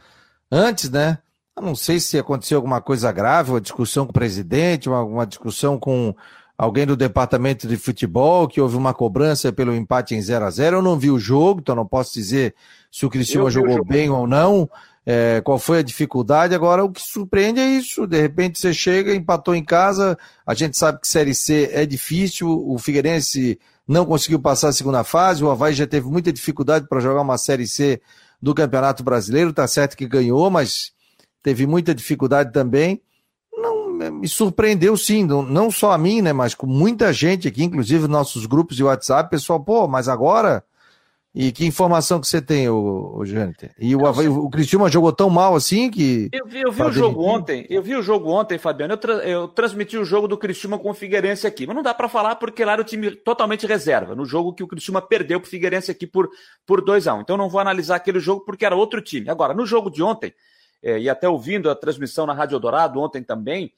antes, 0.51 0.91
né? 0.91 1.19
Eu 1.57 1.63
não 1.63 1.75
sei 1.75 1.99
se 1.99 2.19
aconteceu 2.19 2.59
alguma 2.59 2.81
coisa 2.81 3.11
grave, 3.11 3.51
uma 3.51 3.61
discussão 3.61 4.05
com 4.05 4.11
o 4.11 4.15
presidente, 4.15 4.89
uma, 4.89 5.03
uma 5.03 5.27
discussão 5.27 5.79
com 5.79 6.15
alguém 6.57 6.87
do 6.87 6.97
departamento 6.97 7.67
de 7.67 7.77
futebol, 7.77 8.47
que 8.47 8.61
houve 8.61 8.77
uma 8.77 8.93
cobrança 8.93 9.53
pelo 9.53 9.75
empate 9.75 10.15
em 10.15 10.21
0 10.21 10.45
a 10.45 10.51
0 10.51 10.77
Eu 10.77 10.83
não 10.83 10.99
vi 10.99 11.11
o 11.11 11.19
jogo, 11.19 11.61
então 11.61 11.75
não 11.75 11.87
posso 11.87 12.13
dizer 12.15 12.55
se 12.91 13.07
o 13.07 13.11
Cristiano 13.11 13.51
jogou 13.51 13.85
bem 13.85 14.11
ou 14.11 14.27
não, 14.27 14.69
é, 15.07 15.41
qual 15.41 15.59
foi 15.59 15.79
a 15.79 15.83
dificuldade. 15.83 16.55
Agora, 16.55 16.85
o 16.85 16.91
que 16.91 17.01
surpreende 17.01 17.61
é 17.61 17.67
isso. 17.67 18.07
De 18.07 18.21
repente 18.21 18.59
você 18.59 18.75
chega, 18.75 19.15
empatou 19.15 19.55
em 19.55 19.65
casa, 19.65 20.19
a 20.47 20.53
gente 20.53 20.77
sabe 20.77 21.01
que 21.01 21.09
Série 21.09 21.35
C 21.35 21.71
é 21.73 21.87
difícil, 21.87 22.49
o 22.49 22.79
Figueirense 22.79 23.59
não 23.89 24.05
conseguiu 24.05 24.39
passar 24.39 24.69
a 24.69 24.73
segunda 24.73 25.03
fase. 25.03 25.43
O 25.43 25.51
Havaí 25.51 25.73
já 25.73 25.87
teve 25.87 26.07
muita 26.07 26.31
dificuldade 26.31 26.87
para 26.87 27.01
jogar 27.01 27.23
uma 27.23 27.39
Série 27.39 27.67
C 27.67 28.01
do 28.41 28.55
Campeonato 28.55 29.03
Brasileiro. 29.03 29.53
Tá 29.53 29.67
certo 29.67 29.97
que 29.97 30.07
ganhou, 30.07 30.51
mas 30.51 30.93
teve 31.43 31.67
muita 31.67 31.95
dificuldade 31.95 32.53
também. 32.53 33.01
Não, 33.57 33.91
me 34.13 34.29
surpreendeu 34.29 34.95
sim, 34.97 35.25
não, 35.25 35.43
não 35.43 35.71
só 35.71 35.93
a 35.93 35.99
mim, 35.99 36.21
né, 36.21 36.33
mas 36.33 36.55
com 36.55 36.67
muita 36.67 37.13
gente 37.13 37.49
aqui, 37.49 37.65
inclusive 37.65 38.07
nossos 38.07 38.47
grupos 38.47 38.77
de 38.77 38.85
WhatsApp, 38.85 39.31
pessoal, 39.31 39.59
pô, 39.59 39.89
mas 39.89 40.07
agora 40.07 40.63
e 41.35 41.53
que 41.53 41.67
informação 41.67 42.21
que 42.21 42.27
você 42.27 42.41
tem, 42.41 42.69
o, 42.69 43.17
o 43.17 43.25
Jâniter? 43.25 43.71
E 43.79 43.95
o, 43.95 44.01
o, 44.01 44.47
o 44.47 44.51
Cristiúma 44.51 44.89
jogou 44.89 45.13
tão 45.13 45.29
mal 45.29 45.55
assim 45.55 45.91
que. 45.91 46.29
Eu 46.33 46.47
vi, 46.47 46.61
eu 46.63 46.73
vi 46.73 46.83
o 46.83 46.91
jogo 46.91 47.23
ontem, 47.23 47.67
eu 47.69 47.83
vi 47.83 47.95
o 47.95 48.03
jogo 48.03 48.31
ontem, 48.31 48.59
Fabiano. 48.59 48.95
Eu, 48.95 48.99
tra 48.99 49.13
eu 49.27 49.49
transmiti 49.49 49.99
o 49.99 50.05
jogo 50.05 50.27
do 50.27 50.39
Cristiúma 50.39 50.79
com 50.79 50.91
o 50.91 50.95
Figueirense 50.95 51.47
aqui. 51.47 51.67
Mas 51.67 51.77
não 51.77 51.83
dá 51.83 51.93
para 51.93 52.09
falar 52.09 52.37
porque 52.37 52.65
lá 52.65 52.73
era 52.73 52.81
o 52.81 52.85
time 52.85 53.11
totalmente 53.11 53.67
reserva. 53.67 54.15
No 54.15 54.25
jogo 54.25 54.55
que 54.55 54.63
o 54.63 54.67
Cristiúma 54.67 55.03
perdeu 55.03 55.39
pro 55.39 55.51
Figueirense 55.51 55.91
aqui 55.91 56.07
por, 56.07 56.31
por 56.67 56.83
2x1. 56.83 57.19
Um. 57.19 57.21
Então 57.21 57.37
não 57.37 57.49
vou 57.49 57.61
analisar 57.61 57.97
aquele 57.97 58.21
jogo 58.21 58.45
porque 58.45 58.65
era 58.65 58.75
outro 58.75 59.01
time. 59.03 59.29
Agora, 59.29 59.53
no 59.53 59.67
jogo 59.67 59.91
de 59.91 60.03
ontem, 60.03 60.33
é, 60.83 60.99
e 60.99 61.11
até 61.11 61.29
ouvindo 61.29 61.71
a 61.71 61.75
transmissão 61.75 62.27
na 62.27 62.33
Rádio 62.33 62.59
Dourado 62.59 63.01
ontem 63.01 63.23
também, 63.23 63.73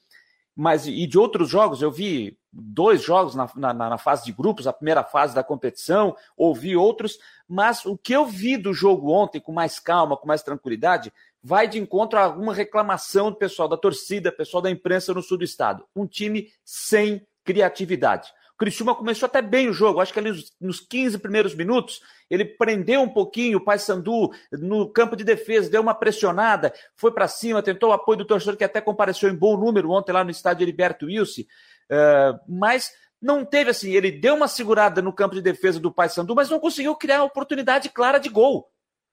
mas 0.55 0.85
e 0.85 1.07
de 1.07 1.17
outros 1.17 1.49
jogos, 1.49 1.81
eu 1.81 1.91
vi 1.91 2.37
dois 2.51 3.01
jogos 3.01 3.33
na, 3.33 3.49
na, 3.55 3.73
na, 3.73 3.97
fase 3.97 4.25
de 4.25 4.33
grupos, 4.33 4.67
a 4.67 4.73
primeira 4.73 5.03
fase 5.03 5.33
da 5.33 5.43
competição, 5.43 6.15
ouvi 6.35 6.75
outros, 6.75 7.17
mas 7.51 7.85
o 7.85 7.97
que 7.97 8.13
eu 8.13 8.25
vi 8.25 8.55
do 8.55 8.73
jogo 8.73 9.11
ontem, 9.11 9.41
com 9.41 9.51
mais 9.51 9.77
calma, 9.77 10.15
com 10.15 10.25
mais 10.25 10.41
tranquilidade, 10.41 11.11
vai 11.43 11.67
de 11.67 11.77
encontro 11.77 12.17
a 12.17 12.23
alguma 12.23 12.53
reclamação 12.53 13.29
do 13.29 13.35
pessoal 13.35 13.67
da 13.67 13.75
torcida, 13.75 14.31
pessoal 14.31 14.61
da 14.63 14.71
imprensa 14.71 15.13
no 15.13 15.21
sul 15.21 15.37
do 15.37 15.43
estado. 15.43 15.83
Um 15.93 16.07
time 16.07 16.47
sem 16.63 17.27
criatividade. 17.43 18.31
Criciúma 18.57 18.95
começou 18.95 19.25
até 19.25 19.41
bem 19.41 19.67
o 19.67 19.73
jogo, 19.73 19.99
acho 19.99 20.13
que 20.13 20.19
ali 20.19 20.31
nos 20.61 20.79
15 20.79 21.17
primeiros 21.17 21.53
minutos, 21.53 21.99
ele 22.29 22.45
prendeu 22.45 23.01
um 23.01 23.09
pouquinho 23.09 23.57
o 23.57 23.65
Paysandu 23.65 24.31
no 24.53 24.87
campo 24.87 25.17
de 25.17 25.25
defesa, 25.25 25.69
deu 25.69 25.81
uma 25.81 25.93
pressionada, 25.93 26.71
foi 26.95 27.11
para 27.11 27.27
cima, 27.27 27.61
tentou 27.61 27.89
o 27.89 27.93
apoio 27.93 28.19
do 28.19 28.25
torcedor 28.25 28.55
que 28.55 28.63
até 28.63 28.79
compareceu 28.79 29.29
em 29.29 29.35
bom 29.35 29.57
número 29.57 29.91
ontem 29.91 30.13
lá 30.13 30.23
no 30.23 30.31
estádio 30.31 30.63
Heriberto 30.63 31.07
Wilson, 31.07 31.41
uh, 31.41 32.39
mas 32.47 32.93
não 33.21 33.45
teve 33.45 33.69
assim, 33.69 33.91
ele 33.91 34.11
deu 34.11 34.35
uma 34.35 34.47
segurada 34.47 35.01
no 35.01 35.13
campo 35.13 35.35
de 35.35 35.41
defesa 35.41 35.79
do 35.79 35.91
Paysandu, 35.91 36.33
mas 36.33 36.49
não 36.49 36.59
conseguiu 36.59 36.95
criar 36.95 37.23
oportunidade 37.23 37.89
clara 37.89 38.17
de 38.17 38.29
gol. 38.29 38.59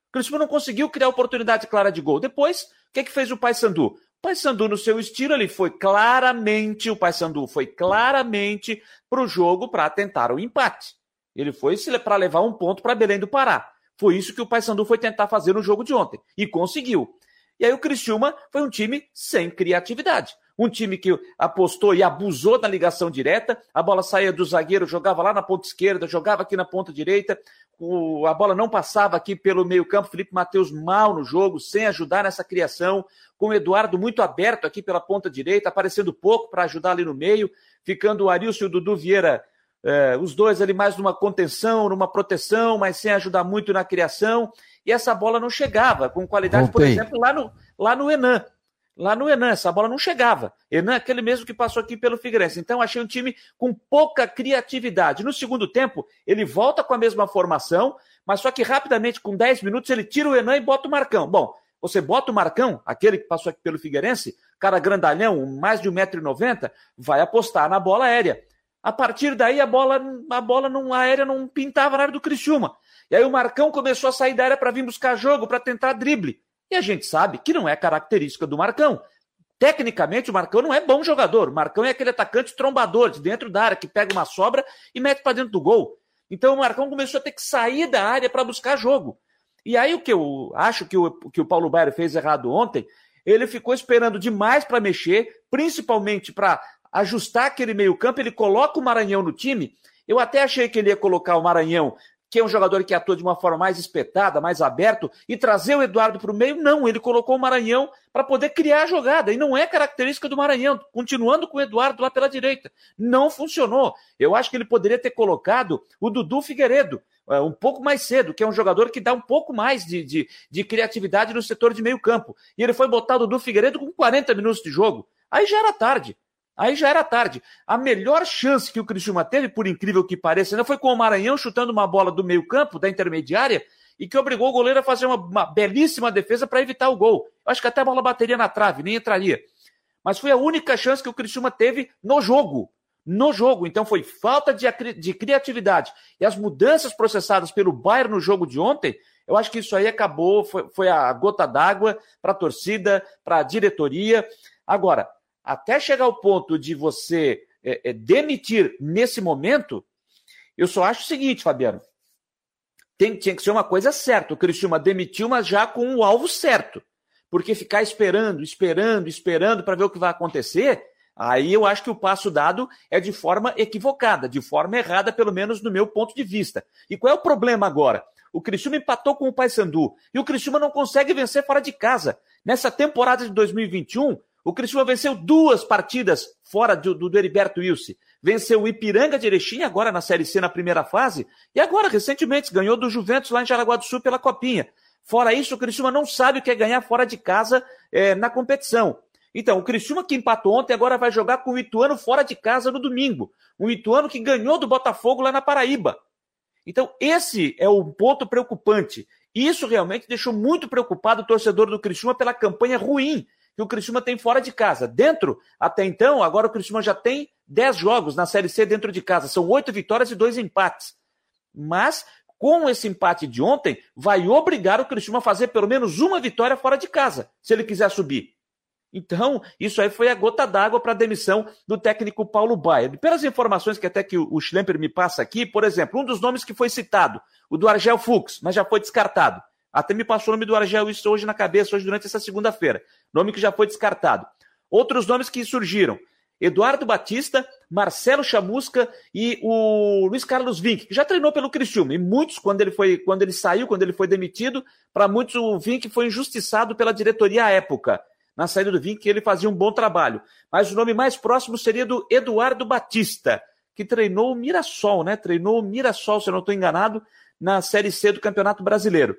O 0.09 0.13
Criciúma 0.13 0.39
não 0.39 0.49
conseguiu 0.49 0.89
criar 0.89 1.09
oportunidade 1.09 1.67
clara 1.67 1.93
de 1.93 2.01
gol. 2.01 2.19
Depois, 2.19 2.63
o 2.63 2.93
que, 2.95 3.01
é 3.01 3.05
que 3.05 3.13
fez 3.13 3.31
o 3.31 3.37
Paysandu? 3.37 3.99
Paysandu, 4.23 4.69
no 4.69 4.77
seu 4.77 4.99
estilo, 4.99 5.35
ele 5.35 5.47
foi 5.47 5.71
claramente, 5.71 6.91
o 6.91 6.97
Paysandu 6.97 7.47
foi 7.47 7.67
claramente 7.67 8.83
para 9.11 9.23
o 9.23 9.29
jogo 9.29 9.69
para 9.69 9.89
tentar 9.91 10.33
o 10.33 10.41
empate. 10.41 10.95
Ele 11.37 11.53
foi 11.53 11.77
para 12.03 12.17
levar 12.17 12.41
um 12.41 12.53
ponto 12.53 12.83
para 12.83 12.95
Belém 12.95 13.19
do 13.19 13.29
Pará. 13.29 13.71
Foi 13.97 14.17
isso 14.17 14.35
que 14.35 14.41
o 14.41 14.47
Paysandu 14.47 14.85
foi 14.85 14.97
tentar 14.97 15.29
fazer 15.29 15.53
no 15.53 15.63
jogo 15.63 15.85
de 15.85 15.93
ontem. 15.93 16.19
E 16.37 16.47
conseguiu. 16.47 17.15
E 17.61 17.67
aí 17.67 17.73
o 17.73 17.79
Criciúma 17.79 18.35
foi 18.51 18.63
um 18.63 18.71
time 18.71 19.05
sem 19.13 19.51
criatividade. 19.51 20.35
Um 20.59 20.69
time 20.69 20.99
que 20.99 21.17
apostou 21.39 21.95
e 21.95 22.03
abusou 22.03 22.59
da 22.59 22.67
ligação 22.67 23.09
direta. 23.09 23.57
A 23.73 23.81
bola 23.81 24.03
saía 24.03 24.33
do 24.33 24.45
zagueiro, 24.45 24.87
jogava 24.87 25.23
lá 25.23 25.33
na 25.33 25.41
ponta 25.41 25.69
esquerda, 25.69 26.09
jogava 26.09 26.43
aqui 26.43 26.57
na 26.57 26.65
ponta 26.65 26.93
direita. 26.93 27.39
O, 27.79 28.27
a 28.27 28.35
bola 28.35 28.57
não 28.57 28.69
passava 28.69 29.17
aqui 29.17 29.37
pelo 29.37 29.65
meio-campo. 29.65 30.09
Felipe 30.09 30.35
Matheus 30.35 30.73
mal 30.73 31.15
no 31.15 31.23
jogo, 31.23 31.61
sem 31.61 31.87
ajudar 31.87 32.25
nessa 32.25 32.43
criação. 32.43 33.05
Com 33.37 33.51
o 33.51 33.55
Eduardo 33.55 33.97
muito 33.97 34.21
aberto 34.21 34.67
aqui 34.67 34.83
pela 34.83 35.01
ponta 35.01 35.31
direita, 35.31 35.69
aparecendo 35.69 36.13
pouco 36.13 36.51
para 36.51 36.65
ajudar 36.65 36.91
ali 36.91 37.05
no 37.05 37.15
meio. 37.15 37.49
Ficando 37.85 38.25
o 38.25 38.31
Arilson 38.31 38.65
e 38.65 38.67
o 38.67 38.71
Dudu 38.71 38.97
Vieira, 38.97 39.45
eh, 39.85 40.19
os 40.21 40.35
dois 40.35 40.61
ali 40.61 40.75
mais 40.75 40.97
numa 40.97 41.15
contenção, 41.15 41.89
numa 41.89 42.11
proteção, 42.11 42.77
mas 42.79 42.97
sem 42.97 43.13
ajudar 43.13 43.45
muito 43.45 43.73
na 43.73 43.85
criação. 43.85 44.51
E 44.85 44.91
essa 44.91 45.15
bola 45.15 45.39
não 45.39 45.49
chegava 45.49 46.09
com 46.09 46.27
qualidade, 46.27 46.65
Voltei. 46.73 46.97
por 46.97 47.01
exemplo, 47.01 47.21
lá 47.21 47.33
no, 47.33 47.53
lá 47.79 47.95
no 47.95 48.11
Enan 48.11 48.45
lá 48.99 49.15
no 49.15 49.31
Enan. 49.31 49.51
Essa 49.51 49.71
bola 49.71 49.89
não 49.89 49.97
chegava. 49.97 50.53
Enan 50.71 50.95
é 50.95 50.97
aquele 50.97 51.23
mesmo 51.23 51.47
que 51.47 51.55
passou 51.55 51.81
aqui 51.81 51.97
pelo 51.97 52.19
Figueirense. 52.19 52.59
Então, 52.59 52.83
achei 52.83 53.01
um 53.01 53.07
time 53.07 53.35
com 53.57 53.73
pouca 53.73 54.27
criatividade. 54.27 55.25
No 55.25 55.33
segundo 55.33 55.71
tempo, 55.71 56.05
ele 56.27 56.45
volta 56.45 56.83
com 56.83 56.93
a 56.93 56.99
mesma 56.99 57.29
formação, 57.29 57.97
mas 58.27 58.41
só 58.41 58.51
que 58.51 58.63
rapidamente, 58.63 59.21
com 59.21 59.37
10 59.37 59.63
minutos, 59.63 59.89
ele 59.89 60.05
tira 60.05 60.29
o 60.29 60.37
Enan 60.37 60.57
e 60.57 60.61
bota 60.61 60.89
o 60.89 60.91
Marcão. 60.91 61.27
Bom, 61.29 61.55
você 61.81 62.01
bota 62.01 62.33
o 62.33 62.35
Marcão, 62.35 62.83
aquele 62.85 63.19
que 63.19 63.29
passou 63.29 63.51
aqui 63.51 63.61
pelo 63.63 63.79
Figueirense, 63.79 64.37
cara 64.59 64.81
grandalhão, 64.81 65.47
mais 65.47 65.81
de 65.81 65.89
1,90m, 65.89 66.71
vai 66.97 67.21
apostar 67.21 67.71
na 67.71 67.79
bola 67.79 68.07
aérea. 68.07 68.43
A 68.83 68.93
partir 68.93 69.35
daí, 69.35 69.61
a 69.61 69.67
bola, 69.67 70.01
a 70.31 70.41
bola 70.41 70.69
não, 70.69 70.93
a 70.93 71.01
aérea 71.01 71.25
não 71.25 71.47
pintava 71.47 71.97
na 71.97 72.05
área 72.05 72.13
do 72.13 72.21
Criciúma. 72.21 72.77
E 73.11 73.17
aí 73.17 73.25
o 73.25 73.31
Marcão 73.31 73.71
começou 73.71 74.09
a 74.09 74.13
sair 74.13 74.35
da 74.35 74.45
área 74.45 74.57
para 74.57 74.71
vir 74.71 74.85
buscar 74.85 75.17
jogo, 75.17 75.47
para 75.47 75.61
tentar 75.61 75.95
drible. 75.95 76.41
E 76.71 76.77
a 76.77 76.81
gente 76.81 77.07
sabe 77.07 77.39
que 77.39 77.53
não 77.53 77.69
é 77.69 77.75
característica 77.75 78.47
do 78.47 78.59
Marcão. 78.59 79.01
Tecnicamente, 79.59 80.31
o 80.31 80.35
Marcão 80.35 80.63
não 80.63 80.73
é 80.73 80.81
bom 80.81 81.03
jogador. 81.03 81.49
O 81.49 81.55
Marcão 81.55 81.85
é 81.85 81.91
aquele 81.91 82.11
atacante 82.11 82.55
trombador 82.55 83.11
de 83.11 83.21
dentro 83.21 83.51
da 83.51 83.65
área, 83.65 83.77
que 83.77 83.89
pega 83.89 84.13
uma 84.13 84.25
sobra 84.25 84.65
e 84.95 85.01
mete 85.01 85.23
para 85.23 85.33
dentro 85.33 85.51
do 85.51 85.61
gol. 85.61 85.99
Então 86.31 86.55
o 86.55 86.59
Marcão 86.59 86.89
começou 86.89 87.19
a 87.19 87.23
ter 87.23 87.33
que 87.33 87.43
sair 87.43 87.91
da 87.91 88.05
área 88.05 88.31
para 88.31 88.45
buscar 88.45 88.77
jogo. 88.77 89.19
E 89.65 89.77
aí 89.77 89.95
o 89.95 90.01
que 90.01 90.13
eu 90.13 90.53
acho 90.55 90.87
que 90.87 90.97
o, 90.97 91.11
que 91.31 91.41
o 91.41 91.45
Paulo 91.45 91.69
Baier 91.69 91.93
fez 91.93 92.15
errado 92.15 92.53
ontem, 92.53 92.87
ele 93.25 93.47
ficou 93.47 93.75
esperando 93.75 94.19
demais 94.19 94.65
para 94.65 94.81
mexer, 94.81 95.29
principalmente 95.51 96.33
para 96.33 96.63
ajustar 96.93 97.47
aquele 97.47 97.75
meio-campo. 97.75 98.21
Ele 98.21 98.31
coloca 98.31 98.79
o 98.79 98.83
Maranhão 98.83 99.23
no 99.23 99.33
time. 99.33 99.75
Eu 100.07 100.19
até 100.19 100.43
achei 100.43 100.69
que 100.69 100.79
ele 100.79 100.91
ia 100.91 100.97
colocar 100.97 101.37
o 101.37 101.43
Maranhão 101.43 101.97
que 102.31 102.39
é 102.39 102.45
um 102.45 102.49
jogador 102.49 102.85
que 102.85 102.95
atua 102.95 103.17
de 103.17 103.23
uma 103.23 103.37
forma 103.37 103.59
mais 103.59 103.79
espetada, 103.79 104.41
mais 104.41 104.61
aberto, 104.61 105.11
e 105.29 105.37
trazer 105.37 105.77
o 105.77 105.83
Eduardo 105.83 106.19
para 106.19 106.31
o 106.31 106.35
meio, 106.35 106.57
não, 106.57 106.89
ele 106.89 107.01
colocou 107.01 107.37
o 107.37 107.39
Maranhão 107.39 107.91
para 108.13 108.25
poder 108.25 108.51
criar 108.51 108.83
a 108.83 108.87
jogada, 108.87 109.33
e 109.33 109.37
não 109.37 109.57
é 109.57 109.67
característica 109.67 110.29
do 110.29 110.37
Maranhão, 110.37 110.79
continuando 110.93 111.49
com 111.49 111.59
o 111.59 111.61
Eduardo 111.61 112.03
lá 112.03 112.11
pela 112.11 112.29
direita. 112.29 112.71
Não 112.99 113.31
funcionou. 113.31 113.95
Eu 114.19 114.35
acho 114.35 114.51
que 114.51 114.57
ele 114.57 114.65
poderia 114.65 114.99
ter 114.99 115.11
colocado 115.11 115.83
o 116.01 116.11
Dudu 116.11 116.43
Figueiredo, 116.43 117.03
é, 117.31 117.41
um 117.41 117.53
pouco 117.53 117.83
mais 117.83 118.03
cedo, 118.03 118.33
que 118.33 118.43
é 118.43 118.47
um 118.47 118.53
jogador 118.53 118.91
que 118.91 119.01
dá 119.01 119.13
um 119.13 119.21
pouco 119.21 119.53
mais 119.53 119.85
de, 119.85 120.03
de, 120.03 120.29
de 120.51 120.65
criatividade 120.65 121.35
no 121.35 121.43
setor 121.43 121.75
de 121.75 121.83
meio 121.83 122.01
campo. 122.01 122.35
E 122.57 122.63
ele 122.63 122.73
foi 122.73 122.89
botar 122.89 123.17
o 123.17 123.21
Dudu 123.21 123.39
Figueiredo 123.39 123.79
com 123.79 123.93
40 123.93 124.35
minutos 124.35 124.63
de 124.63 124.71
jogo. 124.71 125.07
Aí 125.31 125.47
já 125.47 125.59
era 125.59 125.73
tarde. 125.73 126.17
Aí 126.59 126.75
já 126.75 126.89
era 126.89 127.05
tarde. 127.05 127.41
A 127.65 127.79
melhor 127.79 128.27
chance 128.27 128.73
que 128.73 128.81
o 128.81 128.85
Criciúma 128.85 129.25
teve, 129.25 129.49
por 129.49 129.69
incrível 129.69 130.05
que 130.05 130.17
pareça, 130.17 130.57
ainda 130.57 130.65
foi 130.65 130.77
com 130.77 130.93
o 130.93 130.97
Maranhão 130.97 131.37
chutando 131.37 131.71
uma 131.71 131.87
bola 131.87 132.11
do 132.11 132.25
meio-campo, 132.25 132.81
da 132.81 132.89
intermediária, 132.89 133.65
e 133.97 134.09
que 134.09 134.19
obrigou 134.19 134.49
o 134.49 134.53
goleiro 134.53 134.81
a 134.81 134.83
fazer 134.83 135.07
uma, 135.07 135.15
uma 135.15 135.47
belíssima 135.47 136.11
defesa 136.11 136.49
para 136.49 136.61
evitar 136.61 136.89
o 136.89 136.97
gol. 136.97 137.29
Eu 137.47 137.53
acho 137.53 137.61
que 137.61 137.69
até 137.69 137.81
a 137.81 137.85
bola 137.85 138.03
bateria 138.03 138.37
na 138.37 138.49
trave, 138.49 138.83
nem 138.83 138.97
entraria. 138.97 139.41
Mas 140.03 140.19
foi 140.19 140.33
a 140.33 140.37
única 140.37 140.77
chance 140.77 141.01
que 141.01 141.09
o 141.09 141.15
Criciúma 141.15 141.49
teve 141.49 141.91
no 142.03 142.21
jogo. 142.21 142.69
No 143.07 143.33
jogo. 143.33 143.65
Então 143.65 143.85
foi 143.85 144.03
falta 144.03 144.53
de, 144.53 144.67
de 144.95 145.15
criatividade. 145.15 145.93
E 146.21 146.27
as 146.27 146.37
mudanças 146.37 146.93
processadas 146.93 147.53
pelo 147.53 147.73
Bayern 147.73 148.13
no 148.13 148.21
jogo 148.21 148.45
de 148.47 148.59
ontem, 148.59 148.99
eu 149.29 149.37
acho 149.37 149.51
que 149.51 149.61
isso 149.61 149.77
aí 149.77 149.87
acabou, 149.87 150.45
foi, 150.45 150.69
foi 150.75 150.89
a 150.89 151.13
gota 151.13 151.47
d'água 151.47 151.97
para 152.21 152.33
a 152.33 152.35
torcida, 152.35 153.05
para 153.25 153.39
a 153.39 153.43
diretoria. 153.45 154.27
Agora, 154.67 155.09
até 155.49 155.81
chegar 155.81 156.05
ao 156.05 156.21
ponto 156.21 156.59
de 156.59 156.75
você 156.75 157.43
é, 157.65 157.89
é, 157.89 157.93
demitir 157.95 158.77
nesse 158.79 159.19
momento, 159.19 159.83
eu 160.59 160.69
só 160.69 160.85
acho 160.85 161.01
o 161.01 161.07
seguinte, 161.07 161.43
Fabiano. 161.43 161.81
Tem, 162.99 163.17
tinha 163.17 163.35
que 163.35 163.43
ser 163.43 163.51
uma 163.51 163.65
coisa 163.65 163.91
certa. 163.91 164.35
O 164.35 164.37
Cristiúma 164.37 164.79
demitiu, 164.79 165.27
mas 165.27 165.47
já 165.47 165.67
com 165.67 165.97
o 165.97 166.05
alvo 166.05 166.29
certo. 166.29 166.83
Porque 167.31 167.55
ficar 167.55 167.81
esperando, 167.83 168.43
esperando, 168.43 169.09
esperando 169.09 169.65
para 169.65 169.75
ver 169.75 169.85
o 169.85 169.91
que 169.91 169.99
vai 169.99 170.11
acontecer, 170.11 170.85
aí 171.17 171.51
eu 171.51 171.65
acho 171.65 171.83
que 171.83 171.91
o 171.91 171.97
passo 171.97 172.31
dado 172.31 172.69
é 172.91 173.01
de 173.01 173.13
forma 173.13 173.55
equivocada, 173.57 174.29
de 174.29 174.43
forma 174.43 174.77
errada, 174.77 175.11
pelo 175.11 175.33
menos 175.33 175.63
no 175.63 175.71
meu 175.71 175.87
ponto 175.87 176.15
de 176.15 176.25
vista. 176.25 176.63
E 176.91 176.97
qual 176.99 177.15
é 177.15 177.17
o 177.17 177.23
problema 177.23 177.67
agora? 177.67 178.05
O 178.31 178.43
Criciúma 178.43 178.77
empatou 178.77 179.17
com 179.17 179.29
o 179.29 179.33
Paysandu 179.33 179.95
e 180.13 180.19
o 180.19 180.25
Criciúma 180.25 180.59
não 180.59 180.71
consegue 180.71 181.15
vencer 181.15 181.47
fora 181.47 181.61
de 181.61 181.73
casa. 181.73 182.19
Nessa 182.45 182.71
temporada 182.71 183.25
de 183.25 183.33
2021, 183.33 184.19
o 184.49 184.53
Criciúma 184.55 184.83
venceu 184.83 185.15
duas 185.15 185.63
partidas 185.63 186.27
fora 186.43 186.75
do, 186.75 186.95
do, 186.95 187.11
do 187.11 187.19
Heriberto 187.19 187.61
Wilson. 187.61 187.93
Venceu 188.23 188.63
o 188.63 188.67
Ipiranga 188.67 189.19
de 189.19 189.27
Erechim, 189.27 189.63
agora 189.63 189.93
na 189.93 190.01
Série 190.01 190.25
C 190.25 190.41
na 190.41 190.49
primeira 190.49 190.83
fase, 190.83 191.27
e 191.55 191.61
agora, 191.61 191.87
recentemente, 191.87 192.51
ganhou 192.51 192.75
do 192.75 192.89
Juventus 192.89 193.31
lá 193.31 193.43
em 193.43 193.47
Jaraguá 193.47 193.77
do 193.77 193.85
Sul 193.85 194.01
pela 194.01 194.19
Copinha. 194.19 194.67
Fora 195.05 195.35
isso, 195.35 195.55
o 195.55 195.59
Criciúma 195.59 195.91
não 195.91 196.07
sabe 196.07 196.39
o 196.39 196.43
que 196.43 196.51
é 196.51 196.55
ganhar 196.55 196.81
fora 196.81 197.05
de 197.05 197.19
casa 197.19 197.63
é, 197.93 198.15
na 198.15 198.31
competição. 198.31 198.99
Então, 199.35 199.59
o 199.59 199.63
Criciúma 199.63 200.03
que 200.03 200.15
empatou 200.15 200.59
ontem 200.59 200.73
agora 200.73 200.97
vai 200.97 201.13
jogar 201.13 201.45
com 201.45 201.53
o 201.53 201.59
Ituano 201.59 201.99
fora 201.99 202.23
de 202.23 202.35
casa 202.35 202.73
no 202.73 202.81
domingo. 202.81 203.31
Um 203.61 203.69
Ituano 203.69 204.09
que 204.09 204.19
ganhou 204.19 204.59
do 204.59 204.67
Botafogo 204.67 205.21
lá 205.21 205.31
na 205.31 205.43
Paraíba. 205.43 205.95
Então, 206.67 206.91
esse 206.99 207.55
é 207.59 207.69
o 207.69 207.85
ponto 207.85 208.27
preocupante. 208.27 209.07
Isso 209.35 209.67
realmente 209.67 210.09
deixou 210.09 210.33
muito 210.33 210.69
preocupado 210.69 211.21
o 211.21 211.27
torcedor 211.27 211.69
do 211.69 211.79
Criciúma 211.79 212.15
pela 212.15 212.33
campanha 212.33 212.79
ruim 212.79 213.27
que 213.59 213.63
o 213.63 213.67
Criciúma 213.67 214.01
tem 214.01 214.17
fora 214.17 214.41
de 214.41 214.53
casa. 214.53 214.87
Dentro, 214.87 215.41
até 215.59 215.85
então, 215.85 216.23
agora 216.23 216.47
o 216.47 216.51
Criciúma 216.51 216.81
já 216.81 216.95
tem 216.95 217.29
10 217.49 217.77
jogos 217.77 218.15
na 218.15 218.25
Série 218.25 218.49
C 218.49 218.65
dentro 218.65 218.93
de 218.93 219.03
casa. 219.03 219.27
São 219.27 219.49
oito 219.49 219.73
vitórias 219.73 220.13
e 220.13 220.15
dois 220.15 220.39
empates. 220.39 220.95
Mas, 221.53 222.05
com 222.39 222.69
esse 222.69 222.87
empate 222.87 223.27
de 223.27 223.43
ontem, 223.43 223.77
vai 223.97 224.29
obrigar 224.29 224.81
o 224.81 224.85
Criciúma 224.85 225.19
a 225.19 225.23
fazer 225.23 225.49
pelo 225.49 225.67
menos 225.67 225.99
uma 225.99 226.21
vitória 226.21 226.57
fora 226.57 226.79
de 226.79 226.87
casa, 226.87 227.33
se 227.43 227.53
ele 227.53 227.65
quiser 227.65 227.91
subir. 227.91 228.33
Então, 228.93 229.43
isso 229.59 229.83
aí 229.83 229.91
foi 229.91 230.09
a 230.09 230.15
gota 230.15 230.47
d'água 230.47 230.79
para 230.79 230.93
a 230.93 230.95
demissão 230.95 231.45
do 231.67 231.77
técnico 231.77 232.25
Paulo 232.25 232.57
Baia. 232.57 232.89
Pelas 232.97 233.25
informações 233.25 233.77
que 233.77 233.89
até 233.89 234.05
que 234.05 234.17
o 234.17 234.41
Schlemper 234.41 234.79
me 234.79 234.89
passa 234.89 235.21
aqui, 235.21 235.45
por 235.45 235.65
exemplo, 235.65 236.01
um 236.01 236.05
dos 236.05 236.21
nomes 236.21 236.45
que 236.45 236.55
foi 236.55 236.71
citado, 236.71 237.21
o 237.51 237.57
do 237.57 237.67
Argel 237.67 237.99
Fux, 237.99 238.39
mas 238.41 238.55
já 238.55 238.65
foi 238.65 238.79
descartado. 238.79 239.43
Até 239.79 239.95
me 239.95 240.03
passou 240.03 240.35
o 240.35 240.37
nome 240.37 240.45
do 240.45 240.57
Argel 240.57 240.91
isso 240.91 241.09
hoje 241.09 241.25
na 241.25 241.33
cabeça, 241.33 241.77
hoje 241.77 241.85
durante 241.85 242.05
essa 242.05 242.19
segunda-feira. 242.19 242.83
Nome 243.15 243.33
que 243.33 243.41
já 243.41 243.53
foi 243.53 243.65
descartado. 243.65 244.27
Outros 244.69 245.07
nomes 245.07 245.31
que 245.31 245.45
surgiram. 245.45 245.97
Eduardo 246.41 246.85
Batista, 246.85 247.49
Marcelo 247.71 248.25
Chamusca 248.25 248.89
e 249.15 249.39
o 249.41 250.09
Luiz 250.09 250.25
Carlos 250.25 250.59
Vink, 250.59 250.87
que 250.87 250.95
já 250.95 251.05
treinou 251.05 251.31
pelo 251.31 251.49
Criciúma. 251.49 251.95
E 251.95 251.99
muitos, 251.99 252.41
quando 252.41 252.61
ele, 252.61 252.73
foi, 252.73 252.99
quando 252.99 253.23
ele 253.23 253.31
saiu, 253.31 253.69
quando 253.69 253.85
ele 253.85 253.93
foi 253.93 254.09
demitido, 254.09 254.65
para 254.93 255.07
muitos 255.07 255.37
o 255.37 255.61
Vink 255.61 255.89
foi 255.91 256.07
injustiçado 256.07 256.75
pela 256.75 256.93
diretoria 256.93 257.45
à 257.45 257.51
época. 257.51 258.01
Na 258.37 258.49
saída 258.49 258.73
do 258.73 258.81
Vink, 258.81 259.09
ele 259.09 259.21
fazia 259.21 259.49
um 259.49 259.55
bom 259.55 259.71
trabalho. 259.71 260.21
Mas 260.51 260.73
o 260.73 260.75
nome 260.75 260.93
mais 260.93 261.17
próximo 261.17 261.57
seria 261.57 261.87
do 261.87 262.05
Eduardo 262.11 262.67
Batista, 262.67 263.41
que 263.77 263.85
treinou 263.85 264.33
o 264.33 264.35
Mirassol, 264.35 265.05
né? 265.05 265.15
Treinou 265.15 265.61
o 265.61 265.63
Mirassol, 265.63 266.21
se 266.21 266.31
eu 266.31 266.33
não 266.33 266.41
estou 266.41 266.53
enganado, 266.53 267.01
na 267.41 267.63
Série 267.63 267.93
C 267.93 268.11
do 268.11 268.21
Campeonato 268.21 268.65
Brasileiro. 268.65 269.17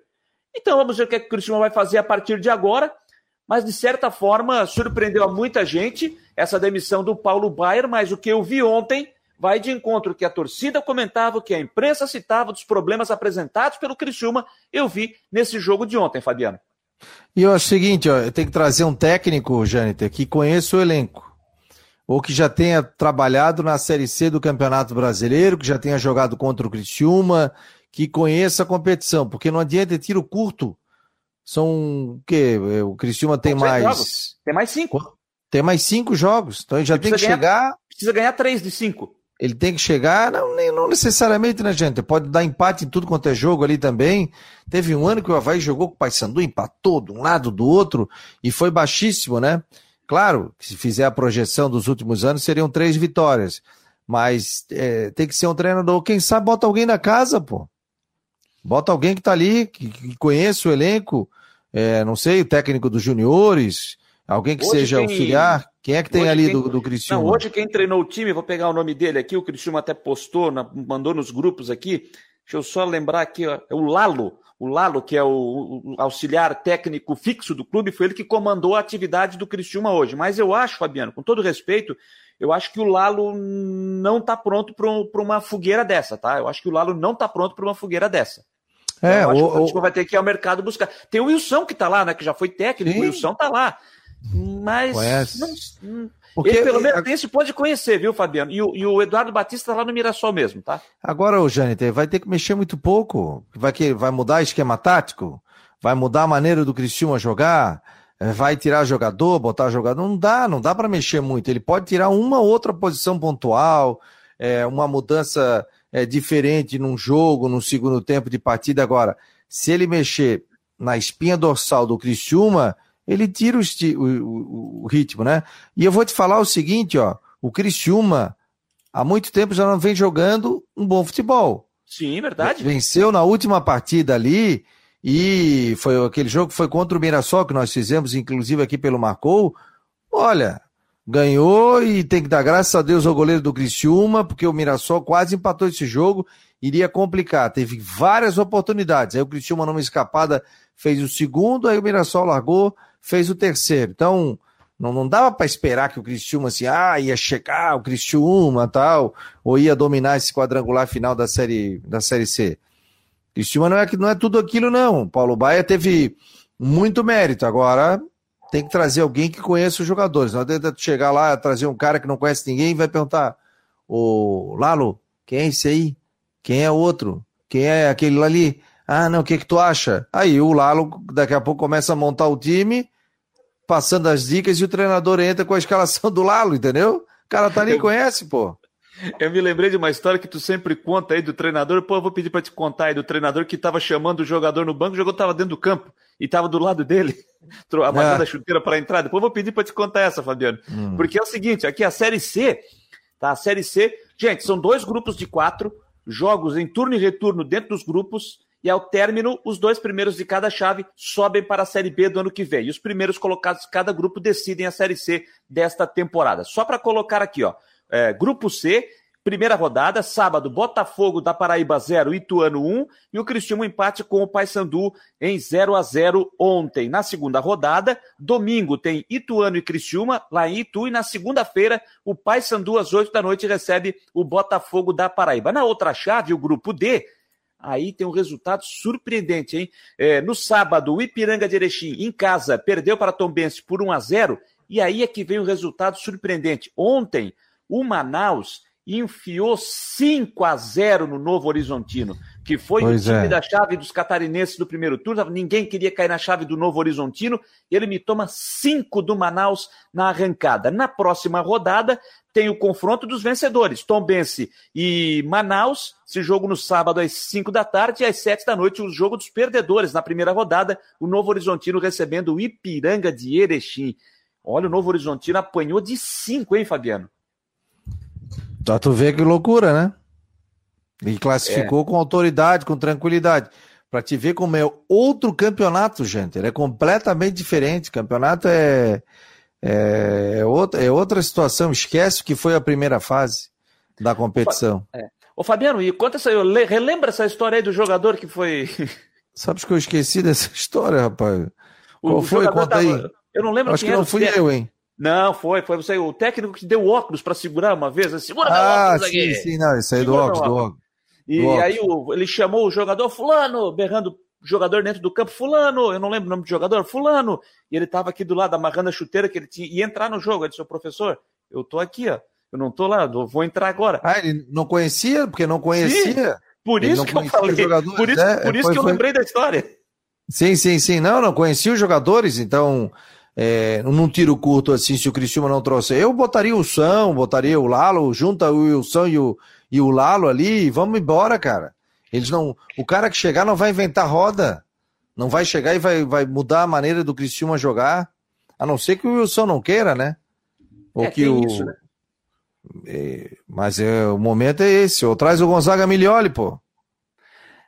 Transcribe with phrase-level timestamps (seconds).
[0.55, 2.91] Então vamos ver o que, é que o Cristiano vai fazer a partir de agora.
[3.47, 8.17] Mas, de certa forma, surpreendeu a muita gente essa demissão do Paulo Baier, mas o
[8.17, 12.51] que eu vi ontem vai de encontro que a torcida comentava, que a imprensa citava
[12.51, 16.59] dos problemas apresentados pelo Criciúma, eu vi nesse jogo de ontem, Fabiano.
[17.35, 20.81] E é o seguinte, ó, eu tenho que trazer um técnico, Jâniter, que conheça o
[20.81, 21.33] elenco,
[22.05, 26.35] ou que já tenha trabalhado na Série C do Campeonato Brasileiro, que já tenha jogado
[26.35, 27.51] contra o Criciúma,
[27.91, 30.77] que conheça a competição, porque não adianta tiro curto.
[31.43, 31.67] São
[32.15, 32.59] o quê?
[32.85, 33.83] O Cristiúma tem mais.
[33.83, 34.35] Jogos.
[34.45, 35.17] Tem mais cinco.
[35.49, 36.61] Tem mais cinco jogos.
[36.63, 37.75] Então ele já ele tem que ganhar, chegar.
[37.87, 39.15] Precisa ganhar três de cinco.
[39.39, 42.01] Ele tem que chegar, não, nem, não necessariamente, né, gente?
[42.01, 44.29] Pode dar empate em tudo quanto é jogo ali também.
[44.69, 47.65] Teve um ano que o Havaí jogou com o Paysandu, empatou de um lado do
[47.65, 48.09] outro
[48.43, 49.63] e foi baixíssimo, né?
[50.05, 53.61] Claro, que se fizer a projeção dos últimos anos, seriam três vitórias.
[54.05, 56.01] Mas é, tem que ser um treinador.
[56.01, 57.68] Quem sabe bota alguém na casa, pô.
[58.63, 61.29] Bota alguém que está ali, que, que conheça o elenco,
[61.71, 63.97] é, não sei, o técnico dos juniores,
[64.27, 65.05] alguém que hoje seja tem...
[65.05, 65.69] auxiliar.
[65.81, 66.53] Quem é que tem hoje ali quem...
[66.53, 67.21] do, do Criciúma?
[67.21, 69.93] Não, hoje quem treinou o time, vou pegar o nome dele aqui, o Criciúma até
[69.93, 72.11] postou, na, mandou nos grupos aqui.
[72.43, 74.39] Deixa eu só lembrar aqui, ó, é o Lalo.
[74.59, 78.75] O Lalo, que é o, o, auxiliar técnico fixo do clube, foi ele que comandou
[78.75, 80.17] a atividade do Criciúma hoje.
[80.17, 81.95] Mas eu acho, Fabiano, com todo respeito,
[82.39, 86.37] eu acho que o Lalo não está pronto para uma fogueira dessa, tá?
[86.37, 88.43] Eu acho que o Lalo não está pronto para uma fogueira dessa.
[89.01, 90.89] É, então, o, o, o vai ter que ir ao mercado buscar.
[91.09, 92.13] Tem o Wilson que está lá, né?
[92.13, 92.99] Que já foi técnico, Sim.
[92.99, 93.77] o Wilson está lá.
[94.63, 95.39] Mas.
[95.81, 98.51] Não, Porque, ele pelo menos tem esse ponto de conhecer, viu, Fabiano?
[98.51, 100.81] E o, e o Eduardo Batista está lá no Mirassol mesmo, tá?
[101.01, 103.45] Agora, o Jâniter, vai ter que mexer muito pouco.
[103.55, 105.41] Vai, que, vai mudar esquema tático?
[105.81, 107.81] Vai mudar a maneira do Cristiano jogar?
[108.19, 110.01] Vai tirar jogador, botar jogador?
[110.01, 111.49] Não dá, não dá para mexer muito.
[111.49, 114.01] Ele pode tirar uma outra posição pontual,
[114.37, 118.83] é, uma mudança é, diferente num jogo, num segundo tempo de partida.
[118.83, 119.17] Agora,
[119.47, 120.43] se ele mexer
[120.77, 122.75] na espinha dorsal do Criciúma,
[123.07, 123.61] ele tira o,
[123.97, 125.43] o, o, ritmo, né?
[125.75, 128.35] E eu vou te falar o seguinte, ó, o Criciúma
[128.91, 131.69] há muito tempo já não vem jogando um bom futebol.
[131.85, 132.63] Sim, verdade.
[132.63, 134.65] Venceu na última partida ali
[135.03, 139.55] e foi aquele jogo foi contra o Mirassol que nós fizemos, inclusive aqui pelo Marcou.
[140.11, 140.61] Olha,
[141.07, 145.01] ganhou e tem que dar graças a Deus ao goleiro do Criciúma, porque o Mirassol
[145.01, 146.27] quase empatou esse jogo,
[146.61, 147.51] iria complicar.
[147.51, 149.15] Teve várias oportunidades.
[149.15, 150.43] Aí o Criciúma numa escapada
[150.75, 153.91] fez o segundo, aí o Mirassol largou, fez o terceiro.
[153.91, 154.37] Então,
[154.79, 159.13] Não, não dava para esperar que o Cristiúma assim, ah, ia chegar o Cristiúma tal,
[159.43, 162.57] ou ia dominar esse quadrangular final da série da série C.
[163.39, 165.07] Cristiúma não é não é tudo aquilo não.
[165.07, 166.17] Paulo Baia teve
[166.59, 167.45] muito mérito.
[167.45, 168.01] Agora
[168.51, 170.33] tem que trazer alguém que conheça os jogadores.
[170.33, 173.37] Não adianta chegar lá, trazer um cara que não conhece ninguém e vai perguntar:
[173.87, 175.97] Ô Lalo, quem é esse aí?
[176.43, 177.25] Quem é outro?
[177.47, 178.61] Quem é aquele ali?
[178.85, 180.05] Ah, não, o que, que tu acha?
[180.11, 182.89] Aí o Lalo daqui a pouco começa a montar o time
[183.65, 187.05] passando as dicas e o treinador entra com a escalação do Lalo, entendeu?
[187.25, 188.57] O cara tá nem eu, conhece, pô.
[189.19, 191.81] Eu me lembrei de uma história que tu sempre conta aí do treinador.
[191.81, 194.65] Pô, eu vou pedir para te contar aí do treinador que tava chamando o jogador
[194.65, 197.15] no banco, o jogador tava dentro do campo e tava do lado dele,
[197.85, 198.23] amarrando ah.
[198.23, 199.01] a chuteira para entrar.
[199.01, 200.59] Depois eu vou pedir para te contar essa, Fabiano.
[200.69, 200.95] Hum.
[200.95, 202.59] Porque é o seguinte, aqui a Série C,
[203.19, 203.31] tá?
[203.31, 205.71] A Série C, gente, são dois grupos de quatro,
[206.05, 210.25] jogos em turno e retorno dentro dos grupos e ao término, os dois primeiros de
[210.25, 212.65] cada chave sobem para a Série B do ano que vem.
[212.65, 216.43] E os primeiros colocados de cada grupo decidem a Série C desta temporada.
[216.43, 217.53] Só para colocar aqui, ó,
[217.89, 218.87] é, Grupo C,
[219.23, 224.27] primeira rodada, sábado, Botafogo da Paraíba 0, Ituano 1, e o Cristiano empate com o
[224.27, 226.89] Paysandu em 0 a 0 ontem.
[226.89, 232.15] Na segunda rodada, domingo tem Ituano e Criciúma, lá em Itu, e na segunda-feira, o
[232.15, 235.51] Paysandu às 8 da noite recebe o Botafogo da Paraíba.
[235.51, 237.05] Na outra chave, o grupo D,
[237.61, 239.69] Aí tem um resultado surpreendente, hein?
[239.97, 243.99] É, no sábado, o Ipiranga de Erechim, em casa, perdeu para Tombense por 1 a
[243.99, 246.71] 0 e aí é que veio um resultado surpreendente.
[246.77, 247.33] Ontem,
[247.69, 248.67] o Manaus
[248.97, 253.27] enfiou 5 a 0 no Novo Horizontino, que foi pois o time é.
[253.27, 255.29] da chave dos catarinenses do primeiro turno.
[255.29, 257.39] Ninguém queria cair na chave do Novo Horizontino.
[257.69, 260.71] Ele me toma 5 do Manaus na arrancada.
[260.71, 261.99] Na próxima rodada,
[262.33, 265.93] tem o confronto dos vencedores, Tombense e Manaus.
[266.07, 269.17] Esse jogo no sábado às 5 da tarde e às 7 da noite o jogo
[269.17, 273.95] dos perdedores na primeira rodada, o Novo Horizontino recebendo o Ipiranga de Erechim.
[274.43, 277.07] Olha, o Novo Horizontino apanhou de 5, hein, Fabiano?
[278.63, 279.93] Tá tu vê que loucura, né?
[281.05, 281.85] E classificou é.
[281.85, 283.49] com autoridade, com tranquilidade.
[283.89, 286.37] Para te ver como é outro campeonato, gente.
[286.37, 287.89] Ele é completamente diferente.
[287.89, 289.01] Campeonato é
[289.61, 291.71] é, é, outra, é outra situação.
[291.71, 293.49] Esquece que foi a primeira fase
[293.99, 294.85] da competição.
[294.93, 295.09] É.
[295.35, 296.31] Ô Fabiano, e conta essa,
[296.67, 298.69] relembra essa história aí do jogador que foi.
[299.33, 301.47] Sabes que eu esqueci dessa história, rapaz.
[302.01, 302.45] O Qual foi?
[302.47, 302.81] Conta tava...
[302.81, 303.09] aí.
[303.33, 304.69] Eu não lembro Acho que não fui eu, hein?
[304.99, 308.49] Não, foi, foi você, o técnico que deu óculos para segurar uma vez, assim, segura
[308.49, 309.35] ah, óculos sim, aqui.
[309.35, 310.83] sim, não, isso aí do óculos, do óculos.
[311.25, 315.93] E do aí o, ele chamou o jogador fulano, berrando jogador dentro do campo, fulano,
[315.93, 317.39] eu não lembro o nome do jogador, fulano,
[317.71, 320.19] e ele estava aqui do lado amarrando a chuteira que ele tinha, ia entrar no
[320.19, 321.17] jogo, ele disse, professor,
[321.49, 322.19] eu tô aqui, ó,
[322.51, 324.01] eu não tô lá, vou entrar agora.
[324.03, 326.33] Ah, ele não conhecia, porque não conhecia?
[326.33, 327.55] Sim, por isso que eu falei,
[327.95, 328.91] por isso, é, por isso foi, que eu foi...
[328.91, 329.65] lembrei da história.
[330.29, 332.91] Sim, sim, sim, não, não conhecia os jogadores, então,
[333.41, 337.57] é, num tiro curto assim, se o Cristiano não trouxe, eu botaria o São, botaria
[337.57, 339.37] o Lalo, junta o Wilson e o,
[339.71, 341.73] e o Lalo ali, e vamos embora, cara.
[342.11, 342.53] Eles não.
[342.77, 344.65] O cara que chegar não vai inventar roda.
[345.15, 348.09] Não vai chegar e vai, vai mudar a maneira do Cristiúma jogar.
[348.57, 350.17] A não ser que o Wilson não queira, né?
[350.93, 351.39] Ou é, que o.
[351.45, 351.73] Isso, né?
[352.85, 355.05] É, mas é, o momento é esse.
[355.05, 356.59] Ou traz o Gonzaga Milioli, pô.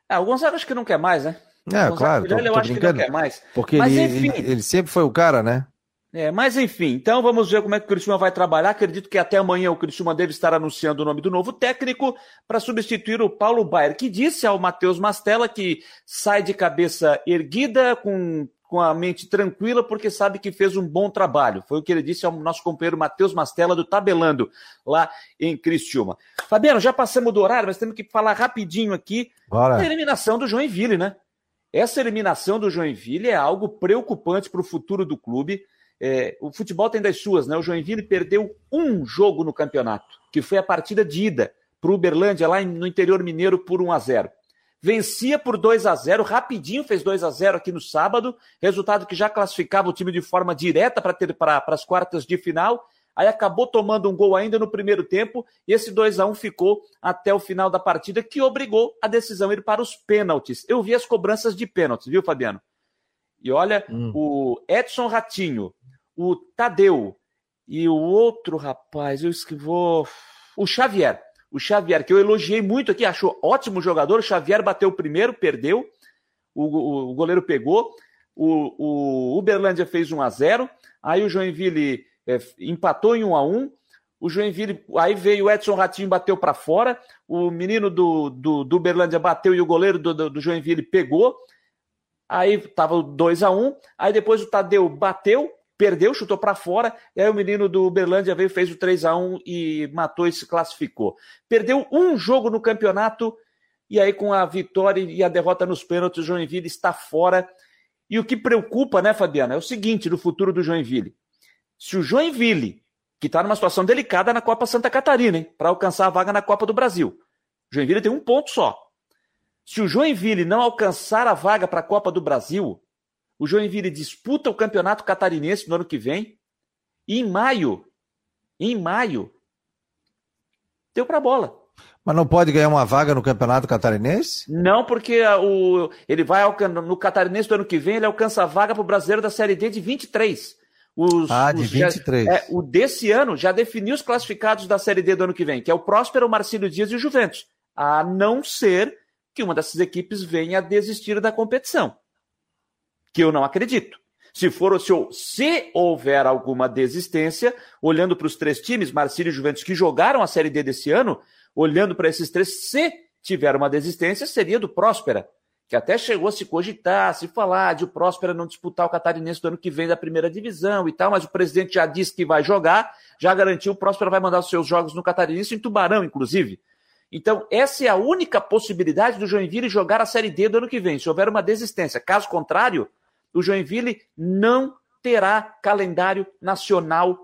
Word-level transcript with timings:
Ah, 0.10 0.20
o 0.20 0.26
Gonzaga 0.26 0.58
acho 0.58 0.68
que 0.68 0.74
não 0.74 0.84
quer 0.84 0.98
mais, 0.98 1.24
né? 1.24 1.38
É, 1.72 1.92
claro. 1.96 2.28
Tô, 2.28 2.38
tô 2.38 2.42
eu 2.42 2.56
acho 2.56 2.74
que 2.74 2.80
não 2.80 2.94
quer 2.94 3.12
mais. 3.12 3.42
Porque 3.54 3.78
mas, 3.78 3.92
ele, 3.92 4.30
ele, 4.30 4.52
ele 4.52 4.64
sempre 4.64 4.92
foi 4.92 5.04
o 5.04 5.12
cara, 5.12 5.44
né? 5.44 5.68
É, 6.14 6.30
mas 6.30 6.58
enfim, 6.58 6.88
então 6.88 7.22
vamos 7.22 7.50
ver 7.50 7.62
como 7.62 7.74
é 7.74 7.80
que 7.80 7.86
o 7.86 7.88
Criciúma 7.88 8.18
vai 8.18 8.32
trabalhar. 8.34 8.72
Acredito 8.72 9.10
que 9.10 9.18
até 9.18 9.38
amanhã 9.38 9.72
o 9.72 9.78
Criciúma 9.78 10.14
deve 10.14 10.32
estar 10.32 10.54
anunciando 10.54 11.02
o 11.02 11.06
nome 11.06 11.22
do 11.22 11.32
novo 11.32 11.54
técnico 11.54 12.18
para 12.46 12.60
substituir 12.60 13.22
o 13.22 13.30
Paulo 13.30 13.64
Baier, 13.64 13.96
que 13.96 14.10
disse 14.10 14.46
ao 14.46 14.60
Matheus 14.60 15.00
Mastella 15.00 15.48
que 15.48 15.80
sai 16.06 16.44
de 16.44 16.54
cabeça 16.54 17.22
erguida, 17.26 17.96
com, 17.96 18.46
com 18.64 18.82
a 18.82 18.94
mente 18.94 19.30
tranquila, 19.30 19.82
porque 19.88 20.10
sabe 20.10 20.38
que 20.38 20.52
fez 20.52 20.76
um 20.76 20.86
bom 20.86 21.10
trabalho. 21.10 21.64
Foi 21.66 21.80
o 21.80 21.82
que 21.82 21.94
ele 21.94 22.04
disse 22.04 22.26
ao 22.26 22.34
nosso 22.34 22.62
companheiro 22.62 22.98
Matheus 22.98 23.34
Mastella 23.34 23.74
do 23.74 23.86
Tabelando, 23.86 24.52
lá 24.86 25.10
em 25.40 25.56
Criciúma. 25.56 26.18
Fabiano, 26.50 26.82
já 26.82 26.92
passamos 26.92 27.34
do 27.34 27.40
horário, 27.40 27.68
mas 27.68 27.78
temos 27.78 27.96
que 27.96 28.04
falar 28.04 28.34
rapidinho 28.34 28.92
aqui 28.92 29.32
Bora. 29.48 29.78
da 29.78 29.86
eliminação 29.86 30.38
do 30.38 30.46
Joinville, 30.46 30.98
né? 30.98 31.16
Essa 31.74 32.02
eliminação 32.02 32.60
do 32.60 32.70
Joinville 32.70 33.30
é 33.30 33.36
algo 33.36 33.70
preocupante 33.70 34.50
para 34.50 34.62
o 34.62 34.64
futuro 34.64 35.06
do 35.06 35.18
clube. 35.18 35.64
É, 36.00 36.38
o 36.42 36.52
futebol 36.52 36.90
tem 36.90 37.02
das 37.02 37.22
suas, 37.22 37.48
né? 37.48 37.56
O 37.56 37.62
Joinville 37.62 38.02
perdeu 38.02 38.56
um 38.72 39.06
jogo 39.06 39.44
no 39.44 39.54
campeonato, 39.54 40.20
que 40.32 40.42
foi 40.42 40.58
a 40.58 40.64
partida 40.64 41.06
de 41.06 41.26
ida 41.26 41.54
para 41.80 41.92
o 41.92 41.96
Uberlândia, 41.96 42.48
lá 42.48 42.62
no 42.62 42.86
interior 42.86 43.24
mineiro, 43.24 43.58
por 43.58 43.82
1 43.82 43.92
a 43.92 44.00
0 44.00 44.30
Vencia 44.84 45.38
por 45.38 45.58
2 45.58 45.86
a 45.86 45.96
0 45.96 46.24
rapidinho 46.24 46.84
fez 46.84 47.04
2 47.04 47.24
a 47.24 47.30
0 47.30 47.58
aqui 47.58 47.72
no 47.72 47.80
sábado, 47.80 48.36
resultado 48.60 49.06
que 49.06 49.16
já 49.16 49.30
classificava 49.30 49.90
o 49.90 49.94
time 49.94 50.12
de 50.12 50.22
forma 50.22 50.56
direta 50.56 51.00
para 51.00 51.64
as 51.68 51.86
quartas 51.86 52.26
de 52.26 52.36
final. 52.36 52.90
Aí 53.16 53.28
acabou 53.28 53.68
tomando 53.68 54.10
um 54.10 54.16
gol 54.16 54.36
ainda 54.36 54.58
no 54.58 54.70
primeiro 54.70 55.04
tempo, 55.04 55.46
e 55.68 55.74
esse 55.74 55.92
2 55.92 56.20
a 56.20 56.26
1 56.26 56.36
ficou 56.36 56.82
até 57.02 57.34
o 57.34 57.40
final 57.40 57.70
da 57.70 57.80
partida, 57.80 58.24
que 58.24 58.42
obrigou 58.42 58.94
a 59.02 59.08
decisão 59.08 59.50
a 59.50 59.54
ir 59.54 59.64
para 59.64 59.82
os 59.82 59.96
pênaltis. 59.96 60.66
Eu 60.70 60.82
vi 60.82 60.96
as 60.96 61.06
cobranças 61.06 61.56
de 61.56 61.68
pênaltis, 61.68 62.08
viu, 62.08 62.24
Fabiano? 62.24 62.62
E 63.44 63.52
olha, 63.52 63.84
hum. 63.90 64.12
o 64.14 64.62
Edson 64.68 65.08
Ratinho 65.08 65.74
o 66.16 66.36
Tadeu 66.36 67.16
e 67.68 67.88
o 67.88 67.96
outro 67.96 68.58
rapaz, 68.58 69.24
eu 69.24 69.30
esquivou. 69.30 70.08
O 70.58 70.68
Xavier. 70.68 71.22
O 71.50 71.60
Xavier, 71.60 72.06
que 72.06 72.14
eu 72.14 72.20
elogiei 72.20 72.62
muito 72.62 72.92
aqui, 72.92 73.06
achou 73.06 73.40
ótimo 73.42 73.82
jogador. 73.82 74.20
O 74.20 74.24
Xavier 74.24 74.62
bateu 74.64 74.90
o 74.90 74.96
primeiro, 74.96 75.34
perdeu. 75.34 75.86
O, 76.54 76.64
o, 76.64 77.12
o 77.12 77.14
goleiro 77.16 77.42
pegou. 77.42 77.92
O, 78.36 79.36
o 79.36 79.38
Uberlândia 79.38 79.86
fez 79.86 80.12
1 80.12 80.22
a 80.22 80.30
0 80.30 80.70
Aí 81.04 81.24
o 81.24 81.30
Joinville 81.30 82.06
é, 82.28 82.38
empatou 82.60 83.16
em 83.16 83.24
1 83.24 83.36
a 83.36 83.46
1 83.46 83.72
o 84.22 84.30
Joinville, 84.30 84.86
aí 84.98 85.16
veio 85.16 85.46
o 85.46 85.52
Edson 85.52 85.74
Ratinho, 85.74 86.08
bateu 86.08 86.38
para 86.38 86.54
fora, 86.54 87.00
o 87.28 87.50
menino 87.50 87.90
do, 87.90 88.30
do, 88.30 88.64
do 88.64 88.76
Uberlândia 88.78 89.18
bateu 89.18 89.56
e 89.56 89.60
o 89.60 89.66
goleiro 89.66 89.98
do, 89.98 90.14
do, 90.14 90.30
do 90.30 90.40
Joinville 90.40 90.84
pegou, 90.84 91.36
aí 92.30 92.60
tava 92.60 93.02
2 93.02 93.42
a 93.42 93.50
1 93.50 93.76
aí 93.98 94.14
depois 94.14 94.44
o 94.44 94.50
Tadeu 94.50 94.88
bateu, 94.88 95.50
perdeu, 95.76 96.14
chutou 96.14 96.38
para 96.38 96.54
fora, 96.54 96.96
e 97.16 97.22
aí 97.22 97.28
o 97.28 97.34
menino 97.34 97.68
do 97.68 97.88
Uberlândia 97.88 98.36
veio, 98.36 98.52
fez 98.52 98.70
o 98.70 98.76
3 98.76 99.06
a 99.06 99.16
1 99.16 99.40
e 99.44 99.90
matou 99.92 100.28
e 100.28 100.32
se 100.32 100.48
classificou. 100.48 101.16
Perdeu 101.50 101.88
um 101.92 102.16
jogo 102.16 102.52
no 102.52 102.62
campeonato, 102.62 103.36
e 103.90 104.00
aí 104.00 104.14
com 104.14 104.32
a 104.32 104.46
vitória 104.46 105.02
e 105.02 105.24
a 105.24 105.30
derrota 105.30 105.66
nos 105.66 105.84
pênaltis, 105.84 106.24
o 106.24 106.28
Joinville 106.28 106.68
está 106.68 106.94
fora. 106.94 107.50
E 108.08 108.20
o 108.20 108.24
que 108.24 108.38
preocupa, 108.38 109.02
né, 109.02 109.16
Fabiana, 109.16 109.56
é 109.56 109.58
o 109.58 109.62
seguinte 109.62 110.08
do 110.08 110.18
futuro 110.20 110.54
do 110.54 110.62
Joinville. 110.62 111.16
Se 111.84 111.98
o 111.98 112.04
Joinville, 112.04 112.80
que 113.20 113.26
está 113.26 113.42
numa 113.42 113.56
situação 113.56 113.84
delicada 113.84 114.32
na 114.32 114.40
Copa 114.40 114.68
Santa 114.68 114.88
Catarina, 114.88 115.48
para 115.58 115.70
alcançar 115.70 116.06
a 116.06 116.10
vaga 116.12 116.32
na 116.32 116.40
Copa 116.40 116.64
do 116.64 116.76
Brasil, 116.76 117.18
o 117.72 117.74
Joinville 117.74 118.02
tem 118.02 118.12
um 118.12 118.20
ponto 118.20 118.52
só. 118.52 118.78
Se 119.66 119.82
o 119.82 119.88
Joinville 119.88 120.46
não 120.46 120.62
alcançar 120.62 121.26
a 121.26 121.34
vaga 121.34 121.68
para 121.68 121.80
a 121.80 121.84
Copa 121.84 122.12
do 122.12 122.22
Brasil, 122.22 122.80
o 123.40 123.48
Joinville 123.48 123.90
disputa 123.90 124.48
o 124.48 124.54
Campeonato 124.54 125.04
Catarinense 125.04 125.68
no 125.68 125.74
ano 125.74 125.84
que 125.84 125.98
vem 125.98 126.38
e 127.08 127.20
em 127.20 127.28
maio, 127.28 127.84
em 128.60 128.80
maio, 128.80 129.34
deu 130.94 131.04
para 131.04 131.18
a 131.18 131.22
bola. 131.22 131.60
Mas 132.06 132.16
não 132.16 132.28
pode 132.28 132.52
ganhar 132.52 132.70
uma 132.70 132.86
vaga 132.86 133.16
no 133.16 133.24
Campeonato 133.24 133.68
Catarinense? 133.68 134.54
Não, 134.54 134.86
porque 134.86 135.20
o, 135.26 135.90
ele 136.08 136.24
vai 136.24 136.44
no 136.70 136.96
Catarinense 136.96 137.50
do 137.50 137.56
ano 137.56 137.66
que 137.66 137.80
vem, 137.80 137.96
ele 137.96 138.06
alcança 138.06 138.44
a 138.44 138.46
vaga 138.46 138.76
para 138.76 138.82
o 138.82 138.86
brasileiro 138.86 139.20
da 139.20 139.32
Série 139.32 139.56
D 139.56 139.68
de 139.68 139.82
23. 139.82 140.61
Os, 141.04 141.32
ah, 141.32 141.52
de 141.52 141.64
23. 141.64 142.26
Já, 142.26 142.32
é, 142.32 142.46
o 142.50 142.62
desse 142.62 143.12
ano 143.12 143.36
já 143.36 143.52
definiu 143.52 143.96
os 143.96 144.04
classificados 144.04 144.68
da 144.68 144.78
Série 144.78 145.02
D 145.02 145.16
do 145.16 145.24
ano 145.24 145.34
que 145.34 145.44
vem, 145.44 145.60
que 145.60 145.72
é 145.72 145.74
o 145.74 145.80
Próspero, 145.80 146.28
o 146.28 146.30
Marcílio 146.30 146.70
Dias 146.70 146.92
e 146.92 146.96
o 146.96 147.00
Juventus. 147.00 147.48
A 147.76 148.04
não 148.04 148.44
ser 148.44 148.96
que 149.34 149.42
uma 149.42 149.56
dessas 149.56 149.80
equipes 149.82 150.22
venha 150.22 150.60
a 150.60 150.62
desistir 150.62 151.20
da 151.20 151.32
competição. 151.32 151.98
Que 153.12 153.24
eu 153.24 153.32
não 153.32 153.44
acredito. 153.44 154.00
Se 154.32 154.52
for 154.52 154.80
se, 154.80 154.94
se 155.12 155.72
houver 155.74 156.28
alguma 156.28 156.70
desistência, 156.70 157.56
olhando 157.82 158.16
para 158.16 158.28
os 158.28 158.36
três 158.36 158.62
times, 158.62 158.92
Marcílio 158.92 159.32
e 159.32 159.34
Juventus, 159.34 159.64
que 159.64 159.74
jogaram 159.74 160.22
a 160.22 160.28
Série 160.28 160.52
D 160.52 160.62
desse 160.62 160.92
ano, 160.92 161.20
olhando 161.56 161.96
para 161.96 162.10
esses 162.10 162.30
três, 162.30 162.70
se 162.70 162.94
tiver 163.24 163.56
uma 163.56 163.72
desistência, 163.72 164.28
seria 164.28 164.60
do 164.60 164.70
Próspera, 164.70 165.28
que 165.72 165.76
até 165.78 165.98
chegou 165.98 166.28
a 166.28 166.34
se 166.34 166.44
cogitar, 166.44 167.16
se 167.16 167.30
falar 167.30 167.76
de 167.76 167.86
o 167.86 167.88
Próspera 167.88 168.34
não 168.34 168.46
disputar 168.46 168.86
o 168.86 168.90
Catarinense 168.90 169.42
do 169.42 169.48
ano 169.48 169.58
que 169.58 169.72
vem 169.72 169.88
da 169.88 169.96
primeira 169.96 170.30
divisão 170.30 170.86
e 170.86 170.92
tal, 170.92 171.12
mas 171.12 171.24
o 171.24 171.30
presidente 171.30 171.76
já 171.76 171.86
disse 171.86 172.14
que 172.14 172.26
vai 172.26 172.44
jogar, 172.44 172.92
já 173.18 173.34
garantiu, 173.34 173.72
o 173.72 173.76
Próspera 173.78 174.12
vai 174.12 174.20
mandar 174.20 174.40
os 174.40 174.50
seus 174.50 174.68
jogos 174.68 174.94
no 174.94 175.02
Catarinense, 175.02 175.56
em 175.56 175.60
Tubarão, 175.60 176.04
inclusive. 176.04 176.60
Então, 177.10 177.48
essa 177.50 177.86
é 177.86 177.88
a 177.88 177.96
única 177.96 178.42
possibilidade 178.42 179.18
do 179.18 179.26
Joinville 179.26 179.70
jogar 179.70 180.02
a 180.02 180.06
Série 180.06 180.30
D 180.30 180.50
do 180.50 180.58
ano 180.58 180.68
que 180.68 180.78
vem, 180.78 181.00
se 181.00 181.08
houver 181.08 181.30
uma 181.30 181.42
desistência. 181.42 182.02
Caso 182.02 182.28
contrário, 182.28 182.90
o 183.34 183.42
Joinville 183.42 184.02
não 184.18 184.76
terá 185.02 185.42
calendário 185.64 186.28
nacional 186.42 187.18